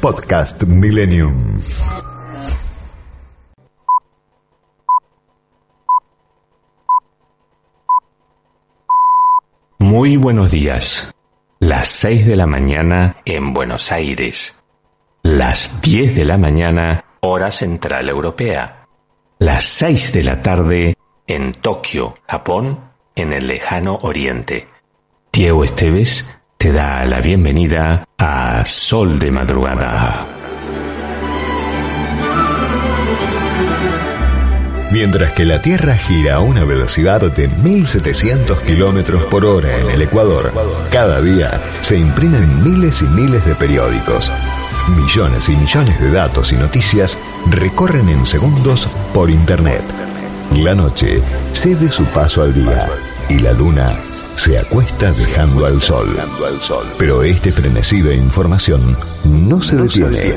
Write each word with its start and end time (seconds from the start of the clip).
Podcast 0.00 0.62
Millennium. 0.62 1.60
Muy 9.80 10.16
buenos 10.16 10.52
días. 10.52 11.12
Las 11.58 11.88
6 11.88 12.26
de 12.28 12.36
la 12.36 12.46
mañana 12.46 13.16
en 13.24 13.52
Buenos 13.52 13.90
Aires. 13.90 14.54
Las 15.22 15.82
10 15.82 16.14
de 16.14 16.24
la 16.24 16.38
mañana, 16.38 17.04
hora 17.20 17.50
central 17.50 18.08
europea. 18.08 18.86
Las 19.40 19.64
6 19.64 20.12
de 20.12 20.22
la 20.22 20.42
tarde 20.42 20.96
en 21.26 21.50
Tokio, 21.52 22.14
Japón, 22.28 22.92
en 23.16 23.32
el 23.32 23.48
lejano 23.48 23.98
oriente. 24.02 24.68
Diego 25.32 25.64
Esteves 25.64 26.37
te 26.58 26.72
da 26.72 27.04
la 27.04 27.20
bienvenida 27.20 28.04
a 28.18 28.64
Sol 28.66 29.20
de 29.20 29.30
Madrugada. 29.30 30.26
Mientras 34.90 35.34
que 35.34 35.44
la 35.44 35.62
Tierra 35.62 35.96
gira 35.96 36.34
a 36.34 36.40
una 36.40 36.64
velocidad 36.64 37.20
de 37.20 37.46
1700 37.46 38.60
kilómetros 38.62 39.22
por 39.26 39.44
hora 39.44 39.78
en 39.78 39.88
el 39.88 40.02
Ecuador, 40.02 40.52
cada 40.90 41.20
día 41.20 41.60
se 41.82 41.96
imprimen 41.96 42.64
miles 42.64 43.02
y 43.02 43.04
miles 43.04 43.46
de 43.46 43.54
periódicos. 43.54 44.32
Millones 44.96 45.48
y 45.48 45.52
millones 45.52 46.00
de 46.00 46.10
datos 46.10 46.50
y 46.50 46.56
noticias 46.56 47.16
recorren 47.50 48.08
en 48.08 48.26
segundos 48.26 48.88
por 49.14 49.30
Internet. 49.30 49.84
La 50.56 50.74
noche 50.74 51.22
cede 51.52 51.88
su 51.92 52.04
paso 52.06 52.42
al 52.42 52.52
día 52.52 52.88
y 53.28 53.38
la 53.38 53.52
luna 53.52 54.07
se 54.38 54.56
acuesta 54.56 55.12
dejando 55.12 55.66
al 55.66 55.80
sol. 55.82 56.16
Pero 56.96 57.22
este 57.24 57.52
frenesí 57.52 58.00
de 58.00 58.14
información 58.14 58.96
no 59.24 59.60
se 59.60 59.76
detiene. 59.76 60.36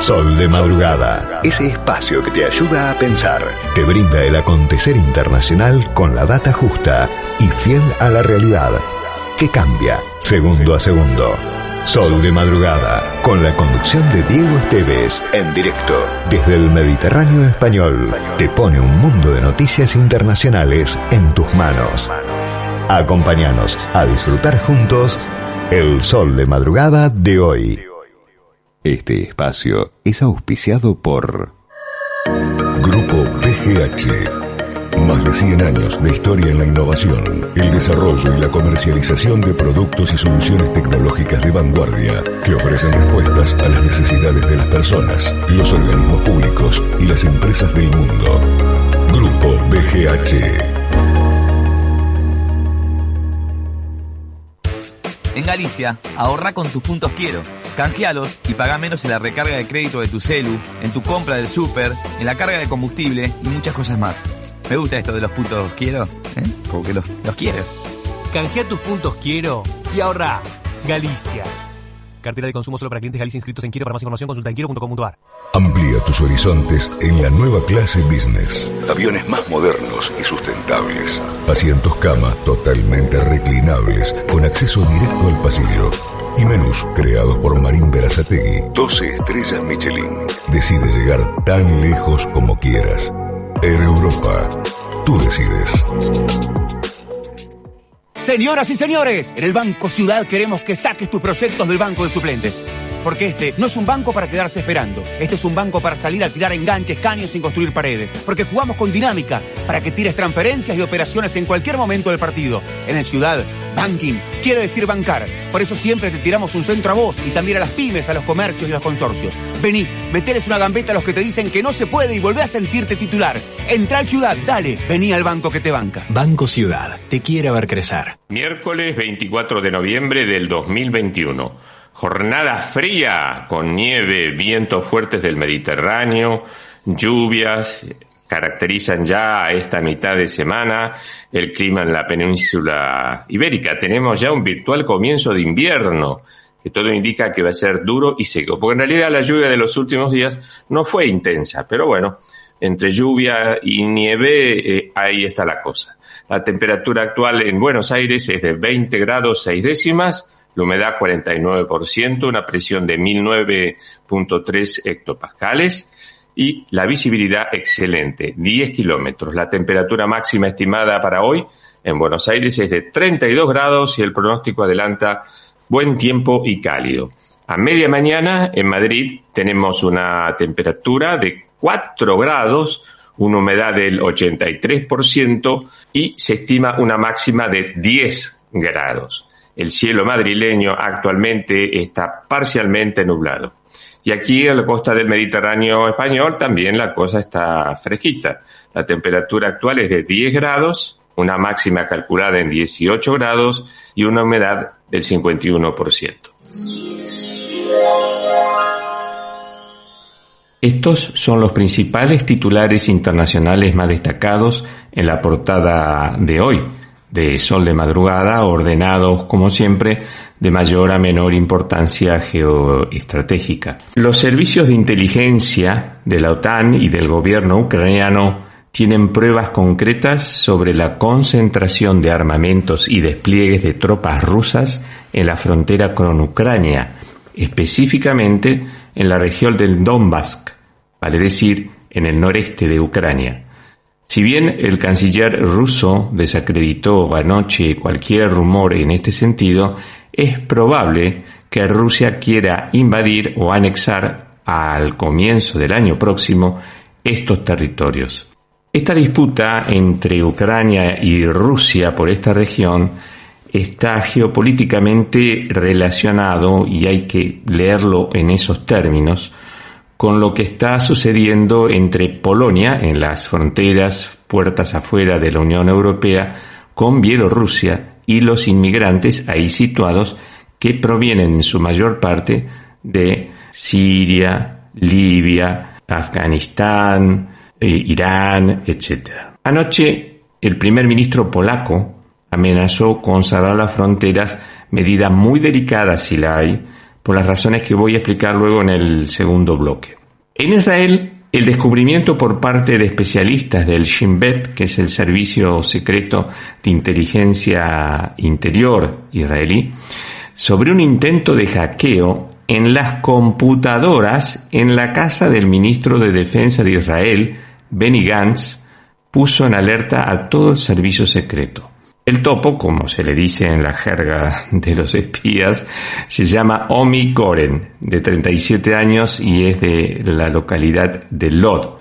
Sol 0.00 0.38
de 0.38 0.48
madrugada, 0.48 1.40
ese 1.42 1.68
espacio 1.68 2.22
que 2.22 2.30
te 2.30 2.44
ayuda 2.44 2.90
a 2.90 2.94
pensar, 2.94 3.42
te 3.74 3.82
brinda 3.82 4.22
el 4.22 4.36
acontecer 4.36 4.96
internacional 4.96 5.92
con 5.94 6.14
la 6.14 6.26
data 6.26 6.52
justa 6.52 7.08
y 7.40 7.46
fiel 7.64 7.82
a 8.00 8.10
la 8.10 8.22
realidad, 8.22 8.72
que 9.38 9.48
cambia 9.48 10.00
segundo 10.20 10.74
a 10.74 10.80
segundo. 10.80 11.55
Sol 11.86 12.20
de 12.20 12.32
madrugada, 12.32 13.22
con 13.22 13.44
la 13.44 13.54
conducción 13.54 14.02
de 14.12 14.24
Diego 14.24 14.58
Esteves, 14.58 15.22
en 15.32 15.54
directo 15.54 15.94
desde 16.28 16.56
el 16.56 16.68
Mediterráneo 16.68 17.48
español, 17.48 18.12
te 18.36 18.48
pone 18.48 18.80
un 18.80 18.98
mundo 18.98 19.32
de 19.32 19.40
noticias 19.40 19.94
internacionales 19.94 20.98
en 21.12 21.32
tus 21.32 21.54
manos. 21.54 22.10
Acompáñanos 22.88 23.78
a 23.94 24.04
disfrutar 24.04 24.58
juntos 24.62 25.16
el 25.70 26.02
Sol 26.02 26.34
de 26.34 26.46
madrugada 26.46 27.08
de 27.08 27.38
hoy. 27.38 27.80
Este 28.82 29.22
espacio 29.22 29.92
es 30.02 30.22
auspiciado 30.22 30.96
por 31.00 31.52
Grupo 32.82 33.24
PGH. 33.40 34.45
Más 34.96 35.24
de 35.24 35.32
100 35.32 35.62
años 35.62 36.02
de 36.02 36.10
historia 36.10 36.50
en 36.50 36.58
la 36.58 36.66
innovación, 36.66 37.52
el 37.54 37.70
desarrollo 37.70 38.34
y 38.34 38.40
la 38.40 38.48
comercialización 38.48 39.40
de 39.40 39.54
productos 39.54 40.12
y 40.12 40.16
soluciones 40.16 40.72
tecnológicas 40.72 41.42
de 41.42 41.50
vanguardia 41.50 42.24
que 42.44 42.54
ofrecen 42.54 42.92
respuestas 42.92 43.52
a 43.54 43.68
las 43.68 43.84
necesidades 43.84 44.48
de 44.48 44.56
las 44.56 44.66
personas, 44.66 45.34
los 45.48 45.72
organismos 45.72 46.22
públicos 46.22 46.82
y 46.98 47.06
las 47.06 47.24
empresas 47.24 47.74
del 47.74 47.88
mundo. 47.88 48.40
Grupo 49.12 49.58
BGH. 49.68 50.76
En 55.36 55.44
Galicia, 55.44 55.98
ahorra 56.16 56.54
con 56.54 56.66
tus 56.68 56.82
puntos 56.82 57.12
quiero. 57.12 57.42
Canjealos 57.76 58.38
y 58.48 58.54
paga 58.54 58.78
menos 58.78 59.04
en 59.04 59.10
la 59.10 59.18
recarga 59.18 59.54
de 59.54 59.66
crédito 59.66 60.00
de 60.00 60.08
tu 60.08 60.18
celu, 60.18 60.58
en 60.82 60.90
tu 60.92 61.02
compra 61.02 61.36
del 61.36 61.46
súper, 61.46 61.92
en 62.18 62.24
la 62.24 62.36
carga 62.36 62.58
de 62.58 62.66
combustible 62.66 63.30
y 63.42 63.48
muchas 63.48 63.74
cosas 63.74 63.98
más. 63.98 64.24
Me 64.68 64.76
gusta 64.76 64.98
esto 64.98 65.12
de 65.12 65.20
los 65.20 65.30
puntos 65.30 65.72
quiero, 65.76 66.04
¿eh? 66.04 66.42
Como 66.70 66.82
que 66.82 66.92
los, 66.92 67.04
los 67.24 67.34
quiero. 67.36 67.62
Canjea 68.32 68.64
tus 68.64 68.80
puntos 68.80 69.16
quiero 69.16 69.62
y 69.94 70.00
ahorra. 70.00 70.42
Galicia. 70.86 71.44
Cartera 72.20 72.48
de 72.48 72.52
consumo 72.52 72.76
solo 72.76 72.90
para 72.90 72.98
clientes 73.00 73.20
Galicia 73.20 73.36
inscritos 73.36 73.64
en 73.64 73.70
Quiero. 73.70 73.84
Para 73.84 73.94
más 73.94 74.02
información 74.02 74.26
consulta 74.26 74.50
en 74.50 74.56
quiero.com.ar. 74.56 75.18
Amplía 75.54 76.00
tus 76.04 76.20
horizontes 76.20 76.90
en 77.00 77.22
la 77.22 77.30
nueva 77.30 77.64
clase 77.64 78.00
business. 78.02 78.70
Aviones 78.90 79.28
más 79.28 79.48
modernos 79.48 80.12
y 80.20 80.24
sustentables. 80.24 81.22
Asientos 81.48 81.94
cama 81.96 82.34
totalmente 82.44 83.20
reclinables 83.20 84.12
con 84.30 84.44
acceso 84.44 84.84
directo 84.84 85.28
al 85.28 85.40
pasillo. 85.42 85.90
Y 86.36 86.44
menús 86.44 86.84
creados 86.96 87.38
por 87.38 87.60
Marín 87.60 87.92
Berazategui. 87.92 88.64
12 88.74 89.14
estrellas 89.14 89.62
Michelin. 89.62 90.26
Decide 90.52 90.86
llegar 90.86 91.44
tan 91.44 91.80
lejos 91.80 92.26
como 92.34 92.58
quieras. 92.58 93.12
Air 93.62 93.82
Europa. 93.82 94.48
Tú 95.04 95.18
decides. 95.18 95.84
Señoras 98.20 98.68
y 98.70 98.76
señores, 98.76 99.32
en 99.36 99.44
el 99.44 99.52
Banco 99.52 99.88
Ciudad 99.88 100.26
queremos 100.26 100.60
que 100.62 100.76
saques 100.76 101.08
tus 101.08 101.20
proyectos 101.20 101.66
del 101.68 101.78
banco 101.78 102.04
de 102.04 102.10
suplentes. 102.10 102.54
Porque 103.06 103.26
este 103.26 103.54
no 103.56 103.68
es 103.68 103.76
un 103.76 103.86
banco 103.86 104.12
para 104.12 104.28
quedarse 104.28 104.58
esperando. 104.58 105.00
Este 105.20 105.36
es 105.36 105.44
un 105.44 105.54
banco 105.54 105.80
para 105.80 105.94
salir 105.94 106.24
a 106.24 106.28
tirar 106.28 106.52
enganches, 106.52 106.98
caños 106.98 107.30
sin 107.30 107.40
construir 107.40 107.70
paredes. 107.72 108.10
Porque 108.26 108.42
jugamos 108.42 108.74
con 108.74 108.90
dinámica 108.90 109.40
para 109.64 109.80
que 109.80 109.92
tires 109.92 110.16
transferencias 110.16 110.76
y 110.76 110.80
operaciones 110.80 111.36
en 111.36 111.44
cualquier 111.44 111.76
momento 111.76 112.10
del 112.10 112.18
partido. 112.18 112.60
En 112.88 112.96
el 112.96 113.06
Ciudad, 113.06 113.44
banking 113.76 114.14
quiere 114.42 114.62
decir 114.62 114.86
bancar. 114.86 115.24
Por 115.52 115.62
eso 115.62 115.76
siempre 115.76 116.10
te 116.10 116.18
tiramos 116.18 116.56
un 116.56 116.64
centro 116.64 116.90
a 116.90 116.94
vos 116.94 117.16
y 117.24 117.30
también 117.30 117.58
a 117.58 117.60
las 117.60 117.68
pymes, 117.68 118.08
a 118.08 118.14
los 118.14 118.24
comercios 118.24 118.68
y 118.68 118.72
los 118.72 118.82
consorcios. 118.82 119.34
Vení, 119.62 119.86
meteles 120.12 120.48
una 120.48 120.58
gambeta 120.58 120.90
a 120.90 120.94
los 120.96 121.04
que 121.04 121.12
te 121.12 121.20
dicen 121.20 121.48
que 121.48 121.62
no 121.62 121.72
se 121.72 121.86
puede 121.86 122.16
y 122.16 122.18
volvé 122.18 122.42
a 122.42 122.48
sentirte 122.48 122.96
titular. 122.96 123.36
Entra 123.68 123.98
al 123.98 124.08
Ciudad, 124.08 124.36
dale, 124.44 124.78
vení 124.88 125.12
al 125.12 125.22
banco 125.22 125.52
que 125.52 125.60
te 125.60 125.70
banca. 125.70 126.04
Banco 126.08 126.48
Ciudad, 126.48 126.98
te 127.08 127.20
quiere 127.20 127.52
ver 127.52 127.68
crecer. 127.68 128.18
Miércoles 128.30 128.96
24 128.96 129.60
de 129.60 129.70
noviembre 129.70 130.26
del 130.26 130.48
2021. 130.48 131.75
Jornada 131.96 132.60
fría 132.60 133.46
con 133.48 133.74
nieve, 133.74 134.30
vientos 134.32 134.84
fuertes 134.84 135.22
del 135.22 135.36
Mediterráneo, 135.36 136.44
lluvias, 136.84 137.86
caracterizan 138.28 139.06
ya 139.06 139.46
a 139.46 139.52
esta 139.52 139.80
mitad 139.80 140.14
de 140.14 140.28
semana 140.28 140.92
el 141.32 141.54
clima 141.54 141.84
en 141.84 141.94
la 141.94 142.06
península 142.06 143.24
ibérica. 143.28 143.78
Tenemos 143.78 144.20
ya 144.20 144.30
un 144.30 144.44
virtual 144.44 144.84
comienzo 144.84 145.32
de 145.32 145.40
invierno, 145.40 146.20
que 146.62 146.68
todo 146.68 146.92
indica 146.92 147.32
que 147.32 147.42
va 147.42 147.48
a 147.48 147.54
ser 147.54 147.82
duro 147.82 148.14
y 148.18 148.24
seco, 148.24 148.60
porque 148.60 148.74
en 148.74 148.88
realidad 148.90 149.10
la 149.10 149.22
lluvia 149.22 149.48
de 149.48 149.56
los 149.56 149.74
últimos 149.78 150.12
días 150.12 150.38
no 150.68 150.84
fue 150.84 151.06
intensa, 151.06 151.66
pero 151.66 151.86
bueno, 151.86 152.18
entre 152.60 152.90
lluvia 152.90 153.58
y 153.62 153.82
nieve 153.86 154.76
eh, 154.76 154.92
ahí 154.94 155.24
está 155.24 155.46
la 155.46 155.62
cosa. 155.62 155.96
La 156.28 156.44
temperatura 156.44 157.04
actual 157.04 157.40
en 157.40 157.58
Buenos 157.58 157.90
Aires 157.90 158.28
es 158.28 158.42
de 158.42 158.52
20 158.52 158.98
grados 158.98 159.44
6 159.44 159.62
décimas, 159.62 160.35
la 160.56 160.62
humedad 160.64 160.96
49%, 160.98 162.26
una 162.26 162.44
presión 162.44 162.86
de 162.86 162.98
1009.3 162.98 164.80
hectopascales 164.84 165.88
y 166.34 166.66
la 166.70 166.86
visibilidad 166.86 167.46
excelente, 167.52 168.34
10 168.36 168.72
kilómetros. 168.72 169.34
La 169.34 169.48
temperatura 169.48 170.06
máxima 170.06 170.48
estimada 170.48 171.00
para 171.00 171.22
hoy 171.22 171.44
en 171.84 171.98
Buenos 171.98 172.26
Aires 172.28 172.58
es 172.58 172.70
de 172.70 172.82
32 172.82 173.48
grados 173.48 173.98
y 173.98 174.02
el 174.02 174.12
pronóstico 174.12 174.64
adelanta 174.64 175.24
buen 175.68 175.96
tiempo 175.98 176.42
y 176.44 176.60
cálido. 176.60 177.10
A 177.46 177.56
media 177.58 177.88
mañana 177.88 178.50
en 178.52 178.66
Madrid 178.66 179.20
tenemos 179.32 179.84
una 179.84 180.34
temperatura 180.38 181.16
de 181.18 181.46
4 181.60 182.18
grados, 182.18 182.82
una 183.18 183.38
humedad 183.38 183.74
del 183.74 184.00
83% 184.00 185.68
y 185.92 186.14
se 186.16 186.34
estima 186.34 186.76
una 186.78 186.96
máxima 186.96 187.46
de 187.46 187.74
10 187.76 188.48
grados. 188.52 189.25
El 189.56 189.70
cielo 189.70 190.04
madrileño 190.04 190.72
actualmente 190.78 191.80
está 191.80 192.22
parcialmente 192.28 193.04
nublado. 193.04 193.54
Y 194.04 194.12
aquí 194.12 194.46
en 194.46 194.58
la 194.58 194.64
costa 194.64 194.94
del 194.94 195.08
Mediterráneo 195.08 195.88
español 195.88 196.36
también 196.38 196.78
la 196.78 196.94
cosa 196.94 197.18
está 197.18 197.74
fresquita. 197.74 198.42
La 198.74 198.86
temperatura 198.86 199.48
actual 199.48 199.80
es 199.80 199.90
de 199.90 200.02
10 200.04 200.34
grados 200.34 201.00
una 201.16 201.38
máxima 201.38 201.86
calculada 201.86 202.38
en 202.38 202.48
18 202.48 203.12
grados 203.14 203.72
y 203.94 204.04
una 204.04 204.22
humedad 204.22 204.72
del 204.90 205.02
51%. 205.02 206.14
Estos 210.60 211.12
son 211.14 211.40
los 211.40 211.52
principales 211.52 212.24
titulares 212.24 212.88
internacionales 212.88 213.74
más 213.74 213.88
destacados 213.88 214.64
en 214.92 215.06
la 215.06 215.20
portada 215.20 216.16
de 216.18 216.40
hoy, 216.40 216.62
de 217.16 217.38
Sol 217.38 217.64
de 217.64 217.72
Madrugada, 217.72 218.44
ordenados 218.44 219.24
como 219.24 219.48
siempre 219.48 220.02
de 220.38 220.50
mayor 220.50 220.92
a 220.92 220.98
menor 220.98 221.32
importancia 221.32 222.20
geoestratégica. 222.20 223.78
Los 223.94 224.18
servicios 224.18 224.68
de 224.68 224.74
inteligencia 224.74 226.00
de 226.04 226.20
la 226.20 226.32
OTAN 226.32 226.74
y 226.74 226.90
del 226.90 227.08
gobierno 227.08 227.58
ucraniano 227.58 228.44
tienen 228.70 229.14
pruebas 229.14 229.48
concretas 229.48 230.28
sobre 230.28 230.74
la 230.74 230.98
concentración 230.98 232.02
de 232.02 232.10
armamentos 232.10 232.86
y 232.86 233.00
despliegues 233.00 233.62
de 233.62 233.72
tropas 233.72 234.22
rusas 234.22 234.84
en 235.10 235.26
la 235.26 235.36
frontera 235.36 235.94
con 235.94 236.20
Ucrania, 236.20 236.96
específicamente 237.34 238.66
en 238.94 239.08
la 239.08 239.16
región 239.16 239.56
del 239.56 239.82
Donbass, 239.82 240.42
vale 241.00 241.18
decir, 241.18 241.70
en 241.88 242.04
el 242.04 242.20
noreste 242.20 242.68
de 242.68 242.78
Ucrania. 242.78 243.45
Si 244.06 244.22
bien 244.22 244.48
el 244.48 244.78
canciller 244.78 245.42
ruso 245.42 246.10
desacreditó 246.12 247.14
anoche 247.14 247.76
cualquier 247.76 248.30
rumor 248.30 248.74
en 248.74 248.92
este 248.92 249.12
sentido, 249.12 249.76
es 250.12 250.38
probable 250.40 251.24
que 251.50 251.66
Rusia 251.66 252.18
quiera 252.18 252.70
invadir 252.72 253.34
o 253.36 253.52
anexar 253.52 254.36
al 254.44 254.96
comienzo 254.96 255.58
del 255.58 255.72
año 255.72 255.98
próximo 255.98 256.58
estos 257.02 257.44
territorios. 257.44 258.28
Esta 258.72 258.94
disputa 258.94 259.64
entre 259.68 260.22
Ucrania 260.22 261.02
y 261.02 261.26
Rusia 261.26 261.94
por 261.94 262.08
esta 262.08 262.32
región 262.32 262.90
está 263.52 264.00
geopolíticamente 264.00 265.46
relacionado, 265.48 266.66
y 266.66 266.86
hay 266.86 267.06
que 267.06 267.40
leerlo 267.46 268.10
en 268.12 268.30
esos 268.30 268.66
términos, 268.66 269.32
con 269.96 270.20
lo 270.20 270.34
que 270.34 270.42
está 270.42 270.78
sucediendo 270.80 271.70
entre 271.70 272.08
Polonia, 272.08 272.78
en 272.80 273.00
las 273.00 273.28
fronteras 273.28 274.18
puertas 274.26 274.74
afuera 274.74 275.18
de 275.18 275.32
la 275.32 275.40
Unión 275.40 275.68
Europea, 275.68 276.36
con 276.74 277.00
Bielorrusia 277.00 277.96
y 278.04 278.20
los 278.20 278.46
inmigrantes 278.48 279.28
ahí 279.28 279.48
situados 279.48 280.16
que 280.58 280.74
provienen 280.74 281.34
en 281.34 281.42
su 281.42 281.60
mayor 281.60 282.00
parte 282.00 282.46
de 282.82 283.30
Siria, 283.50 284.68
Libia, 284.74 285.80
Afganistán, 285.88 287.28
eh, 287.58 287.66
Irán, 287.68 288.62
etc. 288.66 289.10
Anoche 289.44 290.20
el 290.40 290.58
primer 290.58 290.86
ministro 290.86 291.30
polaco 291.30 291.94
amenazó 292.30 293.00
con 293.00 293.24
cerrar 293.24 293.56
las 293.56 293.72
fronteras, 293.72 294.38
medida 294.70 295.08
muy 295.08 295.40
delicada 295.40 295.96
si 295.96 296.16
la 296.16 296.36
hay, 296.36 296.62
por 297.06 297.14
las 297.14 297.24
razones 297.24 297.62
que 297.62 297.76
voy 297.76 297.94
a 297.94 297.98
explicar 297.98 298.34
luego 298.34 298.62
en 298.62 298.68
el 298.68 299.08
segundo 299.08 299.56
bloque. 299.56 299.96
En 300.34 300.54
Israel 300.54 301.12
el 301.30 301.44
descubrimiento 301.44 302.18
por 302.18 302.40
parte 302.40 302.76
de 302.76 302.84
especialistas 302.84 303.64
del 303.64 303.84
Shin 303.84 304.18
Bet, 304.18 304.54
que 304.54 304.64
es 304.64 304.76
el 304.80 304.88
servicio 304.88 305.62
secreto 305.62 306.26
de 306.60 306.70
inteligencia 306.72 308.12
interior 308.16 309.02
israelí, 309.12 309.72
sobre 310.34 310.72
un 310.72 310.80
intento 310.80 311.36
de 311.36 311.46
hackeo 311.46 312.30
en 312.48 312.74
las 312.74 312.94
computadoras 313.02 314.48
en 314.50 314.74
la 314.74 314.92
casa 314.92 315.30
del 315.30 315.46
ministro 315.46 316.00
de 316.00 316.10
Defensa 316.10 316.64
de 316.64 316.72
Israel, 316.72 317.36
Benny 317.70 318.04
Gantz, 318.04 318.64
puso 319.12 319.46
en 319.46 319.54
alerta 319.54 320.10
a 320.10 320.24
todo 320.24 320.50
el 320.50 320.58
servicio 320.58 321.06
secreto. 321.06 321.70
El 322.06 322.22
topo, 322.22 322.56
como 322.56 322.86
se 322.86 323.02
le 323.02 323.16
dice 323.16 323.48
en 323.48 323.64
la 323.64 323.72
jerga 323.72 324.44
de 324.52 324.76
los 324.76 324.94
espías, 324.94 325.66
se 326.06 326.24
llama 326.24 326.66
Omi 326.68 327.12
Goren, 327.12 327.70
de 327.80 328.00
37 328.00 328.76
años 328.76 329.18
y 329.18 329.46
es 329.46 329.60
de 329.60 330.02
la 330.04 330.28
localidad 330.28 331.10
de 331.10 331.32
Lod. 331.32 331.80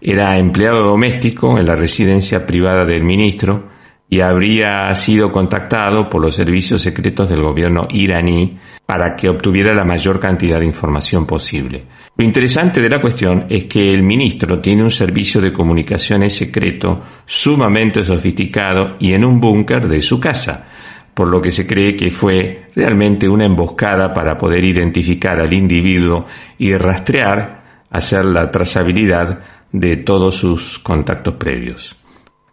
Era 0.00 0.36
empleado 0.38 0.82
doméstico 0.82 1.56
en 1.56 1.66
la 1.66 1.76
residencia 1.76 2.44
privada 2.44 2.84
del 2.84 3.04
ministro 3.04 3.69
y 4.12 4.20
habría 4.20 4.92
sido 4.96 5.30
contactado 5.30 6.08
por 6.08 6.20
los 6.20 6.34
servicios 6.34 6.82
secretos 6.82 7.28
del 7.30 7.42
gobierno 7.42 7.86
iraní 7.92 8.58
para 8.84 9.14
que 9.14 9.28
obtuviera 9.28 9.72
la 9.72 9.84
mayor 9.84 10.18
cantidad 10.18 10.58
de 10.58 10.66
información 10.66 11.26
posible. 11.26 11.84
Lo 12.16 12.24
interesante 12.24 12.82
de 12.82 12.90
la 12.90 13.00
cuestión 13.00 13.46
es 13.48 13.66
que 13.66 13.94
el 13.94 14.02
ministro 14.02 14.58
tiene 14.58 14.82
un 14.82 14.90
servicio 14.90 15.40
de 15.40 15.52
comunicaciones 15.52 16.34
secreto 16.34 17.00
sumamente 17.24 18.02
sofisticado 18.02 18.96
y 18.98 19.12
en 19.12 19.24
un 19.24 19.40
búnker 19.40 19.86
de 19.86 20.00
su 20.00 20.18
casa, 20.18 20.66
por 21.14 21.28
lo 21.28 21.40
que 21.40 21.52
se 21.52 21.64
cree 21.64 21.94
que 21.94 22.10
fue 22.10 22.70
realmente 22.74 23.28
una 23.28 23.44
emboscada 23.44 24.12
para 24.12 24.36
poder 24.36 24.64
identificar 24.64 25.38
al 25.38 25.52
individuo 25.52 26.26
y 26.58 26.74
rastrear, 26.74 27.84
hacer 27.90 28.24
la 28.24 28.50
trazabilidad 28.50 29.38
de 29.70 29.98
todos 29.98 30.34
sus 30.34 30.80
contactos 30.80 31.34
previos. 31.34 31.99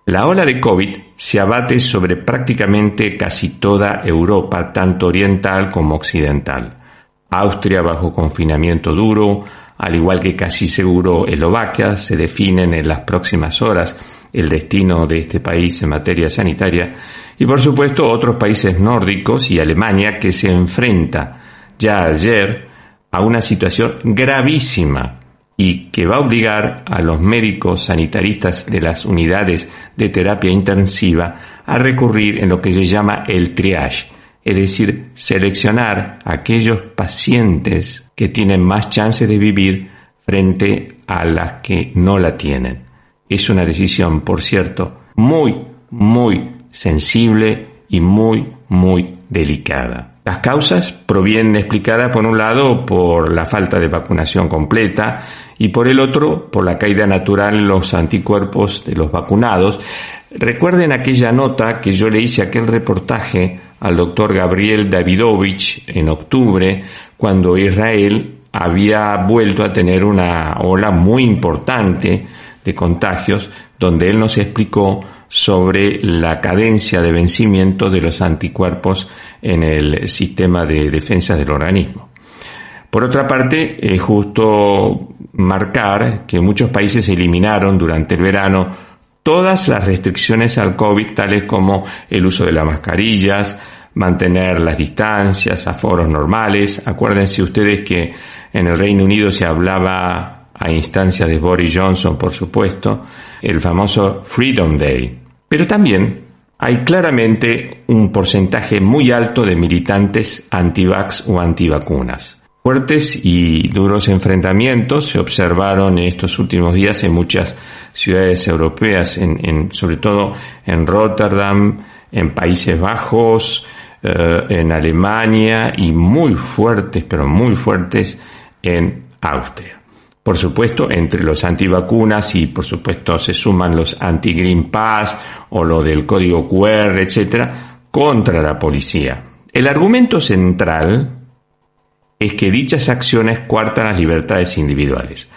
La 0.08 0.26
ola 0.26 0.46
de 0.46 0.58
COVID 0.58 0.96
se 1.18 1.38
abate 1.38 1.82
sobre 1.82 2.16
prácticamente 2.16 3.18
casi 3.18 3.60
toda 3.60 4.04
Europa, 4.06 4.72
tanto 4.72 5.08
oriental 5.08 5.70
como 5.70 5.96
occidental. 5.96 6.78
Austria 7.30 7.82
bajo 7.82 8.14
confinamiento 8.14 8.96
duro, 8.96 9.44
al 9.78 9.96
igual 9.96 10.22
que 10.22 10.34
casi 10.34 10.66
seguro 10.66 11.28
Eslovaquia, 11.28 11.98
se 11.98 12.16
definen 12.16 12.74
en 12.74 12.88
las 12.88 13.02
próximas 13.02 13.62
horas 13.62 13.98
el 14.32 14.48
destino 14.48 15.06
de 15.06 15.20
este 15.20 15.42
país 15.42 15.82
en 15.84 15.90
materia 15.90 16.30
sanitaria, 16.30 16.96
y 17.38 17.46
por 17.46 17.60
supuesto 17.60 18.10
otros 18.10 18.38
países 18.38 18.80
nórdicos 18.80 19.52
y 19.52 19.60
Alemania 19.60 20.18
que 20.18 20.32
se 20.32 20.50
enfrenta 20.50 21.42
ya 21.78 22.06
ayer 22.06 22.66
a 23.12 23.22
una 23.22 23.42
situación 23.42 24.00
gravísima 24.06 25.27
y 25.60 25.86
que 25.90 26.06
va 26.06 26.18
a 26.18 26.20
obligar 26.20 26.86
a 26.86 27.02
los 27.02 27.20
médicos 27.20 27.86
sanitaristas 27.86 28.68
de 28.68 28.80
las 28.80 29.06
unidades 29.06 29.68
de 29.96 30.10
terapia 30.10 30.52
intensiva 30.52 31.36
a 31.66 31.78
recurrir 31.80 32.38
en 32.38 32.50
lo 32.50 32.62
que 32.62 32.72
se 32.72 32.86
llama 32.86 33.24
el 33.28 33.56
triage, 33.56 34.08
es 34.46 34.56
decir, 34.56 35.10
seleccionar 35.16 36.20
aquellos 36.24 36.80
pacientes 36.96 38.08
que 38.16 38.30
tienen 38.30 38.62
más 38.62 38.92
chance 38.92 39.26
de 39.26 39.38
vivir 39.40 39.90
frente 40.24 41.00
a 41.08 41.26
las 41.26 41.54
que 41.62 41.92
no 41.96 42.20
la 42.20 42.38
tienen. 42.38 42.84
Es 43.28 43.50
una 43.50 43.66
decisión, 43.66 44.22
por 44.22 44.42
cierto, 44.42 45.02
muy, 45.16 45.56
muy 45.90 46.52
sensible 46.70 47.68
y 47.90 48.00
muy, 48.00 48.48
muy 48.70 49.18
delicada. 49.28 50.18
Las 50.24 50.40
causas 50.40 50.92
provienen 50.92 51.56
explicadas 51.56 52.12
por 52.12 52.26
un 52.26 52.38
lado 52.38 52.86
por 52.86 53.32
la 53.32 53.46
falta 53.46 53.80
de 53.80 53.88
vacunación 53.88 54.50
completa 54.50 55.24
y 55.60 55.70
por 55.70 55.88
el 55.88 56.00
otro 56.00 56.50
por 56.50 56.64
la 56.66 56.78
caída 56.78 57.06
natural 57.08 57.56
en 57.56 57.68
los 57.68 57.94
anticuerpos 57.94 58.84
de 58.86 58.96
los 58.96 59.12
vacunados. 59.12 59.80
Recuerden 60.32 60.92
aquella 60.92 61.32
nota 61.32 61.80
que 61.80 61.94
yo 61.94 62.10
le 62.10 62.22
hice 62.22 62.42
aquel 62.42 62.68
reportaje 62.68 63.60
al 63.80 63.96
doctor 63.96 64.34
Gabriel 64.34 64.90
Davidovich 64.90 65.84
en 65.88 66.10
octubre 66.10 66.84
cuando 67.16 67.58
Israel 67.58 68.36
había 68.52 69.16
vuelto 69.18 69.64
a 69.64 69.72
tener 69.72 70.04
una 70.04 70.58
ola 70.62 70.92
muy 70.92 71.24
importante 71.24 72.26
de 72.64 72.76
contagios 72.76 73.50
donde 73.80 74.10
él 74.10 74.20
nos 74.20 74.38
explicó 74.38 75.00
sobre 75.28 76.00
la 76.04 76.40
cadencia 76.40 77.02
de 77.02 77.12
vencimiento 77.12 77.90
de 77.90 78.02
los 78.02 78.22
anticuerpos 78.22 79.08
en 79.42 79.64
el 79.64 80.08
sistema 80.08 80.66
de 80.66 80.90
defensa 80.90 81.36
del 81.36 81.52
organismo. 81.52 82.10
Por 82.90 83.04
otra 83.04 83.28
parte, 83.28 83.78
es 83.82 84.02
justo 84.02 85.10
marcar 85.38 86.26
que 86.26 86.40
muchos 86.42 86.70
países 86.70 87.08
eliminaron 87.10 87.78
durante 87.78 88.16
el 88.16 88.22
verano 88.22 88.68
todas 89.24 89.68
las 89.68 89.86
restricciones 89.86 90.58
al 90.58 90.76
COVID, 90.76 91.14
tales 91.14 91.44
como 91.44 91.86
el 92.10 92.26
uso 92.26 92.46
de 92.46 92.52
las 92.52 92.66
mascarillas, 92.66 93.60
mantener 93.96 94.60
las 94.62 94.78
distancias, 94.78 95.68
aforos 95.68 96.08
normales. 96.08 96.82
Acuérdense 96.86 97.42
ustedes 97.44 97.82
que 97.82 98.14
en 98.54 98.68
el 98.68 98.78
Reino 98.78 99.04
Unido 99.04 99.32
se 99.32 99.46
hablaba 99.46 100.50
a 100.54 100.72
instancia 100.72 101.28
de 101.28 101.38
Boris 101.38 101.76
Johnson, 101.76 102.18
por 102.18 102.32
supuesto, 102.32 103.06
el 103.42 103.60
famoso 103.60 104.22
Freedom 104.24 104.78
Day. 104.78 105.20
Pero 105.48 105.68
también 105.68 106.22
hay 106.58 106.78
claramente 106.78 107.84
un 107.88 108.12
porcentaje 108.12 108.82
muy 108.82 109.12
alto 109.12 109.44
de 109.44 109.56
militantes 109.56 110.48
anti-vax 110.50 111.28
o 111.28 111.40
antivacunas. 111.40 112.37
Fuertes 112.68 113.18
y 113.24 113.70
duros 113.70 114.10
enfrentamientos 114.10 115.08
se 115.08 115.20
observaron 115.20 116.00
en 116.00 116.10
estos 116.10 116.38
últimos 116.38 116.74
días 116.74 117.02
en 117.06 117.14
muchas 117.14 117.56
ciudades 117.94 118.46
europeas, 118.46 119.18
en, 119.18 119.70
sobre 119.72 119.96
todo 119.96 120.34
en 120.66 120.86
Rotterdam, 120.86 121.80
en 122.12 122.36
Países 122.36 122.78
Bajos, 122.78 123.66
eh, 124.04 124.10
en 124.50 124.74
Alemania 124.74 125.72
y 125.78 125.94
muy 125.94 126.34
fuertes, 126.36 127.06
pero 127.08 127.26
muy 127.26 127.56
fuertes 127.56 128.20
en 128.62 129.06
Austria. 129.22 129.80
por 130.22 130.38
supuesto, 130.38 130.92
entre 130.92 131.24
los 131.24 131.46
antivacunas 131.46 132.36
y 132.36 132.48
por 132.48 132.66
supuesto 132.66 133.18
se 133.18 133.34
suman 133.34 133.78
los 133.78 133.96
anti-Green 133.98 134.70
Pass 134.70 135.16
o 135.52 135.64
lo 135.64 135.82
del 135.82 136.06
código 136.06 136.46
QR, 136.50 137.00
etcétera, 137.00 137.80
contra 137.90 138.42
la 138.42 138.60
policía. 138.60 139.24
El 139.54 139.68
argumento 139.68 140.20
central 140.20 141.17
es 142.20 142.34
que 142.34 142.52
dichas 142.52 142.90
acciones 142.90 143.40
cuartan 143.40 143.88
las 143.88 144.00
libertades 144.00 144.58
individuales. 144.58 145.30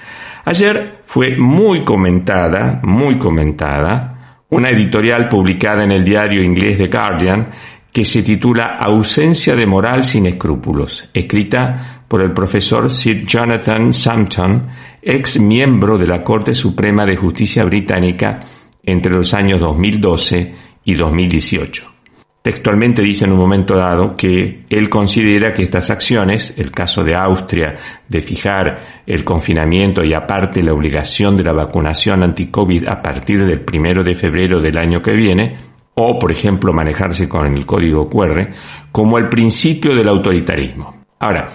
Ayer 0.45 1.01
fue 1.03 1.37
muy 1.37 1.85
comentada, 1.85 2.81
muy 2.83 3.19
comentada, 3.19 4.45
una 4.49 4.71
editorial 4.71 5.29
publicada 5.29 5.85
en 5.85 5.93
el 5.93 6.05
diario 6.05 6.43
inglés 6.43 6.79
The 6.79 6.89
Guardian 6.89 7.51
que 7.93 8.05
se 8.05 8.23
titula 8.23 8.77
Ausencia 8.79 9.57
de 9.57 9.67
moral 9.67 10.05
sin 10.05 10.27
escrúpulos, 10.27 11.09
escrita 11.13 12.05
por 12.07 12.23
el 12.23 12.33
profesor 12.33 12.91
Sir 12.91 13.25
Jonathan 13.25 13.93
Sampton, 13.93 14.69
ex 15.03 15.41
miembro 15.41 15.99
de 15.99 16.07
la 16.07 16.23
Corte 16.23 16.55
Suprema 16.55 17.05
de 17.05 17.17
Justicia 17.17 17.65
británica 17.65 18.41
entre 18.83 19.13
los 19.13 19.35
años 19.35 19.61
2012 19.61 20.55
y 20.85 20.95
2018. 20.95 22.00
Textualmente 22.43 23.03
dice 23.03 23.27
en 23.27 23.33
un 23.33 23.39
momento 23.39 23.77
dado 23.77 24.17
que 24.17 24.65
él 24.71 24.89
considera 24.89 25.53
que 25.53 25.65
estas 25.65 25.91
acciones, 25.91 26.55
el 26.57 26.71
caso 26.71 27.05
de 27.05 27.15
Austria 27.15 27.77
de 28.09 28.23
fijar 28.23 29.03
el 29.07 29.25
confinamiento 29.25 30.03
y 30.03 30.15
aparte 30.15 30.63
la 30.63 30.73
obligación 30.73 31.37
de 31.37 31.45
la 31.45 31.53
vacunación 31.53 32.23
anti-COVID 32.23 32.89
a 32.89 33.03
partir 33.03 33.45
del 33.45 33.61
primero 33.61 34.03
de 34.03 34.15
febrero 34.15 34.59
del 34.59 34.79
año 34.79 35.03
que 35.03 35.13
viene, 35.13 35.59
o 35.95 36.19
por 36.19 36.33
ejemplo 36.33 36.73
manejarse 36.73 37.29
con 37.29 37.47
el 37.55 37.67
código 37.67 38.09
QR, 38.09 38.49
como 38.91 39.19
el 39.19 39.29
principio 39.29 39.95
del 39.95 40.09
autoritarismo. 40.09 41.05
Ahora, 41.19 41.51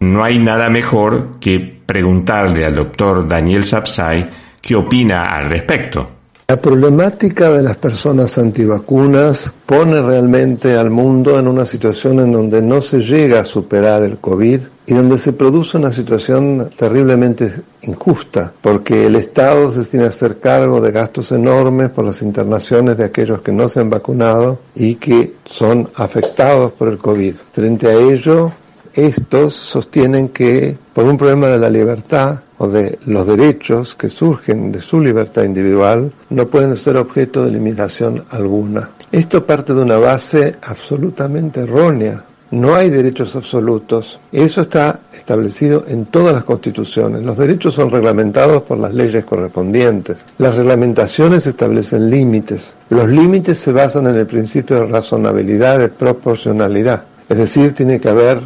no 0.00 0.24
hay 0.24 0.38
nada 0.38 0.70
mejor 0.70 1.38
que 1.38 1.58
preguntarle 1.84 2.64
al 2.64 2.74
doctor 2.74 3.28
Daniel 3.28 3.64
Sapsay 3.64 4.26
qué 4.62 4.74
opina 4.74 5.24
al 5.24 5.50
respecto. 5.50 6.13
La 6.46 6.60
problemática 6.60 7.50
de 7.52 7.62
las 7.62 7.78
personas 7.78 8.36
antivacunas 8.36 9.54
pone 9.64 10.02
realmente 10.02 10.76
al 10.76 10.90
mundo 10.90 11.38
en 11.38 11.48
una 11.48 11.64
situación 11.64 12.20
en 12.20 12.32
donde 12.32 12.60
no 12.60 12.82
se 12.82 13.00
llega 13.00 13.40
a 13.40 13.44
superar 13.44 14.02
el 14.02 14.18
COVID 14.18 14.60
y 14.86 14.92
donde 14.92 15.16
se 15.16 15.32
produce 15.32 15.78
una 15.78 15.90
situación 15.90 16.68
terriblemente 16.76 17.62
injusta, 17.80 18.52
porque 18.60 19.06
el 19.06 19.16
Estado 19.16 19.72
se 19.72 19.88
tiene 19.88 20.04
que 20.04 20.10
hacer 20.10 20.38
cargo 20.38 20.82
de 20.82 20.92
gastos 20.92 21.32
enormes 21.32 21.88
por 21.88 22.04
las 22.04 22.20
internaciones 22.20 22.98
de 22.98 23.04
aquellos 23.04 23.40
que 23.40 23.50
no 23.50 23.66
se 23.70 23.80
han 23.80 23.88
vacunado 23.88 24.58
y 24.74 24.96
que 24.96 25.36
son 25.46 25.88
afectados 25.94 26.72
por 26.72 26.88
el 26.88 26.98
COVID. 26.98 27.36
Frente 27.52 27.86
a 27.86 27.94
ello, 27.94 28.52
estos 28.94 29.54
sostienen 29.54 30.28
que 30.28 30.76
por 30.92 31.04
un 31.04 31.18
problema 31.18 31.48
de 31.48 31.58
la 31.58 31.70
libertad 31.70 32.40
o 32.58 32.68
de 32.68 32.98
los 33.06 33.26
derechos 33.26 33.94
que 33.94 34.08
surgen 34.08 34.70
de 34.70 34.80
su 34.80 35.00
libertad 35.00 35.42
individual 35.42 36.12
no 36.30 36.46
pueden 36.46 36.76
ser 36.76 36.96
objeto 36.96 37.44
de 37.44 37.50
limitación 37.50 38.24
alguna. 38.30 38.90
Esto 39.10 39.44
parte 39.44 39.74
de 39.74 39.82
una 39.82 39.98
base 39.98 40.56
absolutamente 40.62 41.60
errónea. 41.60 42.24
No 42.50 42.76
hay 42.76 42.88
derechos 42.88 43.34
absolutos. 43.34 44.20
Eso 44.30 44.60
está 44.60 45.00
establecido 45.12 45.84
en 45.88 46.06
todas 46.06 46.32
las 46.32 46.44
constituciones. 46.44 47.22
Los 47.22 47.36
derechos 47.36 47.74
son 47.74 47.90
reglamentados 47.90 48.62
por 48.62 48.78
las 48.78 48.94
leyes 48.94 49.24
correspondientes. 49.24 50.24
Las 50.38 50.54
reglamentaciones 50.54 51.48
establecen 51.48 52.10
límites. 52.10 52.74
Los 52.90 53.08
límites 53.08 53.58
se 53.58 53.72
basan 53.72 54.06
en 54.06 54.16
el 54.16 54.26
principio 54.26 54.76
de 54.76 54.86
razonabilidad, 54.86 55.80
de 55.80 55.88
proporcionalidad. 55.88 57.04
Es 57.28 57.38
decir, 57.38 57.72
tiene 57.74 57.98
que 57.98 58.10
haber 58.10 58.40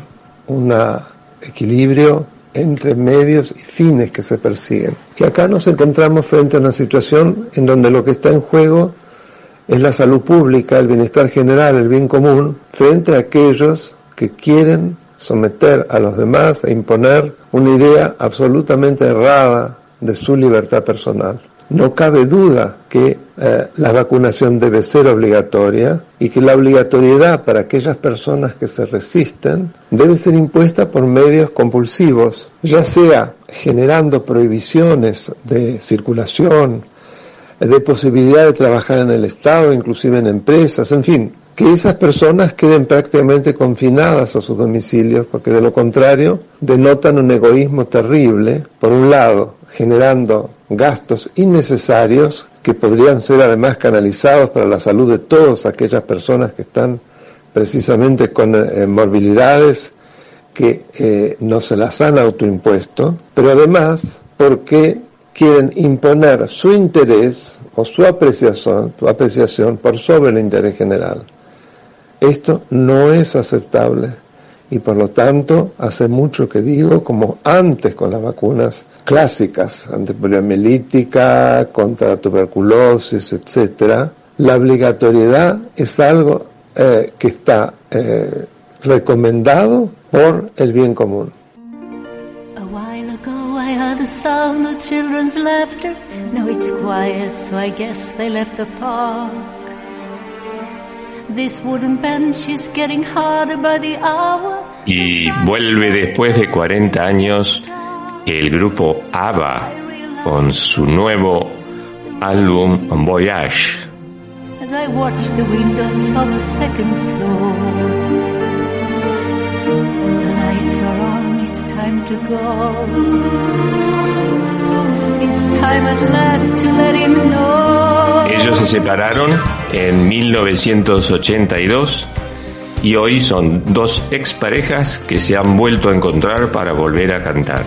un 0.48 0.74
equilibrio 1.42 2.26
entre 2.54 2.94
medios 2.94 3.52
y 3.56 3.60
fines 3.60 4.10
que 4.10 4.22
se 4.22 4.38
persiguen. 4.38 4.96
Y 5.16 5.24
acá 5.24 5.46
nos 5.48 5.66
encontramos 5.66 6.26
frente 6.26 6.56
a 6.56 6.60
una 6.60 6.72
situación 6.72 7.48
en 7.52 7.66
donde 7.66 7.90
lo 7.90 8.04
que 8.04 8.12
está 8.12 8.30
en 8.30 8.40
juego 8.40 8.94
es 9.66 9.80
la 9.80 9.92
salud 9.92 10.22
pública, 10.22 10.78
el 10.78 10.88
bienestar 10.88 11.28
general, 11.28 11.76
el 11.76 11.88
bien 11.88 12.08
común, 12.08 12.56
frente 12.72 13.14
a 13.14 13.18
aquellos 13.18 13.96
que 14.16 14.30
quieren 14.30 14.96
someter 15.16 15.86
a 15.90 15.98
los 15.98 16.16
demás 16.16 16.64
e 16.64 16.72
imponer 16.72 17.34
una 17.52 17.74
idea 17.76 18.16
absolutamente 18.18 19.04
errada 19.04 19.78
de 20.00 20.14
su 20.14 20.36
libertad 20.36 20.84
personal. 20.84 21.40
No 21.70 21.94
cabe 21.94 22.24
duda 22.24 22.78
que 22.88 23.18
eh, 23.36 23.66
la 23.76 23.92
vacunación 23.92 24.58
debe 24.58 24.82
ser 24.82 25.06
obligatoria 25.06 26.02
y 26.18 26.30
que 26.30 26.40
la 26.40 26.54
obligatoriedad 26.54 27.44
para 27.44 27.60
aquellas 27.60 27.96
personas 27.98 28.54
que 28.54 28.66
se 28.66 28.86
resisten 28.86 29.72
debe 29.90 30.16
ser 30.16 30.34
impuesta 30.34 30.90
por 30.90 31.06
medios 31.06 31.50
compulsivos, 31.50 32.48
ya 32.62 32.84
sea 32.84 33.34
generando 33.48 34.24
prohibiciones 34.24 35.30
de 35.44 35.78
circulación, 35.80 36.84
de 37.60 37.80
posibilidad 37.80 38.46
de 38.46 38.52
trabajar 38.54 39.00
en 39.00 39.10
el 39.10 39.24
Estado, 39.24 39.72
inclusive 39.72 40.18
en 40.18 40.26
empresas, 40.26 40.90
en 40.92 41.04
fin, 41.04 41.32
que 41.54 41.72
esas 41.72 41.96
personas 41.96 42.54
queden 42.54 42.86
prácticamente 42.86 43.52
confinadas 43.52 44.36
a 44.36 44.40
sus 44.40 44.56
domicilios, 44.56 45.26
porque 45.30 45.50
de 45.50 45.60
lo 45.60 45.72
contrario 45.72 46.38
denotan 46.60 47.18
un 47.18 47.30
egoísmo 47.30 47.86
terrible, 47.88 48.62
por 48.78 48.92
un 48.92 49.10
lado, 49.10 49.56
generando 49.68 50.50
gastos 50.68 51.30
innecesarios 51.36 52.48
que 52.62 52.74
podrían 52.74 53.20
ser 53.20 53.40
además 53.42 53.78
canalizados 53.78 54.50
para 54.50 54.66
la 54.66 54.80
salud 54.80 55.10
de 55.10 55.18
todas 55.18 55.66
aquellas 55.66 56.02
personas 56.02 56.52
que 56.52 56.62
están 56.62 57.00
precisamente 57.52 58.32
con 58.32 58.54
eh, 58.54 58.86
morbilidades 58.86 59.92
que 60.52 60.84
eh, 60.98 61.36
no 61.40 61.60
se 61.60 61.76
las 61.76 62.00
han 62.00 62.18
autoimpuesto, 62.18 63.16
pero 63.32 63.52
además 63.52 64.20
porque 64.36 65.00
quieren 65.32 65.70
imponer 65.76 66.48
su 66.48 66.72
interés 66.72 67.60
o 67.74 67.84
su 67.84 68.04
apreciación, 68.04 68.92
su 68.98 69.08
apreciación 69.08 69.76
por 69.78 69.96
sobre 69.98 70.30
el 70.30 70.38
interés 70.38 70.76
general. 70.76 71.22
Esto 72.20 72.62
no 72.70 73.12
es 73.12 73.36
aceptable 73.36 74.27
y 74.70 74.78
por 74.80 74.96
lo 74.96 75.10
tanto 75.10 75.72
hace 75.78 76.08
mucho 76.08 76.48
que 76.48 76.60
digo, 76.60 77.02
como 77.02 77.38
antes 77.44 77.94
con 77.94 78.10
las 78.10 78.22
vacunas 78.22 78.84
clásicas, 79.04 79.88
antipoliomielítica, 79.88 81.68
contra 81.72 82.16
tuberculosis, 82.18 83.32
etcétera, 83.32 84.12
la 84.38 84.56
obligatoriedad 84.56 85.58
es 85.74 85.98
algo 86.00 86.46
eh, 86.74 87.12
que 87.18 87.28
está 87.28 87.74
eh, 87.90 88.46
recomendado 88.82 89.90
por 90.10 90.50
el 90.56 90.72
bien 90.72 90.94
común. 90.94 91.32
A 92.56 92.64
while 92.64 93.10
ago 93.10 93.58
I 93.58 93.72
heard 93.72 93.98
the 93.98 94.06
sound 94.06 94.66
of 94.66 94.78
children's 94.78 95.36
laughter. 95.36 95.96
Now 96.32 96.46
it's 96.46 96.70
quiet, 96.70 97.38
so 97.38 97.56
I 97.56 97.70
guess 97.70 98.12
they 98.16 98.30
left 98.30 98.56
the 98.56 98.66
park. 98.78 99.57
Y 104.86 105.30
vuelve 105.44 105.90
después 105.90 106.34
de 106.34 106.50
40 106.50 107.02
años 107.02 107.62
el 108.24 108.50
grupo 108.50 109.02
ABBA 109.12 109.70
con 110.24 110.52
su 110.52 110.86
nuevo 110.86 111.50
álbum 112.20 112.88
Voyage. 113.04 113.88
As 114.60 114.72
I 114.72 114.86
watch 114.88 115.22
the 115.36 115.44
windows 115.44 116.12
of 116.12 116.28
the 116.30 116.40
second 116.40 116.94
floor, 116.94 117.54
the 120.18 120.32
lights 120.34 120.82
are 120.82 121.00
on, 121.00 121.40
it's 121.46 121.62
time 121.64 122.04
to 122.04 122.16
go. 122.28 122.86
It's 125.22 125.46
time 125.60 125.86
at 125.86 126.10
last 126.10 126.56
to 126.62 126.72
let 126.72 126.94
him 126.94 127.14
know. 127.30 127.97
Ellos 128.28 128.58
se 128.58 128.66
separaron 128.66 129.30
en 129.72 130.08
1982 130.08 132.08
y 132.82 132.94
hoy 132.94 133.20
son 133.20 133.62
dos 133.72 134.04
exparejas 134.10 134.98
que 134.98 135.18
se 135.18 135.36
han 135.36 135.56
vuelto 135.56 135.90
a 135.90 135.94
encontrar 135.94 136.50
para 136.52 136.72
volver 136.72 137.12
a 137.12 137.22
cantar. 137.22 137.64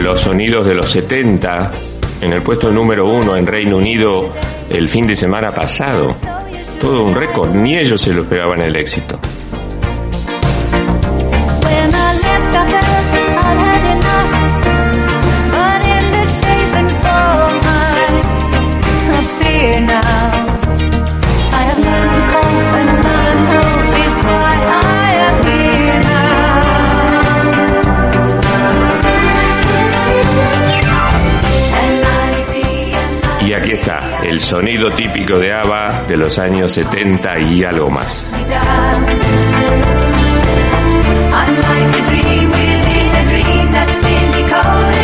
Los 0.00 0.20
sonidos 0.20 0.66
de 0.66 0.74
los 0.74 0.90
70 0.90 1.70
en 2.20 2.32
el 2.32 2.42
puesto 2.42 2.70
número 2.70 3.08
uno 3.08 3.36
en 3.36 3.46
Reino 3.46 3.76
Unido 3.76 4.28
el 4.68 4.88
fin 4.88 5.06
de 5.06 5.16
semana 5.16 5.50
pasado. 5.50 6.14
Todo 6.80 7.04
un 7.04 7.14
récord, 7.14 7.54
ni 7.54 7.78
ellos 7.78 8.00
se 8.00 8.12
lo 8.12 8.24
pegaban 8.24 8.60
el 8.60 8.76
éxito. 8.76 9.18
El 34.34 34.40
sonido 34.40 34.90
típico 34.90 35.38
de 35.38 35.52
ABBA 35.52 36.06
de 36.08 36.16
los 36.16 36.40
años 36.40 36.72
70 36.72 37.38
y 37.38 37.62
algo 37.62 37.88
más. 37.88 38.32
Respecto 44.34 44.86
del 44.88 45.03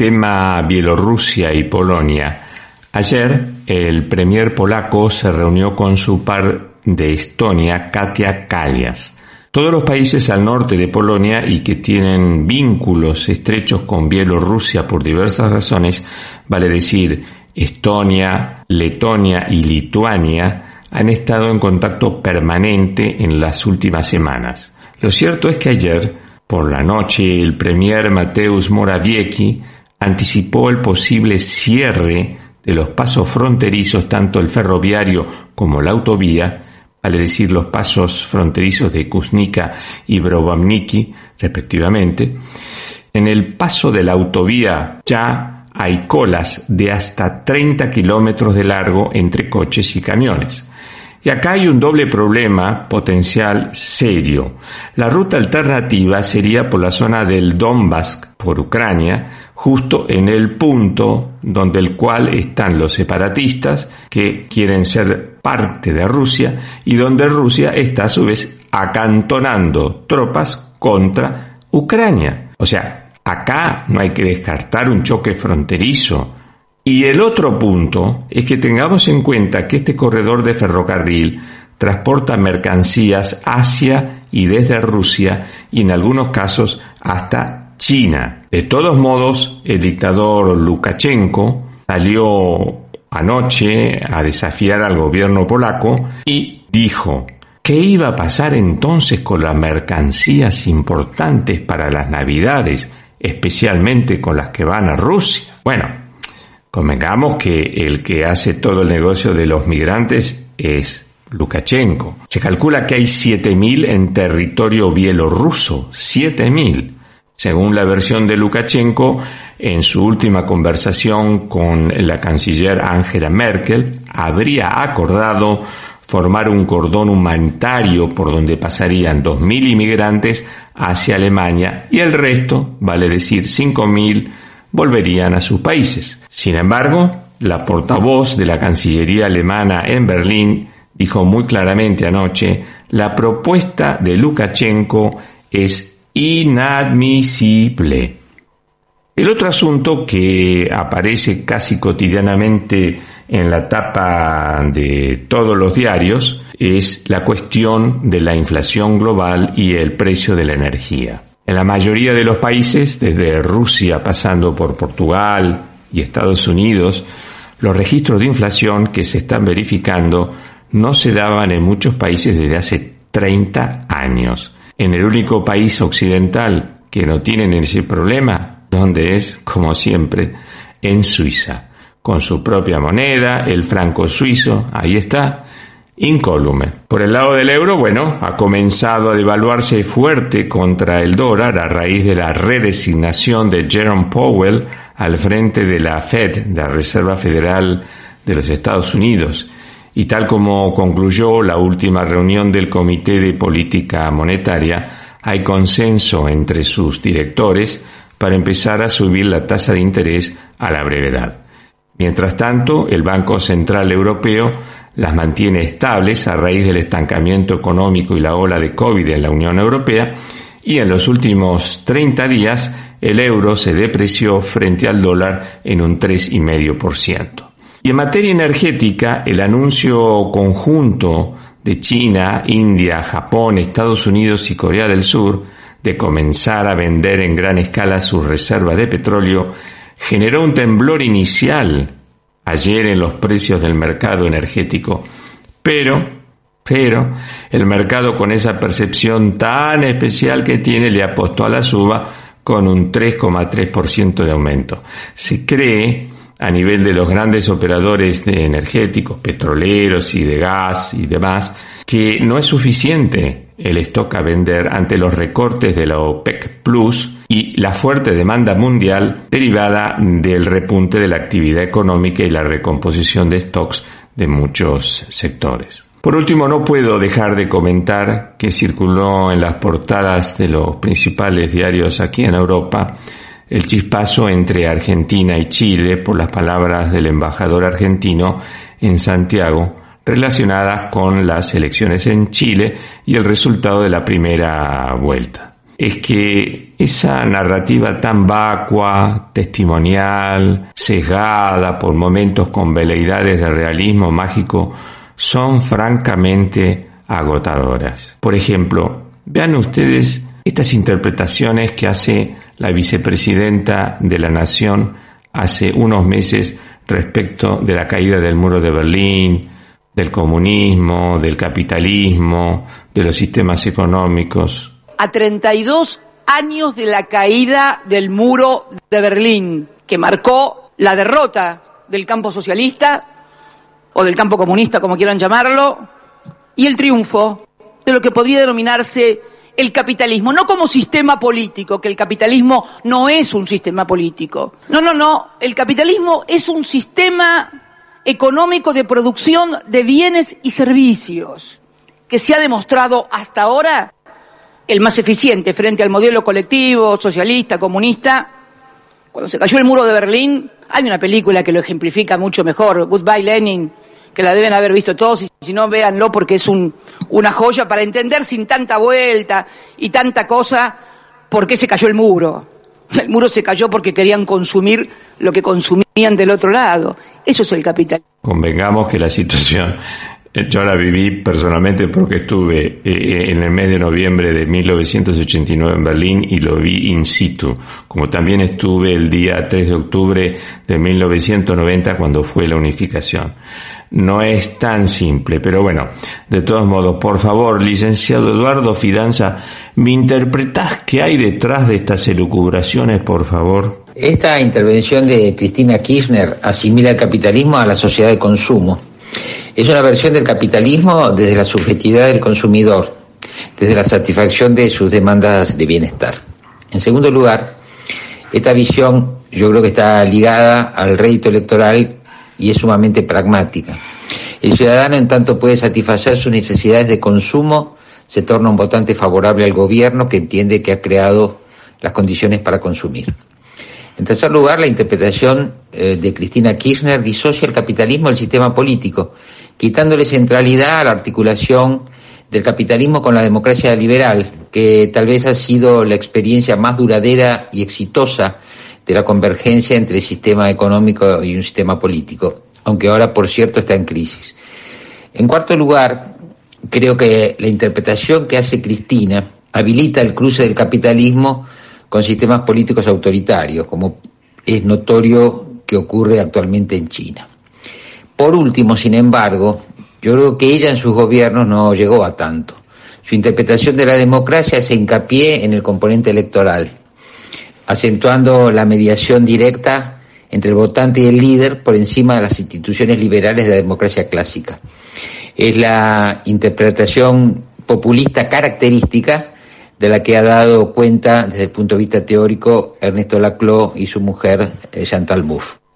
tema 0.00 0.62
Bielorrusia 0.62 1.52
y 1.52 1.64
Polonia, 1.64 2.40
ayer 2.90 3.38
el 3.66 4.08
premier 4.08 4.54
polaco 4.54 5.10
se 5.10 5.30
reunió 5.30 5.76
con 5.76 5.98
su 5.98 6.24
par 6.24 6.70
de 6.82 7.12
Estonia, 7.12 7.90
Katia 7.90 8.46
Kalias. 8.46 9.14
Todos 9.50 9.70
los 9.70 9.84
países 9.84 10.30
al 10.30 10.42
norte 10.42 10.78
de 10.78 10.88
Polonia 10.88 11.46
y 11.46 11.60
que 11.60 11.74
tienen 11.76 12.46
vínculos 12.46 13.28
estrechos 13.28 13.82
con 13.82 14.08
Bielorrusia 14.08 14.88
por 14.88 15.02
diversas 15.02 15.52
razones, 15.52 16.02
vale 16.48 16.70
decir 16.70 17.22
Estonia, 17.54 18.64
Letonia 18.68 19.48
y 19.50 19.62
Lituania, 19.64 20.80
han 20.90 21.10
estado 21.10 21.50
en 21.50 21.58
contacto 21.58 22.22
permanente 22.22 23.22
en 23.22 23.38
las 23.38 23.66
últimas 23.66 24.08
semanas. 24.08 24.72
Lo 25.02 25.10
cierto 25.10 25.50
es 25.50 25.58
que 25.58 25.68
ayer 25.68 26.30
por 26.46 26.68
la 26.68 26.82
noche, 26.82 27.40
el 27.40 27.56
premier 27.56 28.10
Mateusz 28.10 28.70
Morawiecki 28.70 29.62
anticipó 30.00 30.70
el 30.70 30.80
posible 30.80 31.38
cierre 31.38 32.38
de 32.62 32.74
los 32.74 32.90
pasos 32.90 33.28
fronterizos, 33.28 34.08
tanto 34.08 34.40
el 34.40 34.48
ferroviario 34.48 35.26
como 35.54 35.80
la 35.80 35.92
autovía, 35.92 36.62
vale 37.02 37.18
decir 37.18 37.52
los 37.52 37.66
pasos 37.66 38.26
fronterizos 38.26 38.92
de 38.92 39.08
Kuznica 39.08 39.74
y 40.06 40.18
Brobamniki, 40.18 41.12
respectivamente. 41.38 42.36
En 43.12 43.28
el 43.28 43.54
paso 43.54 43.90
de 43.90 44.02
la 44.02 44.12
autovía 44.12 45.00
ya 45.04 45.66
hay 45.72 46.06
colas 46.06 46.64
de 46.68 46.90
hasta 46.90 47.44
30 47.44 47.90
kilómetros 47.90 48.54
de 48.54 48.64
largo 48.64 49.10
entre 49.12 49.48
coches 49.48 49.94
y 49.96 50.00
camiones. 50.00 50.64
Y 51.22 51.28
acá 51.28 51.52
hay 51.52 51.68
un 51.68 51.78
doble 51.78 52.06
problema 52.06 52.88
potencial 52.88 53.70
serio. 53.74 54.52
La 54.96 55.10
ruta 55.10 55.36
alternativa 55.36 56.22
sería 56.22 56.68
por 56.68 56.80
la 56.80 56.90
zona 56.90 57.24
del 57.24 57.58
Donbass, 57.58 58.16
por 58.38 58.58
Ucrania, 58.58 59.50
justo 59.54 60.06
en 60.08 60.28
el 60.28 60.52
punto 60.52 61.32
donde 61.42 61.78
el 61.78 61.94
cual 61.94 62.32
están 62.32 62.78
los 62.78 62.94
separatistas 62.94 63.90
que 64.08 64.46
quieren 64.48 64.86
ser 64.86 65.36
parte 65.42 65.92
de 65.92 66.08
Rusia 66.08 66.58
y 66.86 66.96
donde 66.96 67.28
Rusia 67.28 67.72
está 67.74 68.04
a 68.04 68.08
su 68.08 68.24
vez 68.24 68.66
acantonando 68.70 70.04
tropas 70.06 70.72
contra 70.78 71.56
Ucrania. 71.70 72.52
O 72.56 72.64
sea, 72.64 73.12
acá 73.22 73.84
no 73.88 74.00
hay 74.00 74.10
que 74.10 74.24
descartar 74.24 74.88
un 74.88 75.02
choque 75.02 75.34
fronterizo 75.34 76.36
y 76.84 77.04
el 77.04 77.20
otro 77.20 77.58
punto 77.58 78.24
es 78.30 78.44
que 78.44 78.56
tengamos 78.56 79.06
en 79.08 79.22
cuenta 79.22 79.68
que 79.68 79.78
este 79.78 79.94
corredor 79.94 80.42
de 80.42 80.54
ferrocarril 80.54 81.40
transporta 81.76 82.36
mercancías 82.36 83.40
hacia 83.44 84.12
y 84.30 84.46
desde 84.46 84.80
Rusia 84.80 85.46
y 85.70 85.82
en 85.82 85.90
algunos 85.90 86.28
casos 86.28 86.80
hasta 87.00 87.74
China. 87.76 88.42
De 88.50 88.62
todos 88.64 88.98
modos, 88.98 89.62
el 89.64 89.80
dictador 89.80 90.56
Lukashenko 90.56 91.68
salió 91.86 92.86
anoche 93.10 94.00
a 94.06 94.22
desafiar 94.22 94.82
al 94.82 94.96
gobierno 94.96 95.46
polaco 95.46 96.04
y 96.24 96.64
dijo, 96.70 97.26
¿qué 97.62 97.74
iba 97.74 98.08
a 98.08 98.16
pasar 98.16 98.54
entonces 98.54 99.20
con 99.20 99.42
las 99.42 99.54
mercancías 99.54 100.66
importantes 100.66 101.60
para 101.60 101.90
las 101.90 102.08
navidades, 102.08 102.88
especialmente 103.18 104.20
con 104.20 104.36
las 104.36 104.48
que 104.48 104.64
van 104.64 104.88
a 104.88 104.96
Rusia? 104.96 105.54
Bueno, 105.64 105.99
Convengamos 106.70 107.36
que 107.36 107.60
el 107.62 108.02
que 108.02 108.24
hace 108.24 108.54
todo 108.54 108.82
el 108.82 108.88
negocio 108.88 109.34
de 109.34 109.46
los 109.46 109.66
migrantes 109.66 110.46
es 110.56 111.04
Lukashenko. 111.30 112.18
Se 112.28 112.38
calcula 112.38 112.86
que 112.86 112.94
hay 112.94 113.04
7.000 113.04 113.88
en 113.88 114.12
territorio 114.12 114.92
bielorruso. 114.92 115.90
7.000. 115.92 116.92
Según 117.34 117.74
la 117.74 117.84
versión 117.84 118.26
de 118.26 118.36
Lukashenko, 118.36 119.20
en 119.58 119.82
su 119.82 120.04
última 120.04 120.46
conversación 120.46 121.48
con 121.48 121.92
la 122.06 122.20
canciller 122.20 122.80
Angela 122.80 123.30
Merkel, 123.30 124.00
habría 124.12 124.68
acordado 124.82 125.64
formar 126.06 126.48
un 126.48 126.66
cordón 126.66 127.08
humanitario 127.08 128.08
por 128.08 128.30
donde 128.30 128.56
pasarían 128.56 129.22
2.000 129.22 129.70
inmigrantes 129.70 130.44
hacia 130.74 131.16
Alemania 131.16 131.86
y 131.90 132.00
el 132.00 132.12
resto, 132.12 132.76
vale 132.80 133.08
decir 133.08 133.44
5.000, 133.44 134.28
volverían 134.72 135.34
a 135.34 135.40
sus 135.40 135.60
países. 135.60 136.20
Sin 136.28 136.56
embargo, 136.56 137.10
la 137.40 137.64
portavoz 137.64 138.36
de 138.36 138.46
la 138.46 138.58
Cancillería 138.58 139.26
alemana 139.26 139.84
en 139.86 140.06
Berlín 140.06 140.68
dijo 140.94 141.24
muy 141.24 141.44
claramente 141.44 142.06
anoche, 142.06 142.64
la 142.90 143.16
propuesta 143.16 143.98
de 144.00 144.16
Lukashenko 144.16 145.18
es 145.50 145.98
inadmisible. 146.14 148.16
El 149.16 149.28
otro 149.28 149.48
asunto 149.48 150.06
que 150.06 150.70
aparece 150.72 151.44
casi 151.44 151.78
cotidianamente 151.78 153.00
en 153.28 153.50
la 153.50 153.68
tapa 153.68 154.62
de 154.72 155.26
todos 155.28 155.56
los 155.56 155.74
diarios 155.74 156.42
es 156.58 157.04
la 157.08 157.24
cuestión 157.24 158.10
de 158.10 158.20
la 158.20 158.34
inflación 158.34 158.98
global 158.98 159.52
y 159.56 159.74
el 159.74 159.92
precio 159.92 160.36
de 160.36 160.44
la 160.44 160.54
energía. 160.54 161.22
En 161.50 161.56
la 161.56 161.64
mayoría 161.64 162.12
de 162.12 162.22
los 162.22 162.38
países, 162.38 163.00
desde 163.00 163.42
Rusia 163.42 164.00
pasando 164.00 164.54
por 164.54 164.76
Portugal 164.76 165.64
y 165.92 166.00
Estados 166.00 166.46
Unidos, 166.46 167.02
los 167.58 167.76
registros 167.76 168.20
de 168.20 168.26
inflación 168.26 168.86
que 168.92 169.02
se 169.02 169.18
están 169.18 169.44
verificando 169.44 170.32
no 170.70 170.94
se 170.94 171.12
daban 171.12 171.50
en 171.50 171.64
muchos 171.64 171.96
países 171.96 172.38
desde 172.38 172.56
hace 172.56 172.94
30 173.10 173.80
años. 173.88 174.54
En 174.78 174.94
el 174.94 175.04
único 175.04 175.44
país 175.44 175.80
occidental 175.80 176.82
que 176.88 177.04
no 177.04 177.20
tienen 177.20 177.52
ese 177.54 177.82
problema, 177.82 178.66
donde 178.70 179.16
es, 179.16 179.40
como 179.42 179.74
siempre, 179.74 180.30
en 180.80 181.02
Suiza, 181.02 181.70
con 182.00 182.20
su 182.20 182.44
propia 182.44 182.78
moneda, 182.78 183.44
el 183.48 183.64
franco 183.64 184.06
suizo, 184.06 184.68
ahí 184.72 184.96
está, 184.96 185.46
incólume. 186.00 186.66
Por 186.88 187.02
el 187.02 187.12
lado 187.12 187.34
del 187.34 187.50
euro, 187.50 187.76
bueno, 187.76 188.18
ha 188.20 188.34
comenzado 188.36 189.10
a 189.10 189.14
devaluarse 189.14 189.82
fuerte 189.82 190.48
contra 190.48 191.02
el 191.02 191.14
dólar 191.14 191.58
a 191.58 191.68
raíz 191.68 192.04
de 192.04 192.14
la 192.14 192.32
redesignación 192.32 193.50
de 193.50 193.68
Jerome 193.68 194.06
Powell 194.10 194.66
al 194.96 195.18
frente 195.18 195.64
de 195.64 195.78
la 195.78 196.00
Fed, 196.00 196.46
la 196.54 196.68
Reserva 196.68 197.16
Federal 197.16 197.84
de 198.24 198.34
los 198.34 198.48
Estados 198.48 198.94
Unidos. 198.94 199.50
Y 199.94 200.06
tal 200.06 200.26
como 200.26 200.72
concluyó 200.72 201.42
la 201.42 201.58
última 201.58 202.04
reunión 202.04 202.50
del 202.50 202.70
Comité 202.70 203.20
de 203.20 203.34
Política 203.34 204.10
Monetaria, 204.10 205.16
hay 205.22 205.42
consenso 205.42 206.28
entre 206.28 206.64
sus 206.64 207.02
directores 207.02 207.84
para 208.16 208.34
empezar 208.34 208.82
a 208.82 208.88
subir 208.88 209.26
la 209.26 209.46
tasa 209.46 209.74
de 209.74 209.80
interés 209.80 210.34
a 210.58 210.70
la 210.70 210.82
brevedad. 210.82 211.40
Mientras 211.98 212.34
tanto, 212.38 212.88
el 212.88 213.02
Banco 213.02 213.38
Central 213.38 213.92
Europeo 213.92 214.79
las 215.00 215.14
mantiene 215.14 215.62
estables 215.62 216.28
a 216.28 216.36
raíz 216.36 216.62
del 216.62 216.76
estancamiento 216.76 217.54
económico 217.54 218.14
y 218.14 218.20
la 218.20 218.36
ola 218.36 218.60
de 218.60 218.74
COVID 218.74 219.08
en 219.08 219.22
la 219.22 219.30
Unión 219.30 219.58
Europea 219.58 220.14
y 220.62 220.76
en 220.76 220.90
los 220.90 221.08
últimos 221.08 221.86
30 221.86 222.28
días 222.28 222.74
el 223.00 223.18
euro 223.18 223.56
se 223.56 223.72
depreció 223.72 224.42
frente 224.42 224.86
al 224.86 225.00
dólar 225.00 225.62
en 225.64 225.80
un 225.80 225.98
3,5%. 225.98 227.48
Y 227.82 227.88
en 227.88 227.96
materia 227.96 228.30
energética, 228.30 229.22
el 229.24 229.40
anuncio 229.40 230.30
conjunto 230.30 231.34
de 231.64 231.80
China, 231.80 232.42
India, 232.46 233.02
Japón, 233.02 233.56
Estados 233.56 234.06
Unidos 234.06 234.50
y 234.50 234.54
Corea 234.54 234.86
del 234.86 235.02
Sur 235.02 235.44
de 235.82 235.96
comenzar 235.96 236.70
a 236.70 236.74
vender 236.74 237.20
en 237.20 237.34
gran 237.34 237.56
escala 237.56 238.00
sus 238.00 238.26
reservas 238.26 238.76
de 238.76 238.86
petróleo 238.86 239.54
generó 239.96 240.44
un 240.44 240.52
temblor 240.52 241.00
inicial 241.00 241.99
ayer 242.44 242.86
en 242.86 242.98
los 242.98 243.14
precios 243.14 243.62
del 243.62 243.74
mercado 243.74 244.26
energético, 244.26 245.04
pero, 245.62 246.08
pero, 246.62 247.14
el 247.50 247.66
mercado 247.66 248.16
con 248.16 248.32
esa 248.32 248.58
percepción 248.58 249.38
tan 249.38 249.84
especial 249.84 250.44
que 250.44 250.58
tiene 250.58 250.90
le 250.90 251.02
apostó 251.02 251.44
a 251.44 251.48
la 251.48 251.62
suba 251.62 252.36
con 252.42 252.66
un 252.66 252.90
3,3% 252.90 254.24
de 254.24 254.32
aumento. 254.32 254.82
Se 255.14 255.46
cree 255.46 256.09
a 256.40 256.50
nivel 256.50 256.82
de 256.82 256.92
los 256.92 257.08
grandes 257.08 257.48
operadores 257.48 258.24
de 258.24 258.44
energéticos, 258.44 259.18
petroleros 259.18 260.14
y 260.14 260.24
de 260.24 260.38
gas 260.38 260.94
y 260.94 261.06
demás, 261.06 261.54
que 261.84 262.18
no 262.20 262.38
es 262.38 262.46
suficiente 262.46 263.48
el 263.58 263.76
stock 263.78 264.14
a 264.14 264.22
vender 264.22 264.68
ante 264.72 264.96
los 264.96 265.14
recortes 265.14 265.76
de 265.76 265.86
la 265.86 265.98
OPEC 265.98 266.62
Plus 266.62 267.18
y 267.28 267.60
la 267.60 267.72
fuerte 267.72 268.12
demanda 268.12 268.54
mundial 268.54 269.24
derivada 269.30 269.96
del 269.98 270.46
repunte 270.46 270.98
de 270.98 271.08
la 271.08 271.16
actividad 271.16 271.62
económica 271.62 272.22
y 272.22 272.30
la 272.30 272.42
recomposición 272.42 273.28
de 273.28 273.40
stocks 273.40 273.84
de 274.16 274.26
muchos 274.26 275.06
sectores. 275.08 275.84
Por 276.00 276.16
último, 276.16 276.48
no 276.48 276.64
puedo 276.64 276.98
dejar 276.98 277.36
de 277.36 277.46
comentar 277.46 278.36
que 278.38 278.50
circuló 278.50 279.30
en 279.30 279.40
las 279.40 279.54
portadas 279.54 280.38
de 280.38 280.48
los 280.48 280.76
principales 280.76 281.52
diarios 281.52 282.00
aquí 282.00 282.24
en 282.24 282.34
Europa 282.34 282.96
el 283.50 283.66
chispazo 283.66 284.28
entre 284.28 284.68
Argentina 284.68 285.36
y 285.36 285.46
Chile 285.46 285.96
por 285.96 286.16
las 286.16 286.28
palabras 286.28 286.92
del 286.92 287.06
embajador 287.06 287.64
argentino 287.64 288.38
en 288.80 288.98
Santiago 288.98 289.76
relacionadas 290.06 290.90
con 290.90 291.26
las 291.26 291.54
elecciones 291.54 292.06
en 292.06 292.30
Chile 292.30 292.76
y 293.04 293.16
el 293.16 293.24
resultado 293.24 293.82
de 293.82 293.90
la 293.90 294.04
primera 294.04 294.94
vuelta. 294.94 295.52
Es 295.76 295.96
que 295.96 296.74
esa 296.78 297.24
narrativa 297.24 297.98
tan 298.00 298.26
vacua, 298.26 299.30
testimonial, 299.32 300.70
sesgada 300.74 301.78
por 301.78 301.94
momentos 301.94 302.48
con 302.48 302.72
veleidades 302.72 303.40
de 303.40 303.50
realismo 303.50 304.10
mágico, 304.10 304.72
son 305.16 305.62
francamente 305.62 306.88
agotadoras. 307.06 308.16
Por 308.20 308.34
ejemplo, 308.34 309.10
vean 309.24 309.54
ustedes 309.56 310.28
estas 310.44 310.72
interpretaciones 310.74 311.72
que 311.72 311.86
hace 311.86 312.36
la 312.60 312.72
vicepresidenta 312.72 313.96
de 314.00 314.18
la 314.18 314.28
Nación 314.28 314.94
hace 315.32 315.72
unos 315.72 316.04
meses 316.04 316.54
respecto 316.86 317.56
de 317.56 317.74
la 317.74 317.86
caída 317.86 318.20
del 318.20 318.36
muro 318.36 318.60
de 318.60 318.70
Berlín, 318.70 319.48
del 319.94 320.10
comunismo, 320.10 321.18
del 321.18 321.38
capitalismo, 321.38 322.66
de 322.92 323.04
los 323.04 323.16
sistemas 323.16 323.66
económicos. 323.66 324.72
A 324.98 325.10
32 325.10 326.00
años 326.26 326.76
de 326.76 326.84
la 326.84 327.04
caída 327.04 327.80
del 327.86 328.10
muro 328.10 328.68
de 328.90 329.00
Berlín, 329.00 329.68
que 329.86 329.96
marcó 329.96 330.72
la 330.76 330.94
derrota 330.94 331.62
del 331.88 332.04
campo 332.04 332.30
socialista 332.30 333.24
o 333.94 334.04
del 334.04 334.14
campo 334.14 334.36
comunista, 334.36 334.80
como 334.80 334.98
quieran 334.98 335.18
llamarlo, 335.18 335.78
y 336.56 336.66
el 336.66 336.76
triunfo 336.76 337.46
de 337.86 337.92
lo 337.92 338.02
que 338.02 338.10
podría 338.10 338.40
denominarse 338.40 339.22
el 339.60 339.72
capitalismo, 339.72 340.32
no 340.32 340.46
como 340.46 340.66
sistema 340.66 341.20
político, 341.20 341.80
que 341.80 341.88
el 341.88 341.96
capitalismo 341.96 342.66
no 342.84 343.08
es 343.08 343.34
un 343.34 343.46
sistema 343.46 343.86
político. 343.86 344.54
No, 344.68 344.80
no, 344.80 344.94
no, 344.94 345.32
el 345.38 345.54
capitalismo 345.54 346.24
es 346.26 346.48
un 346.48 346.64
sistema 346.64 347.50
económico 348.04 348.72
de 348.72 348.84
producción 348.84 349.58
de 349.66 349.82
bienes 349.82 350.36
y 350.42 350.50
servicios, 350.50 351.58
que 352.08 352.18
se 352.18 352.34
ha 352.34 352.38
demostrado 352.38 353.06
hasta 353.10 353.42
ahora 353.42 353.92
el 354.66 354.80
más 354.80 354.96
eficiente 354.98 355.52
frente 355.52 355.82
al 355.82 355.90
modelo 355.90 356.24
colectivo, 356.24 356.96
socialista, 356.96 357.58
comunista. 357.58 358.30
Cuando 359.12 359.28
se 359.28 359.38
cayó 359.38 359.58
el 359.58 359.64
muro 359.64 359.84
de 359.84 359.92
Berlín, 359.92 360.50
hay 360.70 360.84
una 360.84 360.98
película 360.98 361.42
que 361.42 361.52
lo 361.52 361.60
ejemplifica 361.60 362.16
mucho 362.16 362.44
mejor, 362.44 362.86
Goodbye 362.86 363.22
Lenin, 363.22 363.70
que 364.14 364.22
la 364.22 364.34
deben 364.34 364.52
haber 364.52 364.72
visto 364.72 364.96
todos, 364.96 365.22
y 365.22 365.28
si 365.40 365.52
no, 365.52 365.68
véanlo 365.68 366.10
porque 366.10 366.34
es 366.36 366.48
un, 366.48 366.74
una 367.10 367.32
joya 367.32 367.66
para 367.68 367.82
entender 367.82 368.24
sin 368.24 368.46
tanta 368.46 368.78
vuelta 368.78 369.46
y 369.78 369.90
tanta 369.90 370.26
cosa 370.26 370.76
por 371.28 371.46
qué 371.46 371.56
se 371.56 371.66
cayó 371.66 371.88
el 371.88 371.94
muro. 371.94 372.46
El 373.00 373.08
muro 373.08 373.28
se 373.28 373.42
cayó 373.42 373.70
porque 373.70 373.94
querían 373.94 374.26
consumir 374.26 374.88
lo 375.20 375.30
que 375.30 375.40
consumían 375.42 376.16
del 376.16 376.30
otro 376.30 376.50
lado. 376.50 376.96
Eso 377.24 377.42
es 377.42 377.52
el 377.52 377.62
capital. 377.62 378.02
Convengamos 378.20 378.90
que 378.90 378.98
la 378.98 379.08
situación, 379.08 379.76
eh, 380.32 380.46
yo 380.48 380.64
la 380.64 380.74
viví 380.74 381.22
personalmente 381.22 381.88
porque 381.88 382.16
estuve 382.16 382.80
eh, 382.84 383.30
en 383.30 383.42
el 383.42 383.50
mes 383.50 383.70
de 383.70 383.78
noviembre 383.78 384.32
de 384.32 384.44
1989 384.44 385.76
en 385.76 385.84
Berlín 385.84 386.26
y 386.28 386.38
lo 386.38 386.56
vi 386.56 386.90
in 386.90 387.04
situ, 387.04 387.56
como 387.86 388.08
también 388.08 388.40
estuve 388.40 388.92
el 388.92 389.08
día 389.08 389.46
3 389.48 389.68
de 389.68 389.74
octubre 389.74 390.36
de 390.66 390.78
1990 390.78 391.96
cuando 391.96 392.24
fue 392.24 392.48
la 392.48 392.56
unificación. 392.56 393.34
No 393.90 394.22
es 394.22 394.56
tan 394.58 394.86
simple, 394.86 395.40
pero 395.40 395.62
bueno, 395.62 395.88
de 396.28 396.42
todos 396.42 396.64
modos, 396.64 396.96
por 397.00 397.18
favor, 397.18 397.60
licenciado 397.60 398.30
Eduardo 398.30 398.72
Fidanza, 398.72 399.38
¿me 399.74 399.90
interpretás 399.90 400.82
qué 400.86 401.02
hay 401.02 401.16
detrás 401.16 401.66
de 401.66 401.74
estas 401.74 402.06
elucubraciones, 402.06 403.00
por 403.00 403.24
favor? 403.24 403.84
Esta 403.96 404.40
intervención 404.40 405.08
de 405.08 405.34
Cristina 405.34 405.78
Kirchner 405.80 406.38
asimila 406.40 406.90
el 406.90 406.96
capitalismo 406.96 407.58
a 407.58 407.66
la 407.66 407.74
sociedad 407.74 408.10
de 408.10 408.18
consumo. 408.18 408.78
Es 409.56 409.68
una 409.68 409.82
versión 409.82 410.14
del 410.14 410.22
capitalismo 410.22 411.10
desde 411.10 411.34
la 411.34 411.44
subjetividad 411.44 412.06
del 412.06 412.20
consumidor, 412.20 412.96
desde 413.58 413.74
la 413.74 413.84
satisfacción 413.84 414.54
de 414.54 414.70
sus 414.70 414.92
demandas 414.92 415.58
de 415.58 415.66
bienestar. 415.66 416.14
En 416.70 416.78
segundo 416.78 417.10
lugar, 417.10 417.56
esta 418.32 418.52
visión 418.52 419.18
yo 419.32 419.50
creo 419.50 419.62
que 419.62 419.68
está 419.68 420.04
ligada 420.04 420.72
al 420.76 420.96
rédito 420.96 421.28
electoral 421.28 421.99
y 422.40 422.50
es 422.50 422.56
sumamente 422.56 423.02
pragmática. 423.02 423.78
El 424.40 424.56
ciudadano, 424.56 424.96
en 424.96 425.06
tanto 425.06 425.38
puede 425.38 425.56
satisfacer 425.56 426.16
sus 426.16 426.32
necesidades 426.32 426.88
de 426.88 426.98
consumo, 426.98 427.76
se 428.06 428.22
torna 428.22 428.50
un 428.50 428.56
votante 428.56 428.94
favorable 428.94 429.44
al 429.44 429.52
gobierno 429.52 430.08
que 430.08 430.16
entiende 430.16 430.62
que 430.62 430.72
ha 430.72 430.80
creado 430.80 431.40
las 431.80 431.92
condiciones 431.92 432.40
para 432.40 432.58
consumir. 432.58 433.14
En 433.98 434.04
tercer 434.04 434.30
lugar, 434.30 434.58
la 434.58 434.66
interpretación 434.66 435.52
eh, 435.72 435.98
de 436.00 436.14
Cristina 436.14 436.56
Kirchner 436.56 437.02
disocia 437.02 437.46
el 437.46 437.52
capitalismo 437.52 438.08
del 438.08 438.16
sistema 438.16 438.54
político, 438.54 439.12
quitándole 439.56 440.06
centralidad 440.06 440.80
a 440.80 440.84
la 440.84 440.90
articulación 440.92 441.82
del 442.30 442.42
capitalismo 442.42 443.02
con 443.02 443.14
la 443.14 443.22
democracia 443.22 443.76
liberal, 443.76 444.48
que 444.50 444.90
tal 444.92 445.06
vez 445.06 445.26
ha 445.26 445.34
sido 445.34 445.84
la 445.84 445.96
experiencia 445.96 446.56
más 446.56 446.78
duradera 446.78 447.50
y 447.52 447.60
exitosa 447.60 448.38
de 448.90 448.94
la 448.94 449.04
convergencia 449.04 449.76
entre 449.76 449.98
el 449.98 450.02
sistema 450.02 450.50
económico 450.50 451.22
y 451.22 451.36
un 451.36 451.44
sistema 451.44 451.78
político, 451.78 452.42
aunque 452.64 452.88
ahora, 452.88 453.14
por 453.14 453.28
cierto, 453.28 453.60
está 453.60 453.76
en 453.76 453.84
crisis. 453.84 454.34
En 455.14 455.28
cuarto 455.28 455.56
lugar, 455.56 456.16
creo 456.68 456.96
que 456.96 457.36
la 457.38 457.46
interpretación 457.46 458.26
que 458.26 458.36
hace 458.36 458.60
Cristina 458.60 459.30
habilita 459.52 460.00
el 460.00 460.12
cruce 460.12 460.42
del 460.42 460.56
capitalismo 460.56 461.46
con 461.88 462.02
sistemas 462.02 462.40
políticos 462.40 462.88
autoritarios, 462.88 463.68
como 463.68 463.98
es 464.44 464.64
notorio 464.64 465.62
que 465.64 465.76
ocurre 465.76 466.18
actualmente 466.18 466.74
en 466.76 466.88
China. 466.88 467.28
Por 468.16 468.34
último, 468.34 468.76
sin 468.76 468.94
embargo, 468.94 469.62
yo 470.02 470.14
creo 470.14 470.36
que 470.36 470.46
ella 470.46 470.70
en 470.70 470.76
sus 470.76 470.92
gobiernos 470.92 471.46
no 471.46 471.74
llegó 471.74 472.04
a 472.04 472.16
tanto. 472.16 472.54
Su 473.02 473.14
interpretación 473.14 473.76
de 473.76 473.86
la 473.86 473.94
democracia 473.94 474.60
se 474.60 474.74
hincapié 474.74 475.44
en 475.44 475.54
el 475.54 475.62
componente 475.62 476.10
electoral, 476.10 476.79
acentuando 477.70 478.50
la 478.50 478.64
mediación 478.64 479.24
directa 479.24 480.00
entre 480.28 480.50
el 480.50 480.56
votante 480.56 481.02
y 481.02 481.06
el 481.06 481.18
líder 481.18 481.62
por 481.62 481.76
encima 481.76 482.16
de 482.16 482.22
las 482.22 482.40
instituciones 482.40 482.98
liberales 482.98 483.44
de 483.44 483.50
la 483.50 483.56
democracia 483.56 484.08
clásica. 484.08 484.58
Es 485.36 485.56
la 485.56 486.22
interpretación 486.24 487.44
populista 487.66 488.28
característica 488.28 489.34
de 489.78 489.88
la 489.88 490.02
que 490.02 490.16
ha 490.16 490.22
dado 490.22 490.72
cuenta 490.72 491.28
desde 491.28 491.44
el 491.44 491.50
punto 491.50 491.76
de 491.76 491.78
vista 491.78 492.04
teórico 492.04 492.76
Ernesto 492.80 493.20
Laclau 493.20 493.72
y 493.76 493.86
su 493.86 494.00
mujer 494.00 494.48
eh, 494.72 494.82
Chantal 494.82 495.22
Mouffe. 495.22 495.69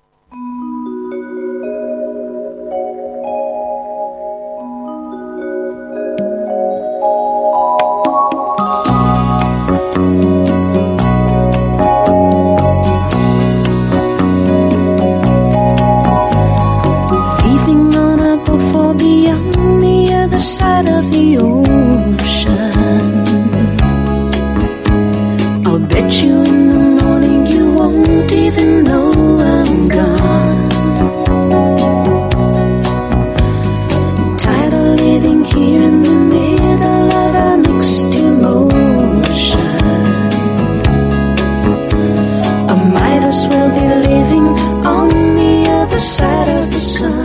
be 43.74 43.86
living 44.08 44.48
on 44.86 45.08
the 45.36 45.68
other 45.70 45.98
side 45.98 46.48
of 46.48 46.70
the 46.72 46.80
sun. 46.80 47.23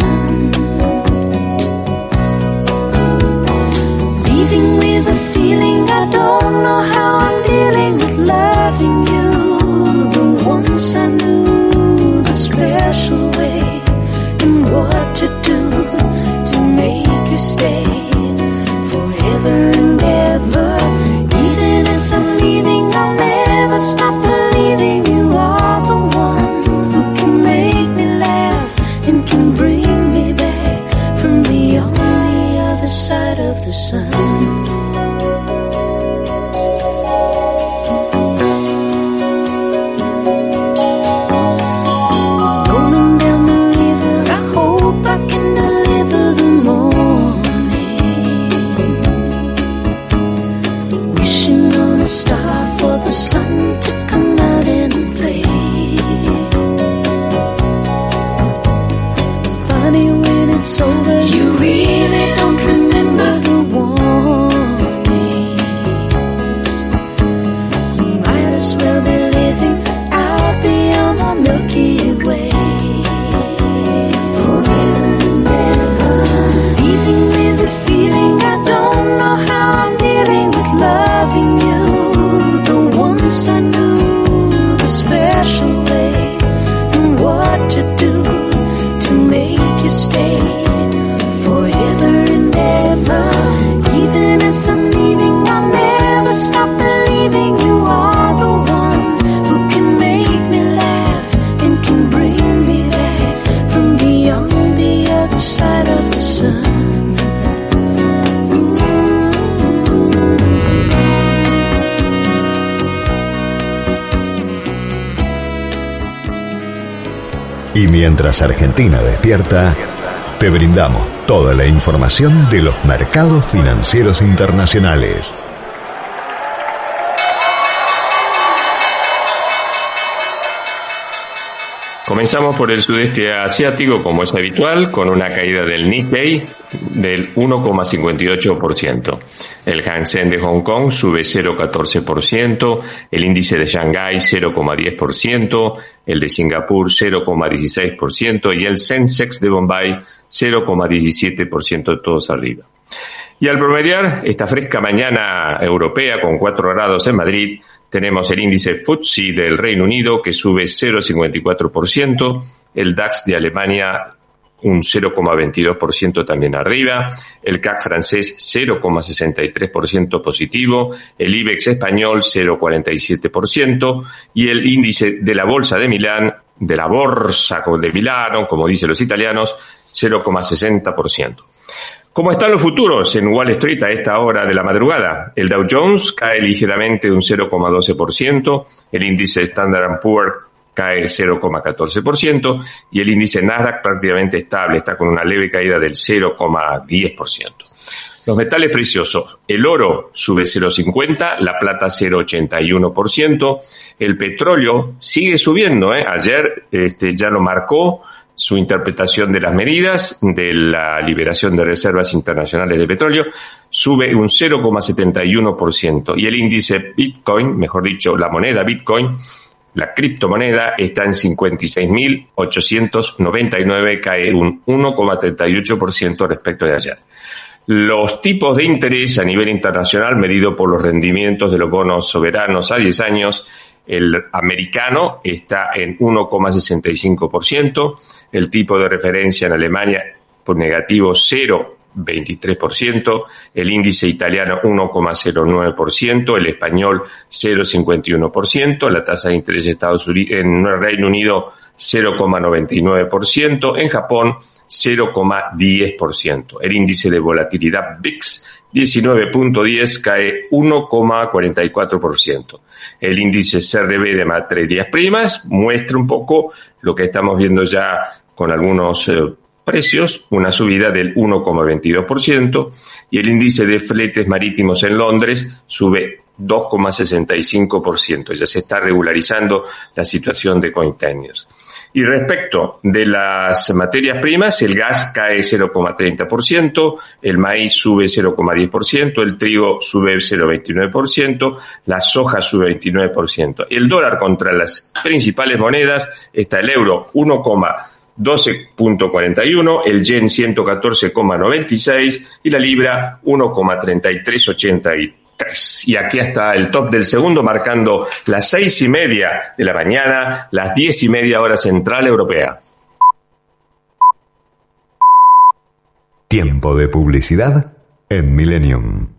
Mientras 117.74 118.42
Argentina 118.42 119.02
despierta, 119.02 119.76
te 120.40 120.50
brindamos 120.50 121.06
toda 121.28 121.54
la 121.54 121.66
información 121.66 122.50
de 122.50 122.62
los 122.62 122.86
mercados 122.86 123.46
financieros 123.46 124.22
internacionales. 124.22 125.36
Comenzamos 132.10 132.56
por 132.56 132.72
el 132.72 132.82
sudeste 132.82 133.32
asiático, 133.32 134.02
como 134.02 134.24
es 134.24 134.34
habitual, 134.34 134.90
con 134.90 135.12
una 135.12 135.30
caída 135.30 135.64
del 135.64 135.88
Nikkei 135.88 136.44
del 136.96 137.36
1,58%. 137.36 139.20
El 139.68 139.84
Hang 139.84 140.08
Seng 140.08 140.32
de 140.32 140.40
Hong 140.40 140.64
Kong 140.64 140.90
sube 140.90 141.20
0,14%, 141.20 142.82
el 143.12 143.26
índice 143.26 143.60
de 143.60 143.68
Shanghái 143.68 144.16
0,10%, 144.16 145.78
el 146.08 146.20
de 146.20 146.30
Singapur 146.30 146.88
0,16% 146.88 148.60
y 148.60 148.66
el 148.66 148.80
Sensex 148.80 149.40
de 149.40 149.50
Bombay 149.52 150.00
0,17% 150.28 152.02
todos 152.02 152.32
arriba. 152.32 152.66
Y 153.40 153.48
al 153.48 153.60
promediar 153.60 154.24
esta 154.24 154.48
fresca 154.48 154.82
mañana 154.82 155.60
europea 155.62 156.20
con 156.20 156.40
4 156.40 156.70
grados 156.70 157.06
en 157.06 157.16
Madrid, 157.16 157.62
tenemos 157.90 158.30
el 158.32 158.40
índice 158.40 158.76
FTSE 158.76 159.34
del 159.34 159.58
Reino 159.58 159.84
Unido 159.84 160.22
que 160.22 160.34
sube 160.34 160.64
0,54%, 160.64 162.44
el 162.76 162.96
DAX 162.96 163.24
de 163.26 163.36
Alemania 163.36 164.16
un 164.62 164.82
0,22% 164.82 166.26
también 166.26 166.56
arriba, 166.56 167.16
el 167.42 167.62
CAC 167.62 167.82
francés 167.82 168.36
0,63% 168.38 170.22
positivo, 170.22 170.96
el 171.18 171.36
IBEX 171.36 171.68
español 171.68 172.22
0,47% 172.22 174.06
y 174.34 174.50
el 174.50 174.66
índice 174.66 175.20
de 175.22 175.36
la 175.36 175.46
Bolsa 175.46 175.78
de 175.78 175.88
Milán, 175.88 176.34
de 176.58 176.76
la 176.76 176.88
Borsa 176.88 177.64
de 177.80 177.94
Milano, 177.94 178.46
como 178.48 178.68
dicen 178.68 178.90
los 178.90 179.00
italianos, 179.00 179.56
0,60%. 179.94 181.49
¿Cómo 182.20 182.34
están 182.34 182.52
los 182.52 182.62
futuros 182.62 183.16
en 183.16 183.30
Wall 183.30 183.52
Street 183.52 183.82
a 183.82 183.92
esta 183.92 184.20
hora 184.20 184.44
de 184.46 184.54
la 184.54 184.62
madrugada? 184.62 185.32
El 185.34 185.48
Dow 185.48 185.66
Jones 185.70 186.12
cae 186.12 186.42
ligeramente 186.42 187.10
un 187.10 187.22
0,12%, 187.22 188.66
el 188.92 189.04
índice 189.04 189.44
Standard 189.44 190.02
Poor's 190.02 190.36
cae 190.74 191.04
0,14% 191.04 192.66
y 192.92 193.00
el 193.00 193.10
índice 193.12 193.42
Nasdaq 193.42 193.82
prácticamente 193.82 194.40
estable, 194.40 194.80
está 194.80 194.98
con 194.98 195.08
una 195.08 195.24
leve 195.24 195.50
caída 195.50 195.80
del 195.80 195.94
0,10%. 195.94 197.54
Los 198.28 198.36
metales 198.36 198.70
preciosos, 198.70 199.40
el 199.48 199.66
oro 199.66 200.10
sube 200.12 200.44
0,50, 200.44 201.40
la 201.40 201.58
plata 201.58 201.86
0,81%, 201.86 203.60
el 203.98 204.18
petróleo 204.18 204.96
sigue 205.00 205.38
subiendo, 205.38 205.96
¿eh? 205.96 206.06
ayer 206.06 206.66
este, 206.70 207.16
ya 207.16 207.30
lo 207.30 207.40
marcó, 207.40 208.02
su 208.40 208.56
interpretación 208.56 209.34
de 209.34 209.42
las 209.42 209.54
medidas 209.54 210.18
de 210.22 210.54
la 210.54 211.02
liberación 211.02 211.58
de 211.58 211.66
reservas 211.66 212.14
internacionales 212.14 212.80
de 212.80 212.88
petróleo 212.88 213.26
sube 213.70 214.16
un 214.16 214.30
0,71% 214.30 216.14
y 216.18 216.26
el 216.26 216.38
índice 216.38 216.94
Bitcoin, 216.96 217.58
mejor 217.58 217.84
dicho, 217.84 218.16
la 218.16 218.30
moneda 218.30 218.64
Bitcoin, 218.64 219.10
la 219.74 219.94
criptomoneda 219.94 220.76
está 220.78 221.04
en 221.04 221.12
56.899, 221.12 224.00
cae 224.00 224.34
un 224.34 224.64
1,38% 224.66 226.26
respecto 226.26 226.66
de 226.66 226.76
ayer. 226.76 226.98
Los 227.66 228.22
tipos 228.22 228.56
de 228.56 228.64
interés 228.64 229.20
a 229.20 229.26
nivel 229.26 229.50
internacional 229.50 230.16
medido 230.16 230.56
por 230.56 230.70
los 230.70 230.82
rendimientos 230.82 231.52
de 231.52 231.58
los 231.58 231.70
bonos 231.70 232.10
soberanos 232.10 232.72
a 232.72 232.78
10 232.78 233.02
años 233.02 233.46
el 233.90 234.26
americano 234.32 235.20
está 235.24 235.72
en 235.74 235.98
1,65%, 235.98 237.98
el 238.32 238.52
tipo 238.52 238.78
de 238.78 238.88
referencia 238.88 239.48
en 239.48 239.54
Alemania 239.54 240.04
por 240.44 240.56
negativo 240.56 241.10
0,23%, 241.12 243.24
el 243.56 243.72
índice 243.72 244.08
italiano 244.08 244.62
1,09%, 244.62 246.38
el 246.38 246.46
español 246.46 247.02
0,51%, 247.28 248.92
la 248.92 249.04
tasa 249.04 249.30
de 249.30 249.36
interés 249.36 249.66
de 249.66 249.72
Estados 249.72 250.08
Unidos 250.08 250.40
en 250.40 250.64
Reino 250.80 251.08
Unido 251.08 251.52
0,99%, 251.76 253.80
en 253.80 253.90
Japón 253.90 254.36
0,10%. 254.68 256.58
El 256.62 256.76
índice 256.76 257.10
de 257.10 257.18
volatilidad 257.18 257.98
VIX 258.00 258.59
19.10 258.74 260.02
cae 260.02 260.50
1,44%. 260.52 262.60
El 263.00 263.20
índice 263.20 263.60
CRB 263.60 264.16
de 264.16 264.26
materias 264.26 264.88
primas 264.92 265.46
muestra 265.46 265.98
un 265.98 266.08
poco 266.08 266.52
lo 266.82 266.94
que 266.94 267.04
estamos 267.04 267.38
viendo 267.38 267.64
ya 267.64 268.22
con 268.36 268.52
algunos 268.52 269.08
eh, 269.10 269.22
precios, 269.64 270.26
una 270.30 270.52
subida 270.52 270.92
del 270.92 271.16
1,22% 271.16 272.72
y 273.12 273.20
el 273.20 273.28
índice 273.28 273.66
de 273.66 273.80
fletes 273.80 274.28
marítimos 274.28 274.84
en 274.84 274.98
Londres 274.98 275.48
sube 275.68 276.24
2,65%. 276.40 278.34
Ya 278.34 278.46
se 278.46 278.60
está 278.60 278.80
regularizando 278.80 279.64
la 279.96 280.06
situación 280.06 280.62
de 280.62 280.72
containers. 280.72 281.50
Y 281.92 282.04
respecto 282.04 282.80
de 282.84 283.08
las 283.08 283.72
materias 283.72 284.20
primas, 284.22 284.62
el 284.62 284.76
gas 284.76 285.12
cae 285.14 285.40
0,30%, 285.40 287.00
el 287.24 287.40
maíz 287.40 287.72
sube 287.74 288.06
0,10%, 288.06 289.24
el 289.24 289.40
trigo 289.40 289.82
sube 289.82 290.18
0,29%, 290.18 291.58
la 291.86 292.00
soja 292.00 292.42
sube 292.42 292.80
29%. 292.80 293.66
El 293.70 293.90
dólar 293.90 294.20
contra 294.20 294.54
las 294.54 294.92
principales 295.04 295.58
monedas 295.58 296.08
está 296.32 296.60
el 296.60 296.70
euro 296.70 297.08
1,12.41, 297.08 299.82
el 299.86 300.04
yen 300.04 300.26
114,96 300.26 302.28
y 302.44 302.52
la 302.52 302.60
libra 302.60 303.20
1,3383. 303.24 305.19
Y 305.86 305.96
aquí 305.98 306.20
está 306.20 306.56
el 306.56 306.70
top 306.70 306.90
del 306.90 307.06
segundo, 307.06 307.44
marcando 307.44 308.08
las 308.26 308.50
seis 308.50 308.82
y 308.82 308.88
media 308.88 309.54
de 309.58 309.64
la 309.64 309.74
mañana, 309.74 310.48
las 310.52 310.76
diez 310.76 311.02
y 311.04 311.10
media 311.10 311.42
hora 311.42 311.58
central 311.58 312.08
europea. 312.08 312.60
Tiempo 316.28 316.76
de 316.76 316.88
publicidad 316.88 317.74
en 318.10 318.36
Millennium. 318.36 319.19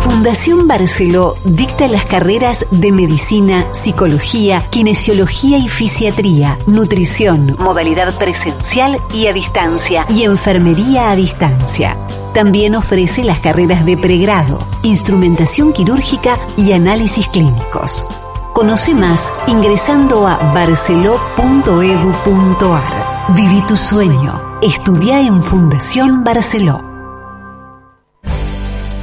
Fundación 0.00 0.68
Barceló 0.68 1.34
dicta 1.44 1.88
las 1.88 2.04
carreras 2.04 2.64
de 2.70 2.92
medicina, 2.92 3.66
psicología, 3.72 4.62
kinesiología 4.70 5.58
y 5.58 5.68
fisiatría, 5.68 6.56
nutrición, 6.66 7.56
modalidad 7.58 8.16
presencial 8.16 9.00
y 9.12 9.26
a 9.26 9.32
distancia 9.32 10.06
y 10.08 10.22
enfermería 10.22 11.10
a 11.10 11.16
distancia. 11.16 11.96
También 12.32 12.76
ofrece 12.76 13.24
las 13.24 13.40
carreras 13.40 13.84
de 13.84 13.96
pregrado, 13.96 14.60
instrumentación 14.82 15.72
quirúrgica 15.72 16.38
y 16.56 16.72
análisis 16.72 17.26
clínicos. 17.28 18.14
Conoce 18.52 18.94
más 18.94 19.28
ingresando 19.48 20.26
a 20.26 20.36
barceló.edu.ar. 20.54 23.34
Viví 23.34 23.60
tu 23.66 23.76
sueño. 23.76 24.58
Estudia 24.62 25.20
en 25.20 25.42
Fundación 25.42 26.24
Barceló. 26.24 26.95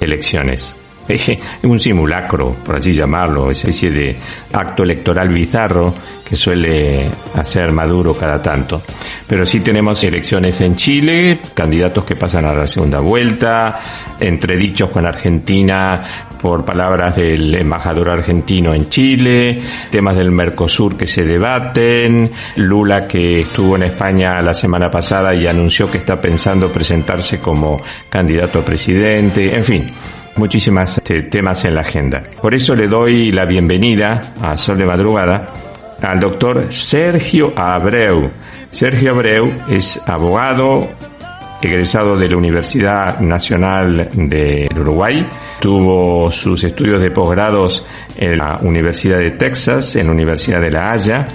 elecciones, 0.00 0.74
un 1.62 1.80
simulacro, 1.80 2.52
por 2.64 2.76
así 2.76 2.92
llamarlo, 2.92 3.42
una 3.44 3.52
especie 3.52 3.90
de 3.90 4.16
acto 4.52 4.82
electoral 4.82 5.28
bizarro 5.28 5.94
que 6.30 6.36
suele 6.36 7.10
hacer 7.34 7.72
Maduro 7.72 8.14
cada 8.14 8.40
tanto. 8.40 8.80
Pero 9.26 9.44
sí 9.44 9.60
tenemos 9.60 10.02
elecciones 10.04 10.60
en 10.60 10.76
Chile, 10.76 11.38
candidatos 11.54 12.04
que 12.04 12.14
pasan 12.14 12.44
a 12.44 12.54
la 12.54 12.68
segunda 12.68 13.00
vuelta, 13.00 13.80
entredichos 14.20 14.90
con 14.90 15.06
Argentina 15.06 16.28
por 16.40 16.64
palabras 16.64 17.16
del 17.16 17.54
embajador 17.54 18.10
argentino 18.10 18.72
en 18.72 18.88
Chile, 18.88 19.60
temas 19.90 20.16
del 20.16 20.30
Mercosur 20.30 20.96
que 20.96 21.06
se 21.06 21.24
debaten, 21.24 22.30
Lula 22.56 23.08
que 23.08 23.40
estuvo 23.40 23.74
en 23.76 23.82
España 23.82 24.40
la 24.40 24.54
semana 24.54 24.90
pasada 24.90 25.34
y 25.34 25.48
anunció 25.48 25.90
que 25.90 25.98
está 25.98 26.20
pensando 26.20 26.72
presentarse 26.72 27.40
como 27.40 27.80
candidato 28.08 28.60
a 28.60 28.64
presidente, 28.64 29.54
en 29.54 29.64
fin 29.64 29.86
muchísimos 30.36 30.98
este, 30.98 31.22
temas 31.22 31.64
en 31.64 31.74
la 31.74 31.82
agenda. 31.82 32.22
Por 32.40 32.54
eso 32.54 32.74
le 32.74 32.88
doy 32.88 33.32
la 33.32 33.44
bienvenida 33.44 34.34
a 34.40 34.56
Sol 34.56 34.78
de 34.78 34.84
Madrugada 34.84 35.48
al 36.02 36.20
doctor 36.20 36.72
Sergio 36.72 37.52
Abreu. 37.56 38.30
Sergio 38.70 39.10
Abreu 39.10 39.52
es 39.68 40.00
abogado, 40.06 40.88
egresado 41.60 42.16
de 42.16 42.28
la 42.28 42.36
Universidad 42.36 43.20
Nacional 43.20 44.08
del 44.12 44.78
Uruguay, 44.78 45.28
tuvo 45.60 46.30
sus 46.30 46.64
estudios 46.64 47.02
de 47.02 47.10
posgrados 47.10 47.84
en 48.16 48.38
la 48.38 48.58
Universidad 48.62 49.18
de 49.18 49.32
Texas, 49.32 49.96
en 49.96 50.06
la 50.06 50.12
Universidad 50.12 50.60
de 50.60 50.70
La 50.70 50.92
Haya, 50.92 51.26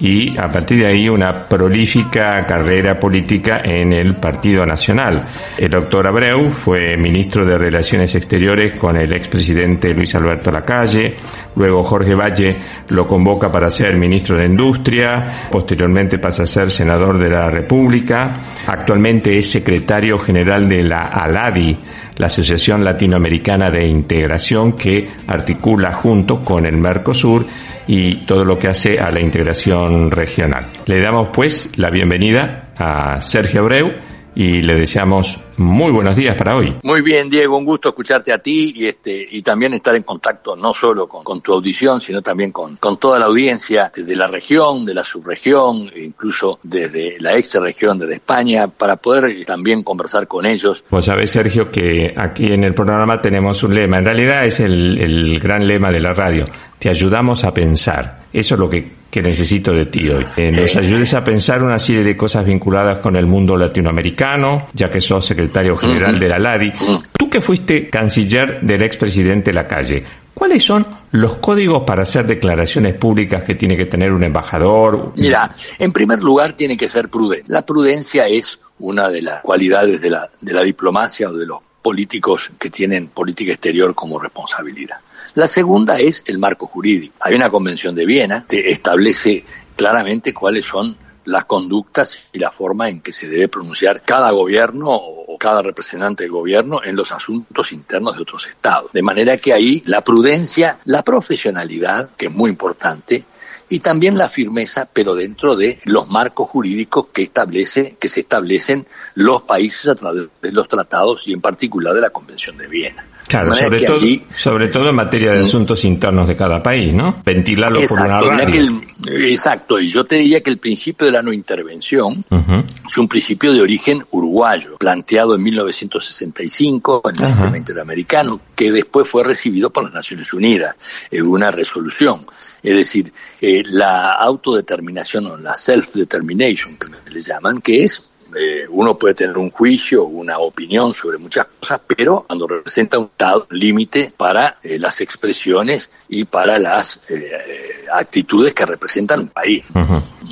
y 0.00 0.36
a 0.38 0.48
partir 0.48 0.78
de 0.78 0.86
ahí 0.86 1.08
una 1.08 1.48
prolífica 1.48 2.46
carrera 2.46 2.98
política 2.98 3.62
en 3.64 3.92
el 3.92 4.16
Partido 4.16 4.64
Nacional. 4.64 5.26
El 5.56 5.70
doctor 5.70 6.06
Abreu 6.06 6.50
fue 6.50 6.96
ministro 6.96 7.44
de 7.44 7.58
Relaciones 7.58 8.14
Exteriores 8.14 8.74
con 8.74 8.96
el 8.96 9.12
expresidente 9.12 9.92
Luis 9.94 10.14
Alberto 10.14 10.50
Lacalle, 10.50 11.16
luego 11.56 11.82
Jorge 11.82 12.14
Valle 12.14 12.56
lo 12.88 13.06
convoca 13.06 13.50
para 13.50 13.70
ser 13.70 13.96
ministro 13.96 14.36
de 14.36 14.46
Industria, 14.46 15.48
posteriormente 15.50 16.18
pasa 16.18 16.44
a 16.44 16.46
ser 16.46 16.70
senador 16.70 17.18
de 17.18 17.30
la 17.30 17.50
República, 17.50 18.36
actualmente 18.66 19.36
es 19.36 19.50
secretario 19.50 20.18
general 20.18 20.68
de 20.68 20.82
la 20.82 21.06
ALADI, 21.06 21.78
la 22.18 22.26
Asociación 22.26 22.84
Latinoamericana 22.84 23.70
de 23.70 23.86
Integración 23.86 24.74
que 24.74 25.08
articula 25.26 25.92
junto 25.92 26.42
con 26.42 26.66
el 26.66 26.76
Mercosur 26.76 27.46
y 27.86 28.16
todo 28.26 28.44
lo 28.44 28.58
que 28.58 28.68
hace 28.68 28.98
a 28.98 29.10
la 29.10 29.20
integración 29.20 30.10
regional. 30.10 30.66
Le 30.86 31.00
damos 31.00 31.30
pues 31.32 31.70
la 31.76 31.90
bienvenida 31.90 32.70
a 32.76 33.20
Sergio 33.20 33.62
Abreu 33.62 33.92
y 34.38 34.62
le 34.62 34.74
deseamos 34.74 35.36
muy 35.56 35.90
buenos 35.90 36.14
días 36.14 36.36
para 36.36 36.54
hoy. 36.54 36.72
Muy 36.84 37.02
bien, 37.02 37.28
Diego, 37.28 37.56
un 37.56 37.64
gusto 37.64 37.88
escucharte 37.88 38.32
a 38.32 38.38
ti 38.38 38.72
y 38.72 38.86
este 38.86 39.26
y 39.28 39.42
también 39.42 39.74
estar 39.74 39.96
en 39.96 40.04
contacto 40.04 40.54
no 40.54 40.72
solo 40.72 41.08
con, 41.08 41.40
tu 41.40 41.52
audición, 41.52 42.00
sino 42.00 42.22
también 42.22 42.52
con, 42.52 42.76
con, 42.76 42.98
toda 42.98 43.18
la 43.18 43.26
audiencia 43.26 43.90
de 43.92 44.14
la 44.14 44.28
región, 44.28 44.84
de 44.84 44.94
la 44.94 45.02
subregión, 45.02 45.90
incluso 45.96 46.60
desde 46.62 47.16
la 47.18 47.36
extra 47.36 47.60
región 47.60 47.98
de 47.98 48.14
España, 48.14 48.68
para 48.68 48.94
poder 48.94 49.44
también 49.44 49.82
conversar 49.82 50.28
con 50.28 50.46
ellos. 50.46 50.84
Vos 50.88 51.04
sabés, 51.04 51.32
Sergio, 51.32 51.72
que 51.72 52.14
aquí 52.16 52.46
en 52.46 52.62
el 52.62 52.74
programa 52.74 53.20
tenemos 53.20 53.64
un 53.64 53.74
lema, 53.74 53.98
en 53.98 54.04
realidad 54.04 54.44
es 54.44 54.60
el, 54.60 54.98
el 54.98 55.40
gran 55.40 55.66
lema 55.66 55.90
de 55.90 55.98
la 55.98 56.12
radio, 56.14 56.44
te 56.78 56.88
ayudamos 56.88 57.44
a 57.44 57.52
pensar. 57.52 58.22
Eso 58.32 58.54
es 58.54 58.60
lo 58.60 58.70
que, 58.70 58.90
que 59.10 59.22
necesito 59.22 59.72
de 59.72 59.86
ti 59.86 60.08
hoy. 60.08 60.24
Que 60.34 60.52
nos 60.52 60.76
ayudes 60.76 61.12
a 61.14 61.24
pensar 61.24 61.62
una 61.62 61.78
serie 61.78 62.04
de 62.04 62.16
cosas 62.16 62.44
vinculadas 62.44 62.98
con 62.98 63.16
el 63.16 63.26
mundo 63.26 63.56
latinoamericano, 63.56 64.68
ya 64.74 64.90
que 64.90 65.00
sos 65.00 65.26
secretario 65.26 65.76
general 65.76 66.18
de 66.18 66.28
la 66.28 66.38
LADI. 66.38 66.72
Tú 67.12 67.28
que 67.28 67.40
fuiste 67.40 67.88
canciller 67.88 68.60
del 68.60 68.82
expresidente 68.82 69.52
Lacalle, 69.52 70.04
¿cuáles 70.34 70.62
son 70.62 70.86
los 71.12 71.36
códigos 71.36 71.84
para 71.84 72.02
hacer 72.02 72.26
declaraciones 72.26 72.94
públicas 72.94 73.42
que 73.42 73.54
tiene 73.54 73.76
que 73.76 73.86
tener 73.86 74.12
un 74.12 74.22
embajador? 74.22 75.12
Mira, 75.16 75.50
en 75.78 75.92
primer 75.92 76.20
lugar 76.20 76.52
tiene 76.52 76.76
que 76.76 76.88
ser 76.88 77.08
prudente. 77.08 77.46
La 77.48 77.62
prudencia 77.62 78.28
es 78.28 78.60
una 78.78 79.08
de 79.08 79.22
las 79.22 79.42
cualidades 79.42 80.00
de 80.00 80.10
la, 80.10 80.28
de 80.40 80.52
la 80.52 80.62
diplomacia 80.62 81.28
o 81.28 81.32
de 81.32 81.46
los 81.46 81.58
políticos 81.82 82.50
que 82.58 82.70
tienen 82.70 83.08
política 83.08 83.52
exterior 83.52 83.94
como 83.94 84.18
responsabilidad. 84.18 84.98
La 85.38 85.46
segunda 85.46 86.00
es 86.00 86.24
el 86.26 86.36
marco 86.36 86.66
jurídico. 86.66 87.14
Hay 87.20 87.36
una 87.36 87.48
convención 87.48 87.94
de 87.94 88.04
Viena 88.04 88.44
que 88.48 88.72
establece 88.72 89.44
claramente 89.76 90.34
cuáles 90.34 90.66
son 90.66 90.96
las 91.26 91.44
conductas 91.44 92.24
y 92.32 92.40
la 92.40 92.50
forma 92.50 92.88
en 92.88 93.00
que 93.00 93.12
se 93.12 93.28
debe 93.28 93.46
pronunciar 93.46 94.02
cada 94.02 94.32
gobierno 94.32 94.88
o 94.90 95.38
cada 95.38 95.62
representante 95.62 96.24
del 96.24 96.32
gobierno 96.32 96.80
en 96.82 96.96
los 96.96 97.12
asuntos 97.12 97.70
internos 97.70 98.16
de 98.16 98.22
otros 98.22 98.48
estados. 98.48 98.90
De 98.92 99.02
manera 99.02 99.36
que 99.36 99.52
ahí 99.52 99.80
la 99.86 100.02
prudencia, 100.02 100.80
la 100.86 101.04
profesionalidad, 101.04 102.10
que 102.16 102.26
es 102.26 102.32
muy 102.32 102.50
importante, 102.50 103.24
y 103.68 103.78
también 103.78 104.18
la 104.18 104.28
firmeza, 104.28 104.88
pero 104.92 105.14
dentro 105.14 105.54
de 105.54 105.78
los 105.84 106.08
marcos 106.08 106.50
jurídicos 106.50 107.06
que 107.12 107.22
establece, 107.22 107.96
que 108.00 108.08
se 108.08 108.20
establecen 108.20 108.88
los 109.14 109.42
países 109.42 109.86
a 109.86 109.94
través 109.94 110.30
de 110.42 110.50
los 110.50 110.66
tratados 110.66 111.28
y 111.28 111.32
en 111.32 111.40
particular 111.40 111.94
de 111.94 112.00
la 112.00 112.10
Convención 112.10 112.56
de 112.56 112.66
Viena. 112.66 113.06
Claro, 113.28 113.54
sobre 113.54 113.80
todo, 113.80 114.00
sobre 114.34 114.68
todo 114.68 114.88
en 114.88 114.94
materia 114.94 115.32
de 115.32 115.44
asuntos 115.44 115.84
internos 115.84 116.26
de 116.26 116.34
cada 116.34 116.62
país, 116.62 116.94
¿no? 116.94 117.22
Ventilarlo 117.24 117.80
por 117.86 118.00
una 118.00 118.20
radio. 118.20 118.82
exacto, 119.06 119.78
y 119.78 119.90
yo 119.90 120.04
te 120.04 120.16
diría 120.16 120.42
que 120.42 120.50
el 120.50 120.56
principio 120.56 121.06
de 121.06 121.12
la 121.12 121.22
no 121.22 121.32
intervención 121.32 122.24
es 122.30 122.98
un 122.98 123.06
principio 123.06 123.52
de 123.52 123.60
origen 123.60 124.02
uruguayo, 124.12 124.78
planteado 124.78 125.34
en 125.34 125.42
1965 125.42 127.02
en 127.04 127.16
el 127.16 127.26
sistema 127.26 127.58
interamericano, 127.58 128.40
que 128.56 128.72
después 128.72 129.06
fue 129.06 129.24
recibido 129.24 129.70
por 129.70 129.84
las 129.84 129.92
Naciones 129.92 130.32
Unidas 130.32 130.74
en 131.10 131.26
una 131.26 131.50
resolución. 131.50 132.26
Es 132.62 132.74
decir, 132.74 133.12
eh, 133.40 133.62
la 133.66 134.12
autodeterminación 134.12 135.26
o 135.26 135.36
la 135.36 135.54
self-determination, 135.54 136.76
que 136.78 137.12
le 137.12 137.20
llaman, 137.20 137.60
que 137.60 137.84
es 137.84 138.02
eh, 138.36 138.66
uno 138.68 138.98
puede 138.98 139.14
tener 139.14 139.38
un 139.38 139.50
juicio, 139.50 140.04
una 140.04 140.38
opinión 140.38 140.92
sobre 140.92 141.18
muchas 141.18 141.46
cosas, 141.58 141.80
pero 141.86 142.24
cuando 142.26 142.46
representa 142.46 142.98
un 142.98 143.10
límite 143.50 144.12
para 144.16 144.56
eh, 144.62 144.78
las 144.78 145.00
expresiones 145.00 145.90
y 146.08 146.24
para 146.24 146.58
las 146.58 147.00
eh, 147.08 147.86
actitudes 147.92 148.52
que 148.52 148.66
representan 148.66 149.20
un 149.20 149.28
país. 149.28 149.64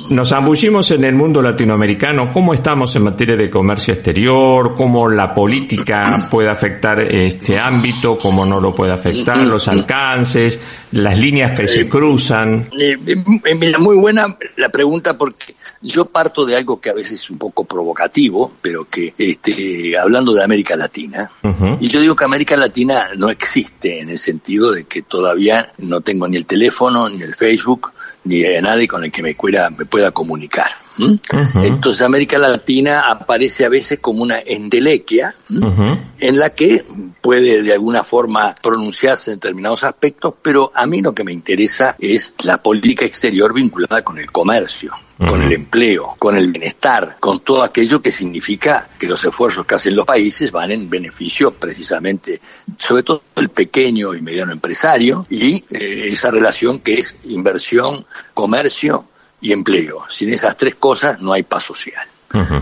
Nos 0.09 0.31
ambullimos 0.31 0.91
en 0.91 1.03
el 1.03 1.15
mundo 1.15 1.41
latinoamericano. 1.41 2.31
¿Cómo 2.31 2.53
estamos 2.53 2.95
en 2.95 3.03
materia 3.03 3.35
de 3.35 3.49
comercio 3.49 3.93
exterior? 3.93 4.75
¿Cómo 4.75 5.09
la 5.09 5.33
política 5.33 6.03
puede 6.31 6.49
afectar 6.49 7.01
este 7.01 7.59
ámbito? 7.59 8.17
¿Cómo 8.17 8.45
no 8.45 8.61
lo 8.61 8.75
puede 8.75 8.93
afectar? 8.93 9.37
¿Los 9.37 9.67
alcances? 9.67 10.59
¿Las 10.91 11.17
líneas 11.19 11.57
que 11.57 11.67
se 11.67 11.89
cruzan? 11.89 12.69
muy 13.79 13.95
buena 13.97 14.37
la 14.55 14.69
pregunta 14.69 15.17
porque 15.17 15.55
yo 15.81 16.05
parto 16.05 16.45
de 16.45 16.55
algo 16.55 16.79
que 16.79 16.89
a 16.89 16.93
veces 16.93 17.13
es 17.13 17.29
un 17.29 17.37
poco 17.37 17.65
provocativo, 17.87 18.51
pero 18.61 18.85
que 18.89 19.13
este, 19.17 19.97
hablando 19.97 20.33
de 20.33 20.43
América 20.43 20.75
Latina, 20.75 21.31
y 21.79 21.87
yo 21.87 22.01
digo 22.01 22.15
que 22.15 22.25
América 22.25 22.57
Latina 22.57 23.09
no 23.15 23.29
existe 23.29 24.01
en 24.01 24.09
el 24.09 24.19
sentido 24.19 24.71
de 24.71 24.83
que 24.83 25.01
todavía 25.01 25.71
no 25.77 26.01
tengo 26.01 26.27
ni 26.27 26.35
el 26.35 26.45
teléfono, 26.45 27.07
ni 27.09 27.21
el 27.21 27.33
Facebook, 27.33 27.93
ni 28.25 28.41
nadie 28.61 28.87
con 28.87 29.05
el 29.05 29.11
que 29.11 29.23
me, 29.23 29.37
me 29.77 29.85
pueda 29.85 30.11
comunicar. 30.11 30.67
Entonces 30.97 32.01
América 32.01 32.37
Latina 32.37 33.01
aparece 33.01 33.65
a 33.65 33.69
veces 33.69 33.99
como 33.99 34.23
una 34.23 34.39
endelequia 34.39 35.35
en 35.49 36.39
la 36.39 36.49
que 36.51 36.85
puede 37.21 37.61
de 37.63 37.73
alguna 37.73 38.03
forma 38.03 38.55
pronunciarse 38.61 39.31
en 39.31 39.39
determinados 39.39 39.83
aspectos, 39.83 40.33
pero 40.41 40.71
a 40.73 40.85
mí 40.87 41.01
lo 41.01 41.13
que 41.13 41.23
me 41.23 41.33
interesa 41.33 41.95
es 41.99 42.33
la 42.43 42.61
política 42.61 43.05
exterior 43.05 43.53
vinculada 43.53 44.03
con 44.03 44.17
el 44.17 44.31
comercio 44.31 44.93
con 45.17 45.41
el 45.41 45.51
empleo, 45.51 46.15
con 46.19 46.37
el 46.37 46.51
bienestar, 46.51 47.17
con 47.19 47.39
todo 47.39 47.63
aquello 47.63 48.01
que 48.01 48.11
significa 48.11 48.87
que 48.99 49.07
los 49.07 49.23
esfuerzos 49.25 49.65
que 49.65 49.75
hacen 49.75 49.95
los 49.95 50.05
países 50.05 50.51
van 50.51 50.71
en 50.71 50.89
beneficio 50.89 51.51
precisamente, 51.51 52.39
sobre 52.77 53.03
todo 53.03 53.23
el 53.35 53.49
pequeño 53.49 54.13
y 54.13 54.21
mediano 54.21 54.51
empresario 54.51 55.25
y 55.29 55.63
eh, 55.71 56.09
esa 56.09 56.29
relación 56.29 56.79
que 56.79 56.95
es 56.95 57.15
inversión, 57.23 58.05
comercio 58.35 59.05
y 59.41 59.51
empleo. 59.51 60.03
Sin 60.09 60.29
esas 60.29 60.57
tres 60.57 60.75
cosas 60.75 61.19
no 61.21 61.33
hay 61.33 61.43
paz 61.43 61.63
social. 61.63 62.07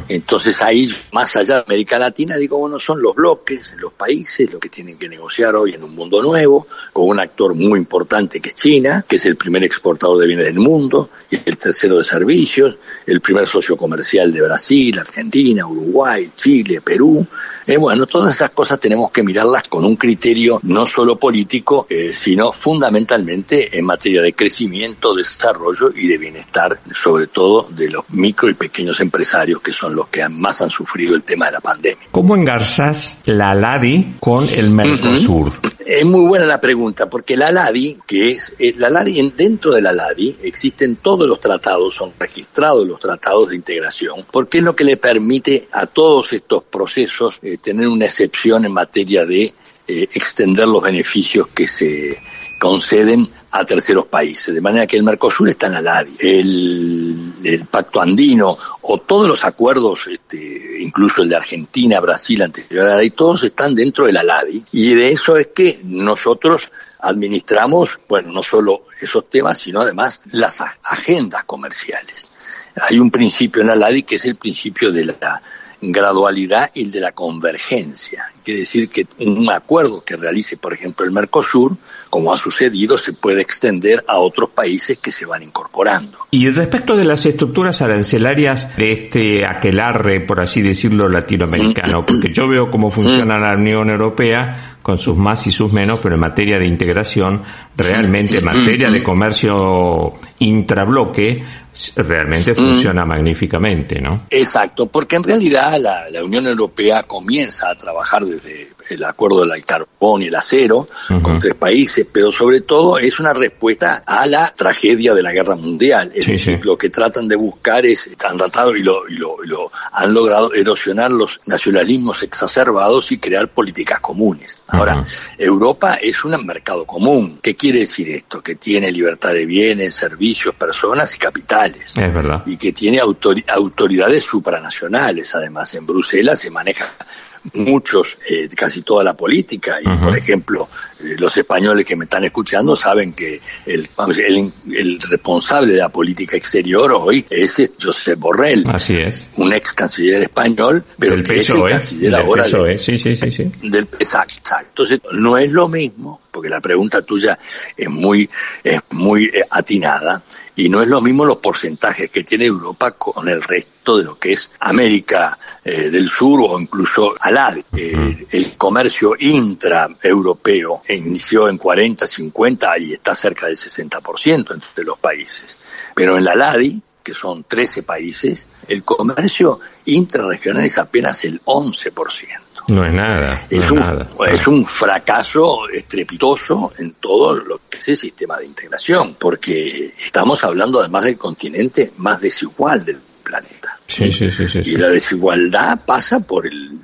Entonces 0.07 0.61
ahí, 0.61 0.87
más 1.11 1.35
allá 1.35 1.55
de 1.55 1.61
América 1.61 1.97
Latina, 1.97 2.37
digo, 2.37 2.57
bueno, 2.57 2.79
son 2.79 3.01
los 3.01 3.15
bloques, 3.15 3.73
los 3.77 3.93
países, 3.93 4.51
los 4.51 4.61
que 4.61 4.69
tienen 4.69 4.97
que 4.97 5.09
negociar 5.09 5.55
hoy 5.55 5.73
en 5.73 5.83
un 5.83 5.95
mundo 5.95 6.21
nuevo, 6.21 6.67
con 6.93 7.07
un 7.07 7.19
actor 7.19 7.55
muy 7.55 7.79
importante 7.79 8.39
que 8.39 8.49
es 8.49 8.55
China, 8.55 9.03
que 9.07 9.15
es 9.15 9.25
el 9.25 9.35
primer 9.35 9.63
exportador 9.63 10.19
de 10.19 10.27
bienes 10.27 10.45
del 10.45 10.59
mundo, 10.59 11.09
y 11.31 11.37
el 11.43 11.57
tercero 11.57 11.97
de 11.97 12.03
servicios, 12.03 12.75
el 13.07 13.21
primer 13.21 13.47
socio 13.47 13.75
comercial 13.75 14.31
de 14.31 14.41
Brasil, 14.41 14.99
Argentina, 14.99 15.65
Uruguay, 15.65 16.31
Chile, 16.35 16.81
Perú. 16.81 17.25
Eh, 17.67 17.77
bueno, 17.77 18.05
todas 18.05 18.35
esas 18.35 18.51
cosas 18.51 18.79
tenemos 18.79 19.09
que 19.11 19.23
mirarlas 19.23 19.67
con 19.67 19.83
un 19.83 19.95
criterio 19.95 20.59
no 20.63 20.85
solo 20.85 21.17
político, 21.17 21.87
eh, 21.89 22.11
sino 22.13 22.51
fundamentalmente 22.51 23.75
en 23.77 23.85
materia 23.85 24.21
de 24.21 24.33
crecimiento, 24.33 25.15
desarrollo 25.15 25.91
y 25.95 26.07
de 26.07 26.19
bienestar, 26.19 26.79
sobre 26.93 27.25
todo 27.25 27.67
de 27.71 27.89
los 27.89 28.05
micro 28.09 28.49
y 28.49 28.53
pequeños 28.53 28.99
empresarios 28.99 29.54
que 29.61 29.73
son 29.73 29.95
los 29.95 30.07
que 30.07 30.27
más 30.29 30.61
han 30.61 30.69
sufrido 30.69 31.15
el 31.15 31.23
tema 31.23 31.47
de 31.47 31.53
la 31.53 31.61
pandemia. 31.61 32.07
¿Cómo 32.11 32.35
engarzas 32.35 33.17
la 33.25 33.53
LADI 33.53 34.15
con 34.19 34.47
el 34.49 34.69
Mercosur? 34.71 35.51
Es 35.85 36.03
muy 36.03 36.27
buena 36.27 36.45
la 36.45 36.59
pregunta, 36.59 37.09
porque 37.09 37.37
la 37.37 37.51
LADI, 37.51 37.99
que 38.07 38.31
es, 38.31 38.55
eh, 38.57 38.73
la 38.77 38.89
LADI, 38.89 39.33
dentro 39.37 39.71
de 39.71 39.81
la 39.81 39.91
LADI 39.91 40.37
existen 40.41 40.95
todos 40.95 41.27
los 41.27 41.39
tratados, 41.39 41.93
son 41.93 42.11
registrados 42.17 42.87
los 42.87 42.99
tratados 42.99 43.49
de 43.49 43.55
integración, 43.55 44.25
porque 44.31 44.57
es 44.57 44.63
lo 44.63 44.75
que 44.75 44.83
le 44.83 44.97
permite 44.97 45.67
a 45.71 45.85
todos 45.85 46.33
estos 46.33 46.63
procesos 46.63 47.39
eh, 47.43 47.57
tener 47.57 47.87
una 47.87 48.05
excepción 48.05 48.65
en 48.65 48.73
materia 48.73 49.25
de 49.27 49.43
eh, 49.43 49.53
extender 49.87 50.67
los 50.67 50.81
beneficios 50.81 51.47
que 51.49 51.67
se 51.67 52.17
conceden 52.65 53.29
a 53.51 53.63
terceros 53.63 54.07
países. 54.07 54.55
De 54.55 54.59
manera 54.59 54.87
que 54.87 54.97
el 54.97 55.03
Mercosur 55.03 55.47
está 55.47 55.67
en 55.67 55.73
la 55.73 55.81
LADI, 55.81 56.15
el, 56.19 57.67
Pacto 57.69 58.01
Andino 58.01 58.57
o 58.81 58.97
todos 58.97 59.27
los 59.27 59.45
acuerdos, 59.45 60.07
este, 60.07 60.77
incluso 60.79 61.21
el 61.21 61.29
de 61.29 61.35
Argentina, 61.35 61.99
Brasil, 61.99 62.41
anterior 62.41 62.81
a 62.81 62.87
la 62.87 62.95
LADI, 62.95 63.11
todos 63.11 63.43
están 63.43 63.75
dentro 63.75 64.07
de 64.07 64.13
la 64.13 64.23
LADI. 64.23 64.65
Y 64.71 64.95
de 64.95 65.11
eso 65.11 65.37
es 65.37 65.49
que 65.53 65.79
nosotros 65.83 66.71
administramos, 67.01 67.99
bueno, 68.09 68.31
no 68.31 68.41
solo 68.41 68.85
esos 68.99 69.29
temas, 69.29 69.59
sino 69.59 69.81
además 69.81 70.21
las 70.33 70.63
agendas 70.85 71.43
comerciales. 71.43 72.29
Hay 72.89 72.97
un 72.97 73.11
principio 73.11 73.61
en 73.61 73.67
la 73.67 73.75
LADI 73.75 74.01
que 74.01 74.15
es 74.15 74.25
el 74.25 74.37
principio 74.37 74.91
de 74.91 75.05
la 75.05 75.39
gradualidad 75.91 76.71
y 76.73 76.83
el 76.83 76.91
de 76.91 77.01
la 77.01 77.11
convergencia. 77.11 78.25
Quiere 78.43 78.61
decir 78.61 78.89
que 78.89 79.07
un 79.19 79.49
acuerdo 79.49 80.03
que 80.03 80.15
realice, 80.15 80.57
por 80.57 80.73
ejemplo, 80.73 81.05
el 81.05 81.11
Mercosur, 81.11 81.77
como 82.09 82.33
ha 82.33 82.37
sucedido, 82.37 82.97
se 82.97 83.13
puede 83.13 83.41
extender 83.41 84.03
a 84.07 84.17
otros 84.17 84.49
países 84.49 84.99
que 84.99 85.11
se 85.11 85.25
van 85.25 85.43
incorporando. 85.43 86.17
Y 86.31 86.49
respecto 86.49 86.95
de 86.95 87.05
las 87.05 87.25
estructuras 87.25 87.81
arancelarias 87.81 88.75
de 88.77 88.91
este 88.91 89.45
aquelarre, 89.45 90.21
por 90.21 90.39
así 90.39 90.61
decirlo, 90.61 91.09
latinoamericano, 91.09 92.05
porque 92.07 92.31
yo 92.31 92.47
veo 92.47 92.69
cómo 92.69 92.91
funciona 92.91 93.37
la 93.37 93.53
Unión 93.53 93.89
Europea 93.89 94.75
con 94.85 94.99
sus 94.99 95.17
más 95.17 95.47
y 95.47 95.51
sus 95.51 95.73
menos, 95.73 95.99
pero 95.99 96.13
en 96.13 96.21
materia 96.21 96.59
de 96.59 96.67
integración, 96.67 97.41
realmente 97.75 98.37
en 98.37 98.45
materia 98.45 98.91
de 98.91 99.01
comercio 99.01 100.13
intrabloque, 100.37 101.43
realmente 101.95 102.55
funciona 102.55 103.05
magníficamente, 103.05 103.99
¿no? 104.01 104.25
Exacto, 104.29 104.87
porque 104.87 105.17
en 105.17 105.23
realidad 105.23 105.79
la, 105.79 106.09
la, 106.09 106.23
Unión 106.23 106.47
Europea 106.47 107.03
comienza 107.03 107.69
a 107.69 107.75
trabajar 107.75 108.25
desde 108.25 108.69
el 108.89 109.03
acuerdo 109.03 109.45
del 109.45 109.65
carbón 109.65 110.21
y 110.21 110.27
el 110.27 110.35
acero 110.35 110.87
con 111.21 111.39
tres 111.39 111.55
países, 111.55 112.05
pero 112.11 112.31
sobre 112.31 112.61
todo 112.61 112.97
es 112.97 113.19
una 113.19 113.33
respuesta 113.33 114.03
a 114.05 114.25
la 114.25 114.53
tragedia 114.53 115.13
de 115.13 115.23
la 115.23 115.31
guerra 115.31 115.55
mundial. 115.55 116.11
Es 116.13 116.27
decir, 116.27 116.65
lo 116.65 116.77
que 116.77 116.89
tratan 116.89 117.27
de 117.27 117.35
buscar 117.35 117.85
es, 117.85 118.09
han 118.27 118.37
tratado 118.37 118.75
y 118.75 118.83
lo, 118.83 119.07
y 119.07 119.15
lo, 119.15 119.37
lo, 119.43 119.71
han 119.91 120.13
logrado 120.13 120.53
erosionar 120.53 121.11
los 121.11 121.41
nacionalismos 121.45 122.23
exacerbados 122.23 123.11
y 123.11 123.17
crear 123.17 123.49
políticas 123.49 123.99
comunes. 123.99 124.61
Ahora, 124.67 125.03
Europa 125.37 125.95
es 126.01 126.23
un 126.23 126.45
mercado 126.45 126.85
común. 126.85 127.39
¿Qué 127.41 127.55
quiere 127.55 127.79
decir 127.79 128.09
esto? 128.09 128.41
Que 128.41 128.55
tiene 128.55 128.91
libertad 128.91 129.33
de 129.33 129.45
bienes, 129.45 129.95
servicios, 129.95 130.55
personas 130.55 131.15
y 131.15 131.19
capitales. 131.19 131.93
Es 131.95 132.13
verdad. 132.13 132.43
Y 132.45 132.57
que 132.57 132.71
tiene 132.71 132.99
autoridades 132.99 134.25
supranacionales. 134.25 135.33
Además, 135.35 135.73
en 135.75 135.85
Bruselas 135.85 136.39
se 136.39 136.49
maneja 136.49 136.85
muchos, 137.53 138.17
eh, 138.29 138.47
casi 138.55 138.81
toda 138.81 139.03
la 139.03 139.13
política. 139.15 139.77
Y, 139.81 139.97
por 139.97 140.17
ejemplo, 140.17 140.67
eh, 140.99 141.15
los 141.17 141.35
españoles 141.37 141.85
que 141.85 141.95
me 141.95 142.05
están 142.05 142.23
escuchando 142.23 142.75
saben 142.75 143.13
que 143.13 143.39
el, 143.65 143.87
el, 144.17 144.53
el, 144.71 145.01
responsable 145.01 145.73
de 145.73 145.79
la 145.79 145.89
política 145.89 146.35
exterior 146.37 146.91
hoy 146.93 147.25
es 147.29 147.71
Josep 147.81 148.19
Borrell. 148.19 148.65
Así 148.69 148.95
es. 148.95 149.29
Un 149.37 149.53
ex 149.53 149.73
canciller 149.73 150.23
español, 150.23 150.83
pero 150.97 151.15
el 151.15 151.23
que 151.23 151.39
es 151.39 151.49
el 151.49 151.63
canciller 151.65 152.15
ahora. 152.15 152.45
sí, 152.77 152.97
sí, 152.97 153.15
sí, 153.15 153.31
sí. 153.31 153.51
Del, 153.61 153.87
exacto, 153.99 154.33
exacto. 154.37 154.67
Entonces, 154.69 155.01
no 155.13 155.37
es 155.37 155.51
lo 155.51 155.67
mismo 155.67 156.21
porque 156.35 156.49
la 156.49 156.59
pregunta 156.59 157.01
tuya 157.01 157.39
es 157.77 157.89
muy, 157.89 158.29
es 158.61 158.81
muy 158.89 159.27
eh, 159.27 159.47
atinada 159.49 160.21
y 160.57 160.67
no 160.67 160.81
es 160.81 160.89
lo 160.89 161.01
mismo 161.01 161.23
los 161.23 161.37
porcentajes 161.37 162.09
que 162.09 162.25
tiene 162.25 162.43
Europa 162.43 162.91
con 162.91 163.29
el 163.29 163.41
resto 163.41 163.97
de 163.97 164.03
lo 164.03 164.19
que 164.19 164.33
es 164.33 164.51
América 164.59 165.39
eh, 165.63 165.89
del 165.89 166.09
Sur 166.09 166.41
o 166.45 166.59
incluso 166.59 167.15
al 167.21 167.63
eh, 167.77 168.27
el 168.29 168.57
comercio 168.57 169.15
intraeuropeo 169.17 170.81
inició 170.89 171.47
en 171.47 171.57
40, 171.57 172.05
50 172.05 172.79
y 172.79 172.93
está 172.93 173.15
cerca 173.15 173.47
del 173.47 173.55
60% 173.55 174.55
entre 174.55 174.83
los 174.83 174.99
países. 174.99 175.55
Pero 175.95 176.17
en 176.17 176.25
la 176.25 176.35
LADI, 176.35 176.81
que 177.01 177.13
son 177.13 177.45
13 177.45 177.83
países, 177.83 178.47
el 178.67 178.83
comercio 178.83 179.61
intrarregional 179.85 180.65
es 180.65 180.77
apenas 180.79 181.23
el 181.23 181.41
11%. 181.45 182.54
No 182.67 182.85
es 182.85 182.93
nada. 182.93 183.45
es, 183.49 183.69
un, 183.69 184.07
es 184.27 184.47
un 184.47 184.65
fracaso 184.65 185.69
estrepitoso 185.69 186.71
en 186.79 186.93
todo 186.93 187.35
lo 187.35 187.61
que 187.69 187.77
es 187.77 187.89
el 187.89 187.97
sistema 187.97 188.37
de 188.37 188.45
integración, 188.45 189.15
porque 189.19 189.93
estamos 189.97 190.43
hablando 190.43 190.79
además 190.79 191.03
del 191.03 191.17
continente 191.17 191.91
más 191.97 192.21
desigual 192.21 192.83
del 192.83 192.99
planeta. 193.23 193.79
Sí, 193.87 194.11
sí, 194.11 194.29
sí, 194.31 194.61
y 194.65 194.77
la 194.77 194.89
desigualdad 194.89 195.79
pasa 195.85 196.19
por 196.19 196.47
el 196.47 196.79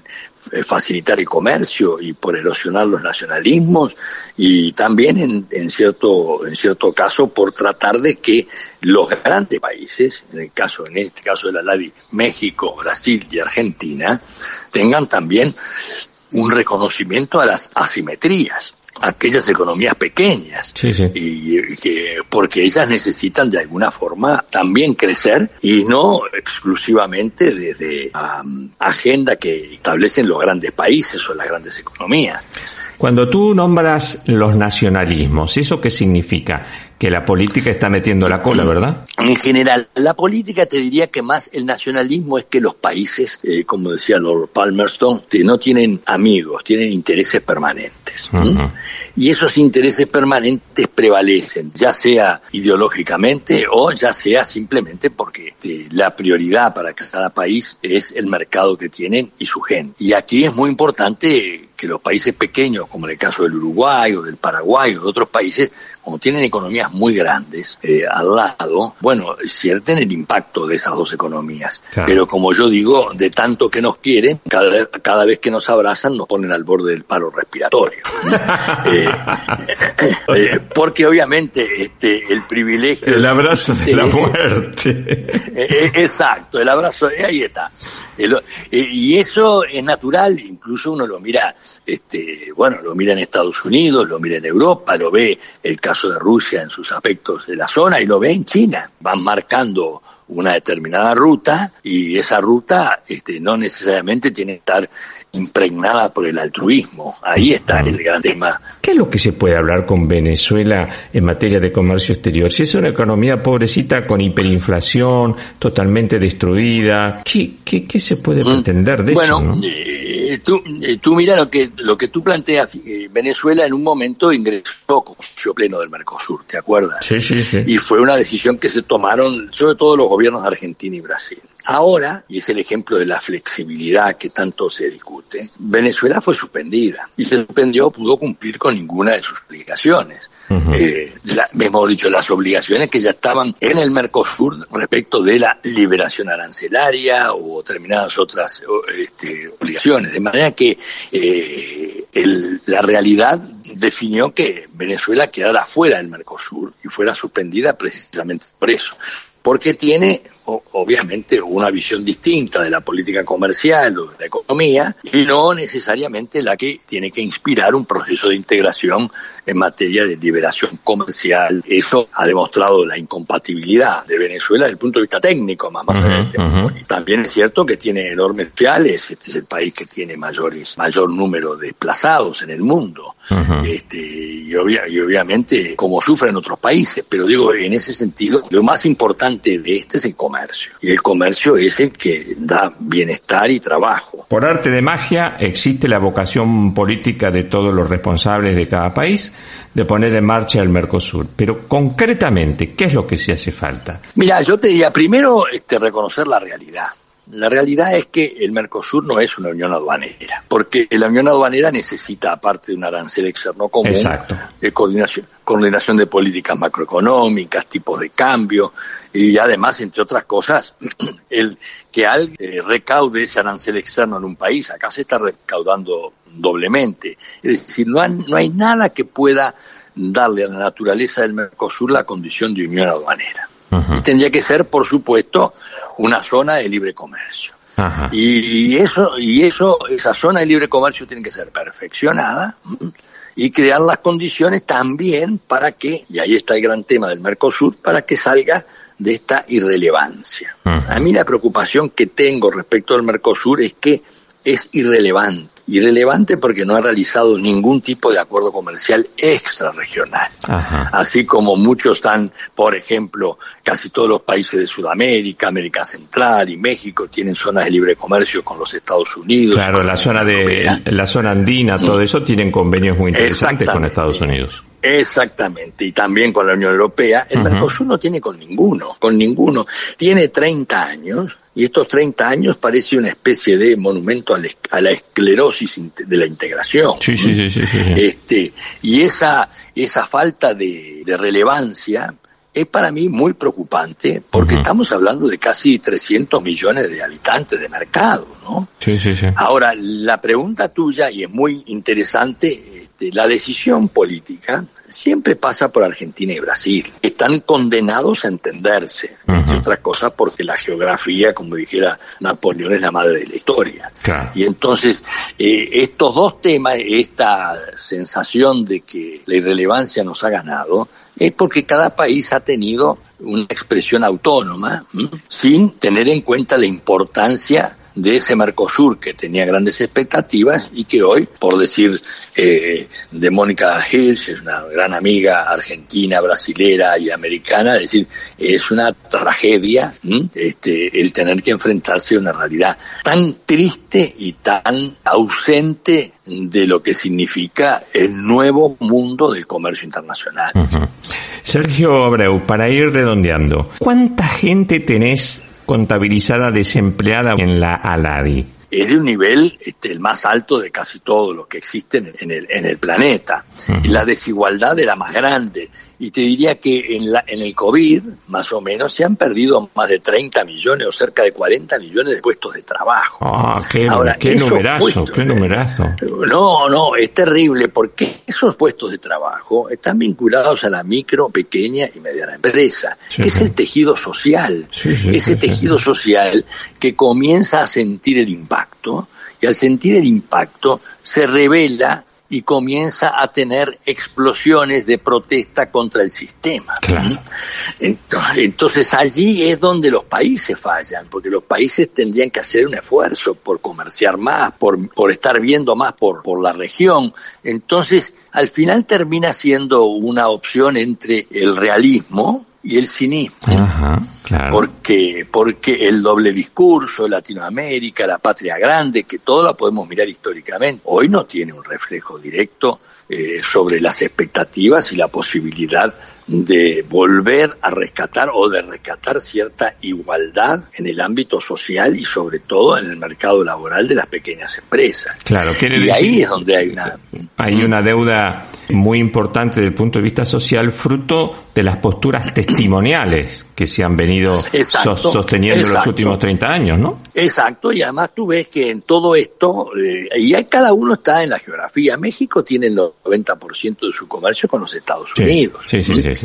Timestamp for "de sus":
139.12-139.44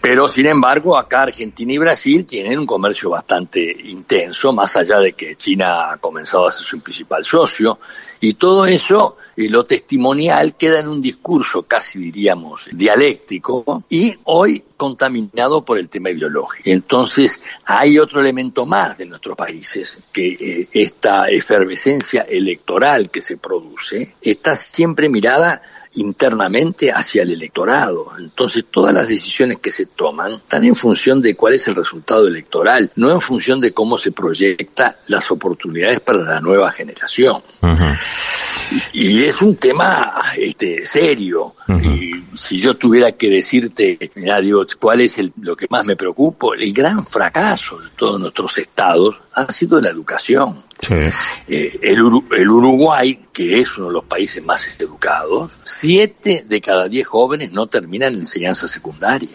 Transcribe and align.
Pero 0.00 0.28
sin 0.28 0.46
embargo, 0.46 0.96
acá 0.96 1.22
Argentina 1.22 1.72
y 1.72 1.78
Brasil 1.78 2.24
tienen 2.26 2.58
un 2.58 2.66
comercio 2.66 3.10
bastante 3.10 3.76
intenso, 3.84 4.52
más 4.52 4.76
allá 4.76 4.98
de 4.98 5.12
que 5.12 5.36
China 5.36 5.92
ha 5.92 5.96
comenzado 5.98 6.46
a 6.46 6.52
ser 6.52 6.64
su 6.64 6.80
principal 6.80 7.24
socio. 7.24 7.78
Y 8.20 8.34
todo 8.34 8.66
eso, 8.66 9.16
y 9.36 9.48
lo 9.48 9.64
testimonial, 9.64 10.56
queda 10.56 10.80
en 10.80 10.88
un 10.88 11.00
discurso 11.00 11.62
casi 11.64 11.98
diríamos 11.98 12.68
dialéctico 12.72 13.84
y 13.88 14.14
hoy 14.24 14.62
contaminado 14.76 15.64
por 15.64 15.78
el 15.78 15.88
tema 15.88 16.10
ideológico. 16.10 16.68
Entonces, 16.68 17.40
hay 17.64 17.98
otro 17.98 18.20
elemento 18.20 18.66
más 18.66 18.98
de 18.98 19.06
nuestros 19.06 19.36
países, 19.36 20.00
que 20.12 20.28
eh, 20.28 20.68
esta 20.72 21.28
efervescencia 21.28 22.22
electoral 22.22 23.10
que 23.10 23.22
se 23.22 23.36
produce 23.36 24.16
está 24.20 24.56
siempre 24.56 25.08
mirada 25.08 25.62
internamente 25.94 26.90
hacia 26.90 27.22
el 27.22 27.32
electorado. 27.32 28.12
Entonces 28.18 28.64
todas 28.70 28.94
las 28.94 29.08
decisiones 29.08 29.58
que 29.58 29.70
se 29.70 29.86
toman 29.86 30.32
están 30.32 30.64
en 30.64 30.74
función 30.74 31.20
de 31.20 31.34
cuál 31.34 31.54
es 31.54 31.68
el 31.68 31.74
resultado 31.74 32.26
electoral, 32.26 32.90
no 32.96 33.10
en 33.10 33.20
función 33.20 33.60
de 33.60 33.72
cómo 33.72 33.98
se 33.98 34.12
proyecta 34.12 34.96
las 35.08 35.30
oportunidades 35.30 36.00
para 36.00 36.20
la 36.20 36.40
nueva 36.40 36.70
generación. 36.70 37.42
y, 38.92 39.21
es 39.26 39.42
un 39.42 39.56
tema 39.56 40.22
este, 40.36 40.84
serio. 40.84 41.54
Y 41.68 42.24
si 42.36 42.58
yo 42.58 42.76
tuviera 42.76 43.12
que 43.12 43.28
decirte, 43.30 43.98
mira, 44.14 44.40
digo, 44.40 44.64
cuál 44.78 45.00
es 45.00 45.18
el, 45.18 45.32
lo 45.40 45.56
que 45.56 45.66
más 45.70 45.84
me 45.84 45.96
preocupa, 45.96 46.48
el 46.58 46.72
gran 46.72 47.06
fracaso 47.06 47.78
de 47.78 47.88
todos 47.96 48.20
nuestros 48.20 48.58
estados 48.58 49.16
ha 49.34 49.50
sido 49.52 49.80
la 49.80 49.90
educación. 49.90 50.62
Eh, 51.46 51.78
el, 51.82 51.98
el, 52.36 52.50
Uruguay, 52.50 53.18
que 53.32 53.60
es 53.60 53.76
uno 53.78 53.88
de 53.88 53.92
los 53.92 54.04
países 54.04 54.44
más 54.44 54.80
educados, 54.80 55.58
siete 55.62 56.44
de 56.46 56.60
cada 56.60 56.88
diez 56.88 57.06
jóvenes 57.06 57.52
no 57.52 57.66
terminan 57.68 58.14
enseñanza 58.14 58.66
secundaria. 58.66 59.28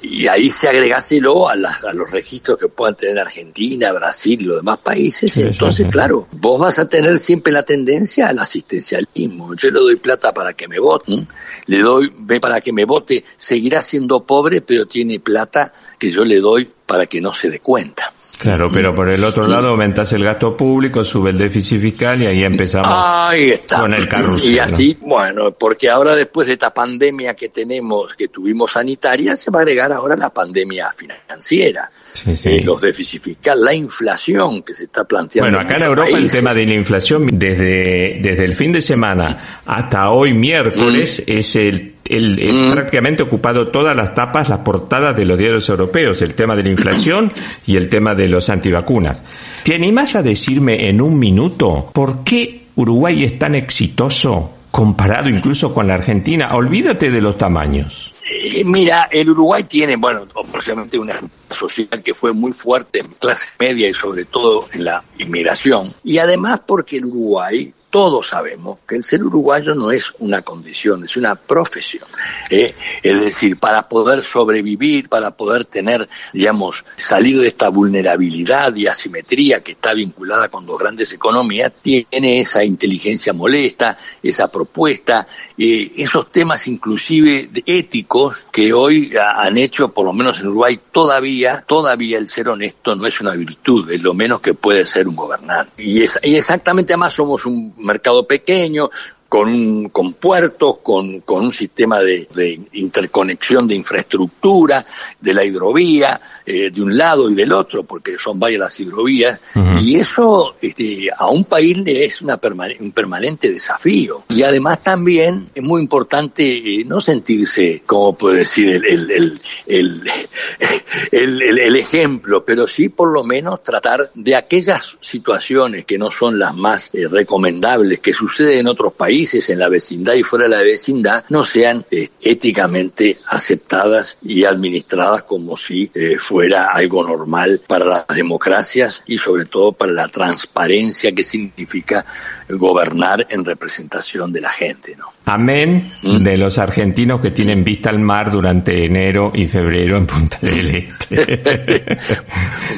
Y 0.00 0.26
ahí 0.26 0.50
se 0.50 0.68
agregáselo 0.68 1.48
a, 1.48 1.52
a, 1.52 1.92
los 1.92 2.10
registros 2.10 2.58
que 2.58 2.68
puedan 2.68 2.96
tener 2.96 3.20
Argentina, 3.20 3.92
Brasil 3.92 4.40
y 4.40 4.44
los 4.44 4.56
demás 4.56 4.78
países. 4.78 5.36
entonces, 5.36 5.86
claro, 5.90 6.26
vos 6.32 6.60
vas 6.60 6.78
a 6.78 6.88
tener 6.88 7.18
siempre 7.18 7.52
la 7.52 7.62
tendencia 7.62 8.28
al 8.28 8.38
asistencialismo. 8.38 9.54
Yo 9.54 9.70
le 9.70 9.78
doy 9.78 9.96
plata 9.96 10.34
para 10.34 10.54
que 10.54 10.66
me 10.66 10.80
voten, 10.80 11.28
le 11.66 11.78
doy 11.80 12.10
para 12.40 12.60
que 12.60 12.72
me 12.72 12.84
vote, 12.84 13.24
seguirá 13.36 13.82
siendo 13.82 14.24
pobre, 14.24 14.60
pero 14.60 14.86
tiene 14.86 15.20
plata 15.20 15.72
que 15.98 16.10
yo 16.10 16.24
le 16.24 16.40
doy 16.40 16.68
para 16.86 17.06
que 17.06 17.20
no 17.20 17.32
se 17.32 17.50
dé 17.50 17.60
cuenta. 17.60 18.12
Claro, 18.42 18.68
pero 18.72 18.92
por 18.92 19.08
el 19.08 19.22
otro 19.22 19.46
lado 19.46 19.68
aumentas 19.68 20.12
el 20.14 20.24
gasto 20.24 20.56
público, 20.56 21.04
sube 21.04 21.30
el 21.30 21.38
déficit 21.38 21.80
fiscal 21.80 22.20
y 22.22 22.26
ahí 22.26 22.42
empezamos 22.42 22.88
Ahí 22.90 23.50
está. 23.50 23.82
con 23.82 23.94
el 23.94 24.08
carrusel. 24.08 24.50
Y 24.52 24.56
¿no? 24.56 24.62
así, 24.64 24.98
bueno, 25.00 25.52
porque 25.52 25.88
ahora 25.88 26.16
después 26.16 26.48
de 26.48 26.54
esta 26.54 26.74
pandemia 26.74 27.34
que 27.34 27.50
tenemos, 27.50 28.14
que 28.16 28.26
tuvimos 28.26 28.72
sanitaria, 28.72 29.36
se 29.36 29.52
va 29.52 29.60
a 29.60 29.62
agregar 29.62 29.92
ahora 29.92 30.16
la 30.16 30.30
pandemia 30.30 30.90
financiera, 30.92 31.88
Sí, 32.12 32.36
sí. 32.36 32.48
eh, 32.48 32.62
los 32.64 32.80
déficits 32.82 33.22
fiscales, 33.22 33.62
la 33.62 33.74
inflación 33.74 34.62
que 34.62 34.74
se 34.74 34.84
está 34.84 35.04
planteando. 35.04 35.48
Bueno, 35.56 35.64
acá 35.64 35.76
en 35.78 35.88
Europa 35.90 36.10
el 36.18 36.28
tema 36.28 36.52
de 36.52 36.66
la 36.66 36.74
inflación 36.74 37.28
desde, 37.38 38.18
desde 38.20 38.44
el 38.44 38.56
fin 38.56 38.72
de 38.72 38.82
semana 38.82 39.60
hasta 39.66 40.10
hoy 40.10 40.34
miércoles 40.34 41.22
es 41.28 41.54
el, 41.54 41.91
el- 42.04 42.38
el 42.40 42.72
prácticamente 42.72 43.22
ocupado 43.22 43.68
todas 43.68 43.94
las 43.96 44.14
tapas, 44.14 44.48
las 44.48 44.58
portadas 44.60 45.16
de 45.16 45.24
los 45.24 45.38
diarios 45.38 45.68
europeos, 45.68 46.20
el 46.22 46.34
tema 46.34 46.56
de 46.56 46.62
la 46.64 46.70
inflación 46.70 47.32
y 47.66 47.76
el 47.76 47.88
tema 47.88 48.14
de 48.14 48.28
los 48.28 48.48
antivacunas. 48.50 49.22
¿Te 49.64 49.74
animás 49.74 50.16
a 50.16 50.22
decirme 50.22 50.88
en 50.88 51.00
un 51.00 51.18
minuto 51.18 51.86
por 51.92 52.24
qué 52.24 52.66
Uruguay 52.76 53.24
es 53.24 53.38
tan 53.38 53.54
exitoso 53.54 54.50
comparado 54.70 55.28
incluso 55.28 55.72
con 55.74 55.86
la 55.86 55.94
Argentina? 55.94 56.54
Olvídate 56.54 57.10
de 57.10 57.20
los 57.20 57.36
tamaños. 57.38 58.12
Eh, 58.54 58.62
mira, 58.64 59.08
el 59.10 59.28
Uruguay 59.30 59.64
tiene, 59.64 59.96
bueno, 59.96 60.22
precisamente 60.50 60.98
una 60.98 61.14
sociedad 61.50 62.00
que 62.02 62.14
fue 62.14 62.32
muy 62.32 62.52
fuerte 62.52 63.00
en 63.00 63.06
clase 63.18 63.48
media 63.60 63.88
y 63.90 63.94
sobre 63.94 64.24
todo 64.24 64.64
en 64.72 64.84
la 64.84 65.02
inmigración. 65.18 65.92
Y 66.04 66.18
además 66.18 66.60
porque 66.66 66.96
el 66.98 67.06
Uruguay, 67.06 67.72
todos 67.92 68.28
sabemos 68.28 68.78
que 68.88 68.96
el 68.96 69.04
ser 69.04 69.22
uruguayo 69.22 69.74
no 69.74 69.92
es 69.92 70.14
una 70.20 70.40
condición, 70.40 71.04
es 71.04 71.18
una 71.18 71.34
profesión. 71.34 72.06
¿eh? 72.48 72.74
Es 73.02 73.22
decir, 73.22 73.58
para 73.58 73.86
poder 73.86 74.24
sobrevivir, 74.24 75.10
para 75.10 75.32
poder 75.36 75.66
tener, 75.66 76.08
digamos, 76.32 76.86
salir 76.96 77.38
de 77.38 77.48
esta 77.48 77.68
vulnerabilidad 77.68 78.74
y 78.74 78.86
asimetría 78.86 79.62
que 79.62 79.72
está 79.72 79.92
vinculada 79.92 80.48
con 80.48 80.64
dos 80.64 80.78
grandes 80.80 81.12
economías, 81.12 81.70
tiene 81.82 82.40
esa 82.40 82.64
inteligencia 82.64 83.34
molesta, 83.34 83.98
esa 84.22 84.50
propuesta, 84.50 85.26
eh, 85.58 85.92
esos 85.98 86.30
temas 86.32 86.66
inclusive 86.68 87.50
éticos 87.66 88.46
que 88.50 88.72
hoy 88.72 89.14
ha- 89.16 89.42
han 89.42 89.58
hecho, 89.58 89.92
por 89.92 90.06
lo 90.06 90.14
menos 90.14 90.40
en 90.40 90.46
Uruguay, 90.48 90.80
todavía, 90.92 91.62
todavía 91.68 92.16
el 92.16 92.26
ser 92.26 92.48
honesto 92.48 92.94
no 92.94 93.06
es 93.06 93.20
una 93.20 93.32
virtud, 93.32 93.90
es 93.90 94.02
lo 94.02 94.14
menos 94.14 94.40
que 94.40 94.54
puede 94.54 94.86
ser 94.86 95.08
un 95.08 95.16
gobernante. 95.16 95.82
Y, 95.84 96.02
es, 96.02 96.18
y 96.22 96.36
exactamente 96.36 96.94
además 96.94 97.12
somos 97.12 97.44
un 97.44 97.74
mercado 97.82 98.26
pequeño, 98.26 98.88
con, 99.32 99.48
un, 99.48 99.88
con 99.88 100.12
puertos, 100.12 100.80
con, 100.82 101.20
con 101.22 101.46
un 101.46 101.54
sistema 101.54 102.00
de, 102.00 102.28
de 102.34 102.60
interconexión 102.74 103.66
de 103.66 103.74
infraestructura, 103.74 104.84
de 105.22 105.32
la 105.32 105.42
hidrovía, 105.42 106.20
eh, 106.44 106.70
de 106.70 106.82
un 106.82 106.98
lado 106.98 107.30
y 107.30 107.34
del 107.34 107.50
otro, 107.54 107.82
porque 107.84 108.16
son 108.18 108.38
varias 108.38 108.60
las 108.60 108.78
hidrovías, 108.80 109.40
Ujú. 109.54 109.78
y 109.82 109.96
eso 109.98 110.54
este, 110.60 111.08
a 111.16 111.28
un 111.30 111.44
país 111.44 111.78
le 111.78 112.04
es 112.04 112.20
una 112.20 112.38
permane- 112.38 112.76
un 112.78 112.92
permanente 112.92 113.50
desafío. 113.50 114.22
Y 114.28 114.42
además 114.42 114.82
también 114.82 115.48
es 115.54 115.62
muy 115.62 115.80
importante 115.80 116.42
eh, 116.80 116.84
no 116.84 117.00
sentirse, 117.00 117.82
como 117.86 118.14
puedo 118.14 118.34
decir, 118.34 118.68
el, 118.70 118.84
el, 118.84 119.10
el, 119.10 119.40
el, 119.66 120.02
el- 121.12 121.42
el- 121.42 121.58
el 121.58 121.76
ejemplo, 121.76 122.44
pero 122.44 122.68
sí 122.68 122.90
por 122.90 123.10
lo 123.14 123.24
menos 123.24 123.62
tratar 123.62 124.10
de 124.14 124.36
aquellas 124.36 124.98
situaciones 125.00 125.86
que 125.86 125.96
no 125.96 126.10
son 126.10 126.38
las 126.38 126.54
más 126.54 126.90
eh, 126.92 127.08
recomendables, 127.08 128.00
que 128.00 128.12
suceden 128.12 128.58
en 128.58 128.66
otros 128.68 128.92
países, 128.92 129.21
en 129.22 129.58
la 129.58 129.68
vecindad 129.68 130.14
y 130.14 130.22
fuera 130.22 130.44
de 130.44 130.50
la 130.50 130.62
vecindad, 130.62 131.24
no 131.28 131.44
sean 131.44 131.84
eh, 131.90 132.08
éticamente 132.20 133.16
aceptadas 133.28 134.18
y 134.22 134.44
administradas 134.44 135.22
como 135.22 135.56
si 135.56 135.90
eh, 135.94 136.16
fuera 136.18 136.68
algo 136.72 137.06
normal 137.06 137.60
para 137.66 137.84
las 137.84 138.06
democracias 138.08 139.02
y 139.06 139.18
sobre 139.18 139.46
todo 139.46 139.72
para 139.72 139.92
la 139.92 140.08
transparencia 140.08 141.12
que 141.12 141.24
significa 141.24 142.04
gobernar 142.48 143.26
en 143.30 143.44
representación 143.44 144.32
de 144.32 144.40
la 144.40 144.50
gente, 144.50 144.96
¿no? 144.96 145.12
Amén 145.24 145.90
de 146.02 146.36
los 146.36 146.58
argentinos 146.58 147.20
que 147.20 147.30
tienen 147.30 147.62
vista 147.62 147.90
al 147.90 148.00
mar 148.00 148.30
durante 148.30 148.84
enero 148.84 149.30
y 149.34 149.46
febrero 149.46 149.96
en 149.96 150.06
Punta 150.06 150.38
del 150.40 150.74
Este. 150.74 151.98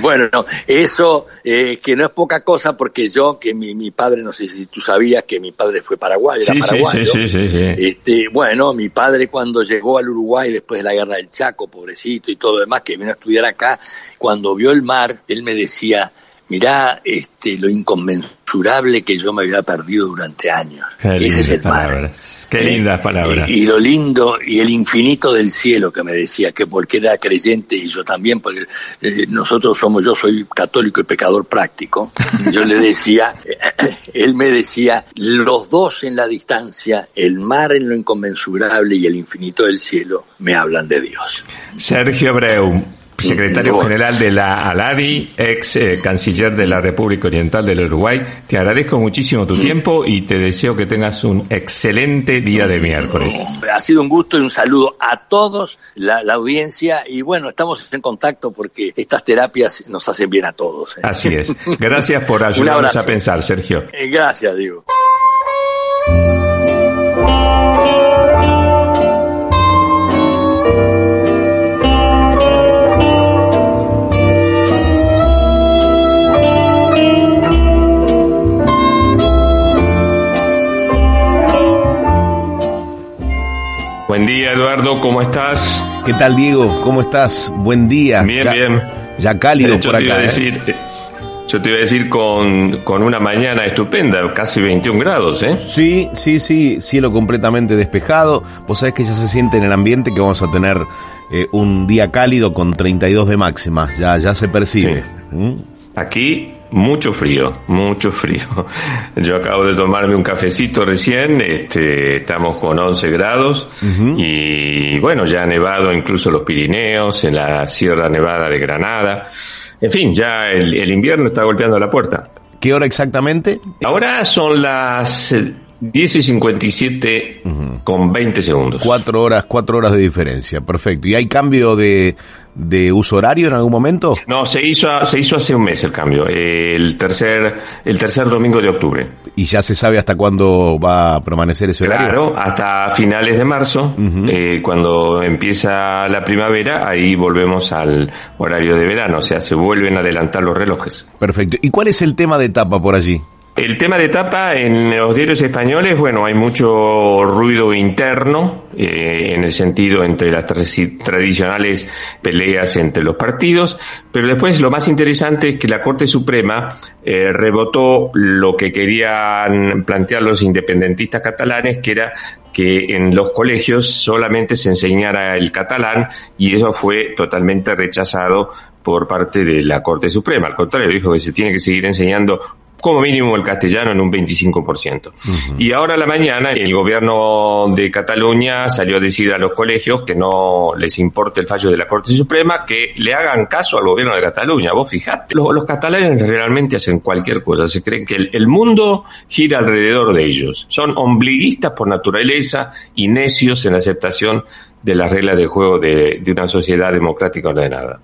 Bueno, 0.00 0.28
no, 0.30 0.44
eso 0.66 1.26
eh, 1.44 1.78
que 1.82 1.96
no 1.96 2.04
es 2.06 2.10
poca 2.10 2.44
cosa 2.44 2.76
porque 2.76 3.08
yo, 3.08 3.38
que 3.38 3.54
mi, 3.54 3.74
mi 3.74 3.90
padre, 3.90 4.22
no 4.22 4.32
sé 4.32 4.48
si 4.48 4.66
tú 4.66 4.80
sabías 4.80 5.22
que 5.22 5.40
mi 5.40 5.52
padre 5.52 5.80
fue 5.80 5.96
paraguayo, 5.96 6.33
era 6.34 6.44
Sí, 6.44 6.52
sí, 6.54 6.60
paraguayo. 6.60 7.12
sí, 7.12 7.28
sí, 7.28 7.28
sí, 7.28 7.48
sí. 7.48 7.74
Este, 7.78 8.28
bueno, 8.32 8.72
mi 8.74 8.88
padre 8.88 9.28
cuando 9.28 9.62
llegó 9.62 9.98
al 9.98 10.08
Uruguay 10.08 10.52
después 10.52 10.80
de 10.80 10.84
la 10.84 10.94
guerra 10.94 11.16
del 11.16 11.30
Chaco, 11.30 11.68
pobrecito 11.68 12.30
y 12.30 12.36
todo 12.36 12.54
lo 12.54 12.60
demás, 12.60 12.82
que 12.82 12.96
vino 12.96 13.10
a 13.10 13.14
estudiar 13.14 13.44
acá, 13.44 13.78
cuando 14.18 14.54
vio 14.54 14.70
el 14.70 14.82
mar, 14.82 15.20
él 15.28 15.42
me 15.42 15.54
decía, 15.54 16.12
mirá, 16.48 17.00
este, 17.04 17.58
lo 17.58 17.68
inconmensurable 17.68 19.02
que 19.02 19.18
yo 19.18 19.32
me 19.32 19.42
había 19.42 19.62
perdido 19.62 20.06
durante 20.06 20.50
años. 20.50 20.86
Qué 21.00 21.16
Ese 21.16 21.40
es 21.40 21.48
el 21.50 21.62
mar. 21.62 21.86
palabras. 21.88 22.12
Qué 22.50 22.62
lindas 22.62 23.00
palabras. 23.00 23.48
Y, 23.48 23.62
y 23.62 23.66
lo 23.66 23.78
lindo 23.78 24.38
y 24.46 24.60
el 24.60 24.70
infinito 24.70 25.32
del 25.32 25.50
cielo 25.50 25.92
que 25.92 26.04
me 26.04 26.12
decía, 26.12 26.52
que 26.52 26.66
porque 26.66 26.98
era 26.98 27.16
creyente 27.18 27.74
y 27.74 27.88
yo 27.88 28.04
también, 28.04 28.40
porque 28.40 28.66
eh, 29.00 29.26
nosotros 29.28 29.76
somos, 29.76 30.04
yo 30.04 30.14
soy 30.14 30.46
católico 30.54 31.00
y 31.00 31.04
pecador 31.04 31.46
práctico, 31.46 32.12
yo 32.52 32.62
le 32.62 32.78
decía, 32.78 33.34
él 34.14 34.34
me 34.36 34.50
decía, 34.50 35.04
los 35.16 35.68
dos 35.68 36.04
en 36.04 36.14
la 36.14 36.28
distancia, 36.28 37.08
el 37.16 37.40
mar 37.40 37.72
en 37.72 37.88
lo 37.88 37.96
inconmensurable 37.96 38.94
y 38.94 39.06
el 39.06 39.16
infinito 39.16 39.64
del 39.64 39.80
cielo, 39.80 40.26
me 40.38 40.54
hablan 40.54 40.86
de 40.86 41.00
Dios. 41.00 41.44
Sergio 41.76 42.30
Abreu, 42.30 42.84
secretario 43.18 43.80
general 43.80 44.18
de 44.18 44.30
la 44.30 44.68
ALADI, 44.70 45.34
ex 45.36 45.76
eh, 45.76 46.00
canciller 46.02 46.54
de 46.54 46.66
la 46.66 46.80
República 46.80 47.28
Oriental 47.28 47.64
del 47.64 47.80
Uruguay, 47.86 48.22
te 48.46 48.58
agradezco 48.58 48.98
muchísimo 48.98 49.46
tu 49.46 49.56
tiempo 49.56 50.04
y 50.04 50.22
te 50.22 50.38
deseo 50.38 50.76
que 50.76 50.86
tengas 50.86 51.24
un 51.24 51.46
excelente 51.50 52.40
día 52.40 52.66
de 52.66 52.80
miércoles. 52.80 53.34
Ha 53.72 53.80
sido 53.80 54.02
un 54.02 54.08
gusto 54.08 54.38
y 54.38 54.42
un 54.42 54.50
saludo 54.50 54.96
a 55.00 55.18
todos, 55.18 55.78
la, 55.94 56.22
la 56.22 56.34
audiencia, 56.34 57.04
y 57.06 57.22
bueno, 57.22 57.48
estamos 57.48 57.92
en 57.92 58.00
contacto 58.00 58.52
porque 58.52 58.92
estas 58.96 59.24
terapias 59.24 59.84
nos 59.88 60.08
hacen 60.08 60.30
bien 60.30 60.44
a 60.44 60.52
todos. 60.52 60.98
¿eh? 60.98 61.00
Así 61.02 61.34
es. 61.34 61.54
Gracias 61.78 62.24
por 62.24 62.44
ayudarnos 62.44 62.96
a 62.96 63.06
pensar, 63.06 63.42
Sergio. 63.42 63.84
Eh, 63.92 64.08
Gracias, 64.08 64.56
Diego. 64.56 64.84
Buen 84.14 84.26
día, 84.26 84.52
Eduardo, 84.52 85.00
¿cómo 85.00 85.20
estás? 85.20 85.82
¿Qué 86.06 86.12
tal, 86.14 86.36
Diego? 86.36 86.82
¿Cómo 86.82 87.00
estás? 87.00 87.52
Buen 87.56 87.88
día. 87.88 88.22
Bien, 88.22 88.44
Ya- 88.44 88.52
bien. 88.52 88.80
Ya 89.18 89.36
cálido 89.40 89.76
yo 89.80 89.90
por 89.90 89.98
te 89.98 90.04
iba 90.04 90.14
acá. 90.14 90.20
a 90.22 90.24
¿eh? 90.24 90.26
decir, 90.28 90.60
eh, 90.68 90.74
yo 91.48 91.60
te 91.60 91.68
iba 91.70 91.78
a 91.78 91.80
decir 91.80 92.08
con, 92.08 92.82
con 92.84 93.02
una 93.02 93.18
mañana 93.18 93.64
estupenda, 93.64 94.32
casi 94.32 94.62
21 94.62 95.00
grados, 95.00 95.42
¿eh? 95.42 95.58
Sí, 95.66 96.08
sí, 96.12 96.38
sí, 96.38 96.80
cielo 96.80 97.10
completamente 97.10 97.74
despejado. 97.74 98.44
Vos 98.68 98.78
sabés 98.78 98.94
que 98.94 99.04
ya 99.04 99.14
se 99.14 99.26
siente 99.26 99.56
en 99.56 99.64
el 99.64 99.72
ambiente 99.72 100.14
que 100.14 100.20
vamos 100.20 100.40
a 100.42 100.50
tener 100.52 100.78
eh, 101.32 101.48
un 101.50 101.88
día 101.88 102.12
cálido 102.12 102.52
con 102.52 102.72
32 102.74 103.26
de 103.28 103.36
máxima. 103.36 103.90
Ya, 103.98 104.16
ya 104.18 104.32
se 104.36 104.46
percibe. 104.46 105.02
¿Mm? 105.32 105.54
Aquí 105.96 106.52
mucho 106.72 107.12
frío, 107.12 107.60
mucho 107.68 108.10
frío. 108.10 108.66
Yo 109.16 109.36
acabo 109.36 109.64
de 109.64 109.74
tomarme 109.74 110.16
un 110.16 110.22
cafecito 110.22 110.84
recién, 110.84 111.40
este, 111.40 112.16
estamos 112.16 112.58
con 112.58 112.78
11 112.78 113.10
grados 113.10 113.68
y 114.16 114.98
bueno, 114.98 115.24
ya 115.24 115.42
ha 115.42 115.46
nevado 115.46 115.92
incluso 115.92 116.30
los 116.30 116.42
Pirineos, 116.42 117.22
en 117.24 117.36
la 117.36 117.66
Sierra 117.66 118.08
Nevada 118.08 118.48
de 118.48 118.58
Granada. 118.58 119.28
En 119.80 119.90
fin, 119.90 120.12
ya 120.12 120.50
el, 120.50 120.76
el 120.76 120.90
invierno 120.90 121.26
está 121.26 121.44
golpeando 121.44 121.78
la 121.78 121.90
puerta. 121.90 122.28
¿Qué 122.60 122.72
hora 122.72 122.86
exactamente? 122.86 123.60
Ahora 123.82 124.24
son 124.24 124.62
las 124.62 125.34
10 125.92 126.16
y 126.16 126.22
57 126.22 127.42
con 127.84 128.12
20 128.12 128.42
segundos. 128.42 128.82
Cuatro 128.82 129.22
horas, 129.22 129.44
cuatro 129.46 129.78
horas 129.78 129.92
de 129.92 129.98
diferencia. 129.98 130.60
Perfecto. 130.60 131.08
¿Y 131.08 131.14
hay 131.14 131.26
cambio 131.26 131.76
de, 131.76 132.16
de 132.54 132.92
uso 132.92 133.16
horario 133.16 133.48
en 133.48 133.54
algún 133.54 133.72
momento? 133.72 134.16
No, 134.26 134.46
se 134.46 134.64
hizo, 134.64 134.88
se 135.04 135.18
hizo 135.18 135.36
hace 135.36 135.54
un 135.54 135.64
mes 135.64 135.84
el 135.84 135.92
cambio, 135.92 136.26
eh, 136.28 136.74
el 136.76 136.96
tercer, 136.96 137.60
el 137.84 137.98
tercer 137.98 138.28
domingo 138.28 138.62
de 138.62 138.68
octubre. 138.68 139.08
¿Y 139.36 139.44
ya 139.44 139.62
se 139.62 139.74
sabe 139.74 139.98
hasta 139.98 140.14
cuándo 140.14 140.78
va 140.78 141.16
a 141.16 141.20
permanecer 141.20 141.70
ese 141.70 141.84
horario? 141.84 142.06
Claro, 142.06 142.34
hasta 142.36 142.90
finales 142.92 143.36
de 143.36 143.44
marzo, 143.44 143.94
eh, 144.28 144.60
cuando 144.62 145.22
empieza 145.22 146.08
la 146.08 146.24
primavera, 146.24 146.88
ahí 146.88 147.14
volvemos 147.14 147.72
al 147.72 148.10
horario 148.38 148.76
de 148.76 148.86
verano, 148.86 149.18
o 149.18 149.22
sea, 149.22 149.40
se 149.40 149.54
vuelven 149.54 149.96
a 149.96 150.00
adelantar 150.00 150.42
los 150.42 150.56
relojes. 150.56 151.08
Perfecto. 151.18 151.58
¿Y 151.60 151.70
cuál 151.70 151.88
es 151.88 152.00
el 152.02 152.14
tema 152.14 152.38
de 152.38 152.46
etapa 152.46 152.80
por 152.80 152.94
allí? 152.94 153.20
El 153.56 153.78
tema 153.78 153.96
de 153.98 154.08
tapa 154.08 154.56
en 154.56 154.96
los 154.96 155.14
diarios 155.14 155.40
españoles, 155.40 155.96
bueno, 155.96 156.26
hay 156.26 156.34
mucho 156.34 157.24
ruido 157.24 157.72
interno, 157.72 158.64
eh, 158.76 159.32
en 159.32 159.44
el 159.44 159.52
sentido 159.52 160.02
entre 160.02 160.32
las 160.32 160.44
tradicionales 160.44 161.86
peleas 162.20 162.76
entre 162.78 163.04
los 163.04 163.14
partidos, 163.14 163.78
pero 164.10 164.26
después 164.26 164.60
lo 164.60 164.72
más 164.72 164.88
interesante 164.88 165.50
es 165.50 165.56
que 165.56 165.68
la 165.68 165.80
Corte 165.80 166.08
Suprema 166.08 166.76
eh, 167.04 167.30
rebotó 167.32 168.10
lo 168.14 168.56
que 168.56 168.72
querían 168.72 169.84
plantear 169.84 170.22
los 170.22 170.42
independentistas 170.42 171.22
catalanes, 171.22 171.78
que 171.78 171.92
era 171.92 172.12
que 172.52 172.96
en 172.96 173.14
los 173.14 173.30
colegios 173.30 173.88
solamente 173.88 174.56
se 174.56 174.70
enseñara 174.70 175.36
el 175.36 175.52
catalán 175.52 176.08
y 176.36 176.56
eso 176.56 176.72
fue 176.72 177.14
totalmente 177.16 177.72
rechazado 177.76 178.50
por 178.82 179.06
parte 179.06 179.44
de 179.44 179.62
la 179.62 179.80
Corte 179.80 180.10
Suprema. 180.10 180.48
Al 180.48 180.56
contrario, 180.56 180.88
dijo 180.88 181.12
que 181.12 181.20
se 181.20 181.32
tiene 181.32 181.52
que 181.52 181.60
seguir 181.60 181.86
enseñando 181.86 182.40
como 182.80 183.00
mínimo 183.00 183.34
el 183.34 183.42
castellano 183.42 183.92
en 183.92 184.00
un 184.00 184.12
25%. 184.12 185.12
Y 185.58 185.72
ahora 185.72 185.94
a 185.94 185.96
la 185.96 186.04
mañana 186.06 186.52
el 186.52 186.70
gobierno 186.72 187.72
de 187.74 187.90
Cataluña 187.90 188.68
salió 188.68 188.98
a 188.98 189.00
decir 189.00 189.32
a 189.32 189.38
los 189.38 189.52
colegios 189.52 190.02
que 190.02 190.14
no 190.14 190.72
les 190.76 190.98
importe 190.98 191.40
el 191.40 191.46
fallo 191.46 191.70
de 191.70 191.78
la 191.78 191.88
Corte 191.88 192.12
Suprema, 192.12 192.66
que 192.66 192.92
le 192.96 193.14
hagan 193.14 193.46
caso 193.46 193.78
al 193.78 193.84
gobierno 193.84 194.14
de 194.14 194.20
Cataluña. 194.20 194.72
Vos 194.74 194.90
fijate, 194.90 195.34
los, 195.34 195.64
catalanes 195.64 196.28
realmente 196.28 196.76
hacen 196.76 197.00
cualquier 197.00 197.42
cosa, 197.42 197.66
se 197.66 197.82
creen 197.82 198.04
que 198.04 198.16
el, 198.16 198.46
mundo 198.46 199.04
gira 199.28 199.60
alrededor 199.60 200.12
de 200.12 200.24
ellos. 200.24 200.66
Son 200.68 200.92
ombliguistas 200.96 201.72
por 201.72 201.88
naturaleza 201.88 202.72
y 202.94 203.08
necios 203.08 203.64
en 203.64 203.72
la 203.72 203.78
aceptación 203.78 204.44
de 204.82 204.94
las 204.94 205.10
reglas 205.10 205.38
de 205.38 205.46
juego 205.46 205.78
de, 205.78 206.22
una 206.26 206.46
sociedad 206.46 206.92
democrática 206.92 207.48
ordenada. 207.48 207.98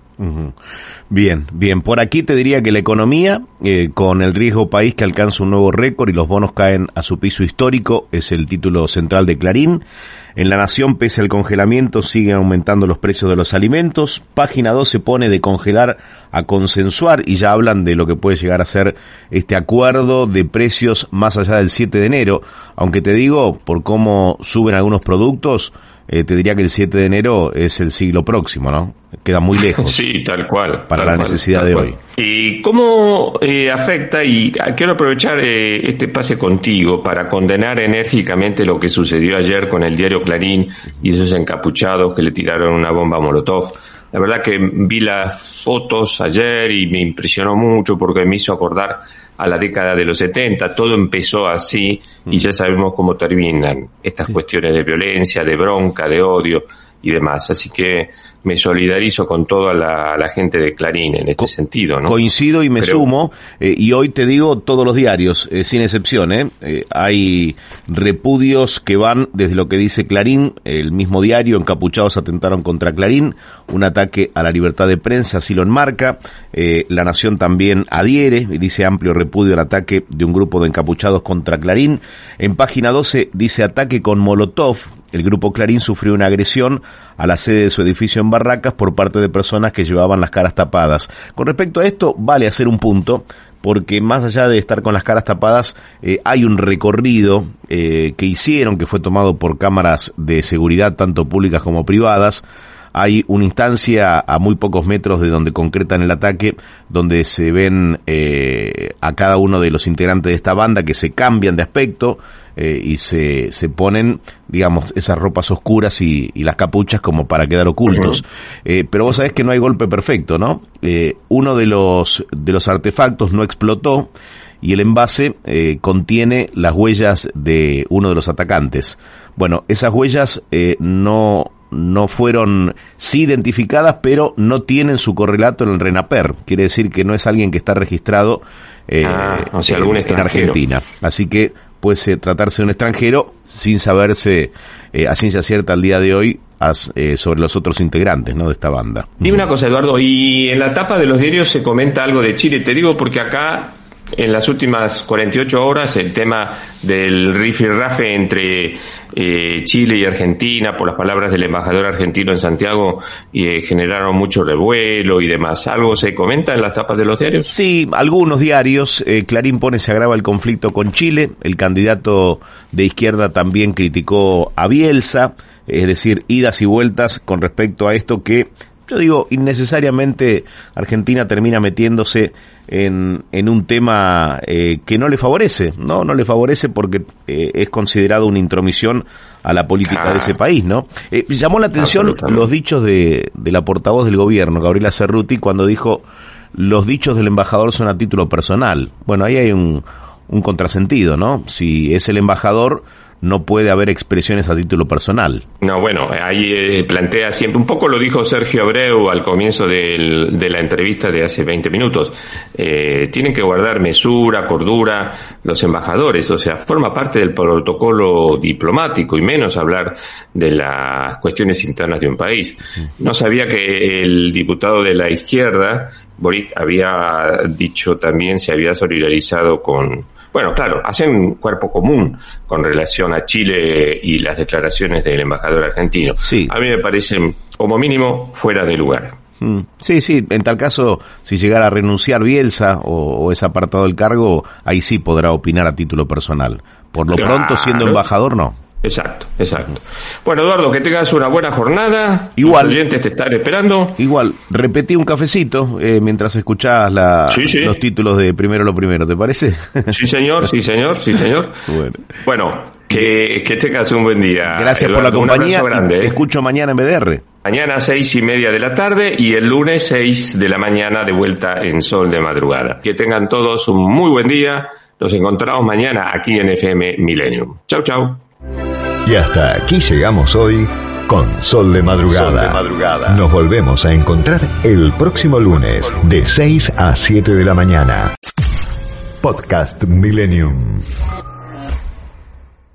Bien, 1.13 1.45
bien. 1.51 1.81
Por 1.81 1.99
aquí 1.99 2.23
te 2.23 2.37
diría 2.37 2.63
que 2.63 2.71
la 2.71 2.79
economía, 2.79 3.41
eh, 3.65 3.89
con 3.93 4.21
el 4.21 4.33
riesgo 4.33 4.69
país 4.69 4.95
que 4.95 5.03
alcanza 5.03 5.43
un 5.43 5.49
nuevo 5.49 5.69
récord 5.69 6.07
y 6.07 6.13
los 6.13 6.25
bonos 6.25 6.53
caen 6.53 6.87
a 6.95 7.03
su 7.03 7.19
piso 7.19 7.43
histórico, 7.43 8.07
es 8.13 8.31
el 8.31 8.47
título 8.47 8.87
central 8.87 9.25
de 9.25 9.37
Clarín. 9.37 9.83
En 10.37 10.49
La 10.49 10.55
Nación, 10.55 10.95
pese 10.95 11.19
al 11.19 11.27
congelamiento, 11.27 12.01
siguen 12.01 12.35
aumentando 12.35 12.87
los 12.87 12.97
precios 12.97 13.29
de 13.29 13.35
los 13.35 13.53
alimentos. 13.53 14.23
Página 14.33 14.71
2 14.71 14.87
se 14.87 14.99
pone 15.01 15.27
de 15.27 15.41
congelar 15.41 15.97
a 16.31 16.43
consensuar 16.43 17.23
y 17.25 17.35
ya 17.35 17.51
hablan 17.51 17.83
de 17.83 17.95
lo 17.95 18.07
que 18.07 18.15
puede 18.15 18.37
llegar 18.37 18.61
a 18.61 18.65
ser 18.65 18.95
este 19.31 19.57
acuerdo 19.57 20.27
de 20.27 20.45
precios 20.45 21.09
más 21.11 21.37
allá 21.37 21.57
del 21.57 21.69
7 21.69 21.97
de 21.97 22.05
enero. 22.05 22.41
Aunque 22.77 23.01
te 23.01 23.13
digo, 23.13 23.57
por 23.57 23.83
cómo 23.83 24.37
suben 24.39 24.75
algunos 24.75 25.01
productos, 25.01 25.73
eh, 26.13 26.25
te 26.25 26.35
diría 26.35 26.53
que 26.55 26.61
el 26.61 26.69
7 26.69 26.97
de 26.97 27.05
enero 27.05 27.53
es 27.53 27.79
el 27.79 27.89
siglo 27.89 28.25
próximo, 28.25 28.69
¿no? 28.69 28.93
Queda 29.23 29.39
muy 29.39 29.57
lejos. 29.59 29.93
Sí, 29.93 30.21
tal 30.25 30.45
cual. 30.45 30.85
Para 30.85 31.05
la 31.05 31.15
necesidad 31.15 31.63
de 31.63 31.73
hoy. 31.73 31.95
¿Y 32.17 32.61
cómo 32.61 33.39
eh, 33.39 33.71
afecta? 33.71 34.21
Y 34.21 34.51
quiero 34.75 34.91
aprovechar 34.91 35.39
eh, 35.39 35.89
este 35.89 36.09
pase 36.09 36.37
contigo 36.37 37.01
para 37.01 37.29
condenar 37.29 37.79
enérgicamente 37.79 38.65
lo 38.65 38.77
que 38.77 38.89
sucedió 38.89 39.37
ayer 39.37 39.69
con 39.69 39.83
el 39.83 39.95
diario 39.95 40.21
Clarín 40.21 40.67
y 41.01 41.13
esos 41.13 41.31
encapuchados 41.31 42.13
que 42.13 42.21
le 42.21 42.31
tiraron 42.31 42.73
una 42.73 42.91
bomba 42.91 43.15
a 43.15 43.21
Molotov. 43.21 43.71
La 44.11 44.19
verdad 44.19 44.41
que 44.41 44.57
vi 44.59 44.99
las 44.99 45.63
fotos 45.63 46.19
ayer 46.21 46.69
y 46.71 46.87
me 46.87 46.99
impresionó 46.99 47.55
mucho 47.55 47.97
porque 47.97 48.25
me 48.25 48.35
hizo 48.35 48.53
acordar 48.53 48.99
a 49.37 49.47
la 49.47 49.57
década 49.57 49.95
de 49.95 50.05
los 50.05 50.17
70. 50.17 50.75
Todo 50.75 50.93
empezó 50.93 51.47
así 51.47 51.99
y 52.25 52.37
ya 52.37 52.51
sabemos 52.51 52.93
cómo 52.95 53.15
terminan 53.15 53.87
estas 54.03 54.29
cuestiones 54.29 54.73
de 54.73 54.83
violencia, 54.83 55.43
de 55.43 55.55
bronca, 55.55 56.07
de 56.07 56.21
odio 56.21 56.63
y 57.01 57.11
demás. 57.11 57.49
Así 57.49 57.69
que 57.69 58.09
me 58.43 58.57
solidarizo 58.57 59.27
con 59.27 59.45
toda 59.45 59.73
la, 59.73 60.29
gente 60.29 60.59
de 60.59 60.73
Clarín 60.73 61.15
en 61.15 61.29
este 61.29 61.47
sentido. 61.47 61.99
¿no? 61.99 62.07
Coincido 62.07 62.63
y 62.63 62.69
me 62.69 62.83
sumo, 62.83 63.31
eh, 63.59 63.73
y 63.77 63.91
hoy 63.91 64.09
te 64.09 64.25
digo 64.25 64.59
todos 64.59 64.85
los 64.85 64.95
diarios, 64.95 65.49
eh, 65.51 65.63
sin 65.63 65.81
excepción, 65.81 66.31
¿eh? 66.31 66.49
¿eh? 66.61 66.85
hay 66.89 67.55
repudios 67.87 68.79
que 68.79 68.95
van 68.95 69.29
desde 69.33 69.55
lo 69.55 69.67
que 69.67 69.77
dice 69.77 70.07
Clarín, 70.07 70.53
el 70.63 70.91
mismo 70.91 71.21
diario, 71.21 71.57
encapuchados 71.57 72.17
atentaron 72.17 72.63
contra 72.63 72.93
Clarín, 72.93 73.35
un 73.67 73.83
ataque 73.83 74.31
a 74.33 74.43
la 74.43 74.51
libertad 74.51 74.87
de 74.87 74.97
prensa, 74.97 75.39
así 75.39 75.53
lo 75.53 75.63
enmarca, 75.63 76.19
La 76.53 77.03
Nación 77.03 77.37
también 77.37 77.83
adhiere, 77.89 78.47
y 78.49 78.57
dice 78.57 78.85
amplio 78.85 79.13
repudio 79.13 79.53
al 79.53 79.59
ataque 79.59 80.05
de 80.09 80.25
un 80.25 80.33
grupo 80.33 80.61
de 80.61 80.67
encapuchados 80.67 81.21
contra 81.21 81.59
Clarín, 81.59 81.99
en 82.37 82.55
página 82.55 82.91
12 82.91 83.29
dice 83.33 83.63
ataque 83.63 84.01
con 84.01 84.19
Molotov, 84.19 84.77
el 85.11 85.23
grupo 85.23 85.51
Clarín 85.51 85.81
sufrió 85.81 86.13
una 86.13 86.27
agresión 86.27 86.81
a 87.17 87.27
la 87.27 87.37
sede 87.37 87.63
de 87.63 87.69
su 87.69 87.81
edificio 87.81 88.21
en 88.21 88.29
Barracas 88.29 88.73
por 88.73 88.95
parte 88.95 89.19
de 89.19 89.29
personas 89.29 89.71
que 89.71 89.85
llevaban 89.85 90.21
las 90.21 90.31
caras 90.31 90.55
tapadas. 90.55 91.09
Con 91.35 91.47
respecto 91.47 91.79
a 91.79 91.85
esto, 91.85 92.15
vale 92.17 92.47
hacer 92.47 92.67
un 92.67 92.79
punto 92.79 93.25
porque 93.61 94.01
más 94.01 94.23
allá 94.23 94.47
de 94.47 94.57
estar 94.57 94.81
con 94.81 94.93
las 94.93 95.03
caras 95.03 95.23
tapadas, 95.23 95.75
eh, 96.01 96.19
hay 96.23 96.43
un 96.43 96.57
recorrido 96.57 97.45
eh, 97.69 98.13
que 98.17 98.25
hicieron, 98.25 98.77
que 98.77 98.87
fue 98.87 98.99
tomado 98.99 99.37
por 99.37 99.57
cámaras 99.57 100.13
de 100.17 100.41
seguridad, 100.41 100.95
tanto 100.95 101.25
públicas 101.25 101.61
como 101.61 101.85
privadas. 101.85 102.43
Hay 102.93 103.23
una 103.27 103.45
instancia 103.45 104.23
a 104.25 104.39
muy 104.39 104.55
pocos 104.55 104.85
metros 104.85 105.21
de 105.21 105.29
donde 105.29 105.53
concretan 105.53 106.01
el 106.01 106.11
ataque, 106.11 106.55
donde 106.89 107.23
se 107.23 107.51
ven 107.51 107.99
eh, 108.07 108.91
a 109.01 109.13
cada 109.13 109.37
uno 109.37 109.59
de 109.59 109.71
los 109.71 109.87
integrantes 109.87 110.31
de 110.31 110.35
esta 110.35 110.53
banda 110.53 110.83
que 110.83 110.93
se 110.93 111.11
cambian 111.11 111.55
de 111.55 111.63
aspecto, 111.63 112.17
eh, 112.55 112.81
y 112.83 112.97
se, 112.97 113.51
se 113.51 113.69
ponen, 113.69 114.19
digamos, 114.47 114.91
esas 114.95 115.17
ropas 115.17 115.49
oscuras 115.51 116.01
y, 116.01 116.31
las 116.35 116.55
capuchas 116.55 116.99
como 117.01 117.27
para 117.27 117.47
quedar 117.47 117.67
ocultos. 117.67 118.25
Eh, 118.65 118.83
pero 118.89 119.05
vos 119.05 119.15
sabés 119.15 119.33
que 119.33 119.43
no 119.43 119.51
hay 119.51 119.59
golpe 119.59 119.87
perfecto, 119.87 120.37
¿no? 120.37 120.61
Eh, 120.81 121.15
uno 121.29 121.55
de 121.55 121.65
los, 121.65 122.25
de 122.31 122.51
los 122.51 122.67
artefactos 122.67 123.31
no 123.31 123.43
explotó 123.43 124.09
y 124.59 124.73
el 124.73 124.81
envase 124.81 125.37
contiene 125.81 126.49
las 126.53 126.73
huellas 126.75 127.29
de 127.33 127.85
uno 127.89 128.09
de 128.09 128.15
los 128.15 128.27
atacantes. 128.27 128.99
Bueno, 129.35 129.63
esas 129.67 129.91
huellas 129.91 130.43
no, 130.79 131.51
no 131.71 132.07
fueron 132.07 132.75
sí 132.97 133.23
identificadas, 133.23 133.97
pero 134.01 134.33
no 134.37 134.63
tienen 134.63 134.99
su 134.99 135.15
correlato 135.15 135.63
en 135.63 135.71
el 135.71 135.79
RENAPER. 135.79 136.35
Quiere 136.45 136.63
decir 136.63 136.91
que 136.91 137.03
no 137.03 137.13
es 137.13 137.25
alguien 137.27 137.49
que 137.49 137.57
está 137.57 137.73
registrado 137.73 138.41
ah, 139.05 139.39
algún 139.73 139.97
en 139.97 140.19
Argentina. 140.19 140.81
Así 141.01 141.27
que 141.27 141.53
puede 141.79 142.17
tratarse 142.17 142.61
de 142.61 142.65
un 142.65 142.69
extranjero 142.69 143.33
sin 143.43 143.79
saberse 143.79 144.51
eh, 144.93 145.07
a 145.07 145.15
ciencia 145.15 145.41
cierta 145.41 145.73
al 145.73 145.81
día 145.81 145.99
de 145.99 146.13
hoy 146.13 146.39
eh, 146.95 147.17
sobre 147.17 147.39
los 147.39 147.55
otros 147.55 147.81
integrantes 147.81 148.35
¿no? 148.35 148.45
de 148.45 148.53
esta 148.53 148.69
banda. 148.69 149.07
Dime 149.17 149.35
una 149.35 149.47
cosa, 149.47 149.67
Eduardo, 149.67 149.97
y 149.97 150.49
en 150.49 150.59
la 150.59 150.73
tapa 150.73 150.97
de 150.97 151.07
los 151.07 151.19
diarios 151.19 151.49
se 151.49 151.63
comenta 151.63 152.03
algo 152.03 152.21
de 152.21 152.35
Chile. 152.35 152.59
Te 152.59 152.73
digo 152.73 152.95
porque 152.95 153.19
acá 153.19 153.71
en 154.17 154.31
las 154.31 154.47
últimas 154.47 155.03
48 155.03 155.65
horas 155.65 155.95
el 155.97 156.13
tema 156.13 156.57
del 156.81 157.33
rifirrafe 157.33 158.15
entre 158.15 158.77
eh, 159.13 159.63
Chile 159.65 159.97
y 159.97 160.05
Argentina, 160.05 160.75
por 160.77 160.87
las 160.87 160.95
palabras 160.95 161.31
del 161.31 161.43
embajador 161.43 161.85
argentino 161.85 162.31
en 162.31 162.39
Santiago, 162.39 163.01
eh, 163.33 163.61
generaron 163.61 164.15
mucho 164.15 164.43
revuelo 164.43 165.21
y 165.21 165.27
demás. 165.27 165.67
¿Algo 165.67 165.95
se 165.95 166.15
comenta 166.15 166.53
en 166.53 166.61
las 166.61 166.73
tapas 166.73 166.97
de 166.97 167.05
los 167.05 167.19
diarios? 167.19 167.45
Sí, 167.45 167.87
algunos 167.91 168.39
diarios. 168.39 169.03
Eh, 169.05 169.25
Clarín 169.25 169.59
pone 169.59 169.79
se 169.79 169.91
agrava 169.91 170.15
el 170.15 170.23
conflicto 170.23 170.71
con 170.71 170.91
Chile. 170.91 171.31
El 171.41 171.57
candidato 171.57 172.39
de 172.71 172.85
izquierda 172.85 173.29
también 173.33 173.73
criticó 173.73 174.53
a 174.55 174.67
Bielsa, 174.67 175.33
es 175.67 175.87
decir, 175.87 176.23
idas 176.27 176.61
y 176.61 176.65
vueltas 176.65 177.19
con 177.19 177.41
respecto 177.41 177.87
a 177.87 177.95
esto 177.95 178.23
que 178.23 178.47
yo 178.91 178.97
digo, 178.97 179.27
innecesariamente 179.29 180.43
Argentina 180.75 181.27
termina 181.27 181.59
metiéndose 181.59 182.33
en, 182.67 183.23
en 183.31 183.49
un 183.49 183.65
tema 183.65 184.39
eh, 184.45 184.79
que 184.85 184.97
no 184.97 185.07
le 185.07 185.17
favorece, 185.17 185.73
¿no? 185.77 186.03
No 186.03 186.13
le 186.13 186.25
favorece 186.25 186.69
porque 186.69 187.03
eh, 187.27 187.51
es 187.53 187.69
considerado 187.69 188.27
una 188.27 188.39
intromisión 188.39 189.05
a 189.43 189.53
la 189.53 189.65
política 189.67 190.11
de 190.11 190.19
ese 190.19 190.35
país, 190.35 190.63
¿no? 190.63 190.87
Eh, 191.09 191.25
llamó 191.29 191.59
la 191.59 191.67
atención 191.67 192.15
los 192.27 192.49
dichos 192.49 192.83
de, 192.83 193.31
de 193.33 193.51
la 193.51 193.63
portavoz 193.63 194.05
del 194.05 194.17
gobierno, 194.17 194.61
Gabriela 194.61 194.91
Cerruti, 194.91 195.37
cuando 195.37 195.65
dijo 195.65 196.03
los 196.53 196.85
dichos 196.85 197.15
del 197.15 197.27
embajador 197.27 197.71
son 197.71 197.87
a 197.87 197.97
título 197.97 198.27
personal. 198.27 198.91
Bueno, 199.05 199.23
ahí 199.23 199.37
hay 199.37 199.53
un, 199.53 199.83
un 200.27 200.41
contrasentido, 200.41 201.15
¿no? 201.15 201.43
Si 201.47 201.93
es 201.95 202.09
el 202.09 202.17
embajador, 202.17 202.83
no 203.21 203.45
puede 203.45 203.69
haber 203.69 203.89
expresiones 203.89 204.49
a 204.49 204.55
título 204.55 204.87
personal. 204.87 205.43
No, 205.61 205.79
bueno, 205.79 206.09
ahí 206.11 206.53
eh, 206.53 206.83
plantea 206.83 207.31
siempre, 207.31 207.59
un 207.59 207.67
poco 207.67 207.87
lo 207.87 207.99
dijo 207.99 208.25
Sergio 208.25 208.63
Abreu 208.63 209.09
al 209.09 209.23
comienzo 209.23 209.67
del, 209.67 210.37
de 210.37 210.49
la 210.49 210.59
entrevista 210.59 211.09
de 211.09 211.23
hace 211.23 211.43
20 211.43 211.69
minutos, 211.69 212.11
eh, 212.55 213.09
tienen 213.11 213.33
que 213.33 213.41
guardar 213.41 213.79
mesura, 213.79 214.45
cordura 214.47 215.39
los 215.43 215.61
embajadores, 215.63 216.29
o 216.31 216.37
sea, 216.37 216.57
forma 216.57 216.93
parte 216.93 217.19
del 217.19 217.33
protocolo 217.33 218.37
diplomático 218.37 219.17
y 219.17 219.21
menos 219.21 219.55
hablar 219.55 219.95
de 220.33 220.51
las 220.51 221.17
cuestiones 221.17 221.63
internas 221.63 221.99
de 221.99 222.07
un 222.07 222.17
país. 222.17 222.57
No 222.99 223.13
sabía 223.13 223.47
que 223.47 224.01
el 224.01 224.31
diputado 224.31 224.81
de 224.81 224.95
la 224.95 225.09
izquierda, 225.09 225.89
Boric, 226.21 226.53
había 226.55 227.41
dicho 227.49 227.97
también, 227.97 228.39
se 228.39 228.53
había 228.53 228.73
solidarizado 228.73 229.61
con 229.61 230.05
bueno, 230.31 230.53
claro, 230.53 230.81
hacen 230.83 231.13
un 231.13 231.35
cuerpo 231.35 231.69
común 231.69 232.17
con 232.47 232.63
relación 232.63 233.13
a 233.13 233.25
Chile 233.25 233.99
y 234.01 234.19
las 234.19 234.37
declaraciones 234.37 235.03
del 235.03 235.19
embajador 235.19 235.65
argentino. 235.65 236.13
Sí. 236.15 236.47
A 236.49 236.57
mí 236.57 236.69
me 236.69 236.77
parecen, 236.77 237.35
como 237.57 237.77
mínimo, 237.77 238.31
fuera 238.33 238.63
de 238.63 238.77
lugar. 238.77 239.11
Mm. 239.41 239.61
Sí, 239.77 239.99
sí, 239.99 240.25
en 240.29 240.43
tal 240.43 240.55
caso, 240.55 241.01
si 241.21 241.37
llegara 241.37 241.67
a 241.67 241.69
renunciar 241.69 242.23
Bielsa 242.23 242.79
o, 242.81 243.31
es 243.31 243.43
apartado 243.43 243.83
del 243.83 243.95
cargo, 243.95 244.45
ahí 244.63 244.81
sí 244.81 244.99
podrá 244.99 245.33
opinar 245.33 245.67
a 245.67 245.75
título 245.75 246.07
personal. 246.07 246.63
Por 246.93 247.09
lo 247.09 247.15
pronto, 247.15 247.57
siendo 247.57 247.87
embajador, 247.87 248.37
no. 248.37 248.55
Exacto, 248.83 249.27
exacto. 249.37 249.79
Bueno, 250.25 250.41
Eduardo, 250.41 250.71
que 250.71 250.81
tengas 250.81 251.13
una 251.13 251.27
buena 251.27 251.51
jornada. 251.51 252.31
Igual. 252.35 252.65
Los 252.65 252.73
oyentes 252.73 253.01
te 253.01 253.09
están 253.09 253.31
esperando. 253.33 253.93
Igual, 253.99 254.33
repetí 254.49 254.95
un 254.95 255.05
cafecito 255.05 255.77
eh, 255.79 255.99
mientras 256.01 256.35
escuchabas 256.35 256.91
la, 256.91 257.29
los 257.63 257.79
títulos 257.79 258.17
de 258.17 258.33
Primero 258.33 258.63
lo 258.63 258.73
Primero, 258.73 259.05
¿te 259.05 259.15
parece? 259.15 259.53
Sí, 259.91 260.07
señor, 260.07 260.47
sí, 260.47 260.61
señor, 260.61 260.97
sí, 260.97 261.13
señor. 261.13 261.51
bueno. 261.67 261.91
bueno, 262.25 262.71
que, 262.87 263.43
que 263.45 263.57
tengas 263.57 263.91
un 263.91 264.03
buen 264.03 264.21
día. 264.21 264.55
Gracias 264.59 264.91
por 264.91 265.03
la 265.03 265.11
compañía. 265.11 265.61
Grande, 265.61 265.99
te 265.99 266.05
¿eh? 266.05 266.07
escucho 266.07 266.41
mañana 266.41 266.71
en 266.71 266.77
BDR. 266.77 267.21
Mañana 267.43 267.75
a 267.75 267.79
seis 267.79 268.15
y 268.15 268.21
media 268.21 268.51
de 268.51 268.59
la 268.59 268.73
tarde 268.73 269.15
y 269.17 269.33
el 269.33 269.47
lunes 269.47 269.87
seis 269.87 270.37
de 270.37 270.49
la 270.49 270.57
mañana 270.57 271.03
de 271.03 271.11
vuelta 271.11 271.61
en 271.61 271.81
Sol 271.81 272.09
de 272.09 272.19
Madrugada. 272.19 272.79
Que 272.81 272.93
tengan 272.93 273.27
todos 273.27 273.67
un 273.67 273.91
muy 273.91 274.09
buen 274.09 274.27
día. 274.27 274.69
Nos 274.99 275.13
encontramos 275.13 275.65
mañana 275.65 276.11
aquí 276.13 276.37
en 276.37 276.49
FM 276.49 276.95
Millennium. 276.99 277.57
Chau, 277.67 277.81
chau. 277.81 278.17
Y 279.07 279.15
hasta 279.15 279.55
aquí 279.55 279.79
llegamos 279.79 280.35
hoy 280.35 280.67
con 281.07 281.43
Sol 281.43 281.73
de 281.73 281.81
Madrugada. 281.81 282.53
Madrugada. 282.53 283.15
Nos 283.15 283.31
volvemos 283.31 283.85
a 283.85 283.93
encontrar 283.93 284.47
el 284.63 284.93
próximo 284.93 285.39
lunes 285.39 285.91
de 286.03 286.25
6 286.25 286.73
a 286.77 286.95
7 286.95 287.33
de 287.33 287.43
la 287.43 287.53
mañana. 287.53 288.15
Podcast 289.21 289.83
Millennium. 289.83 290.81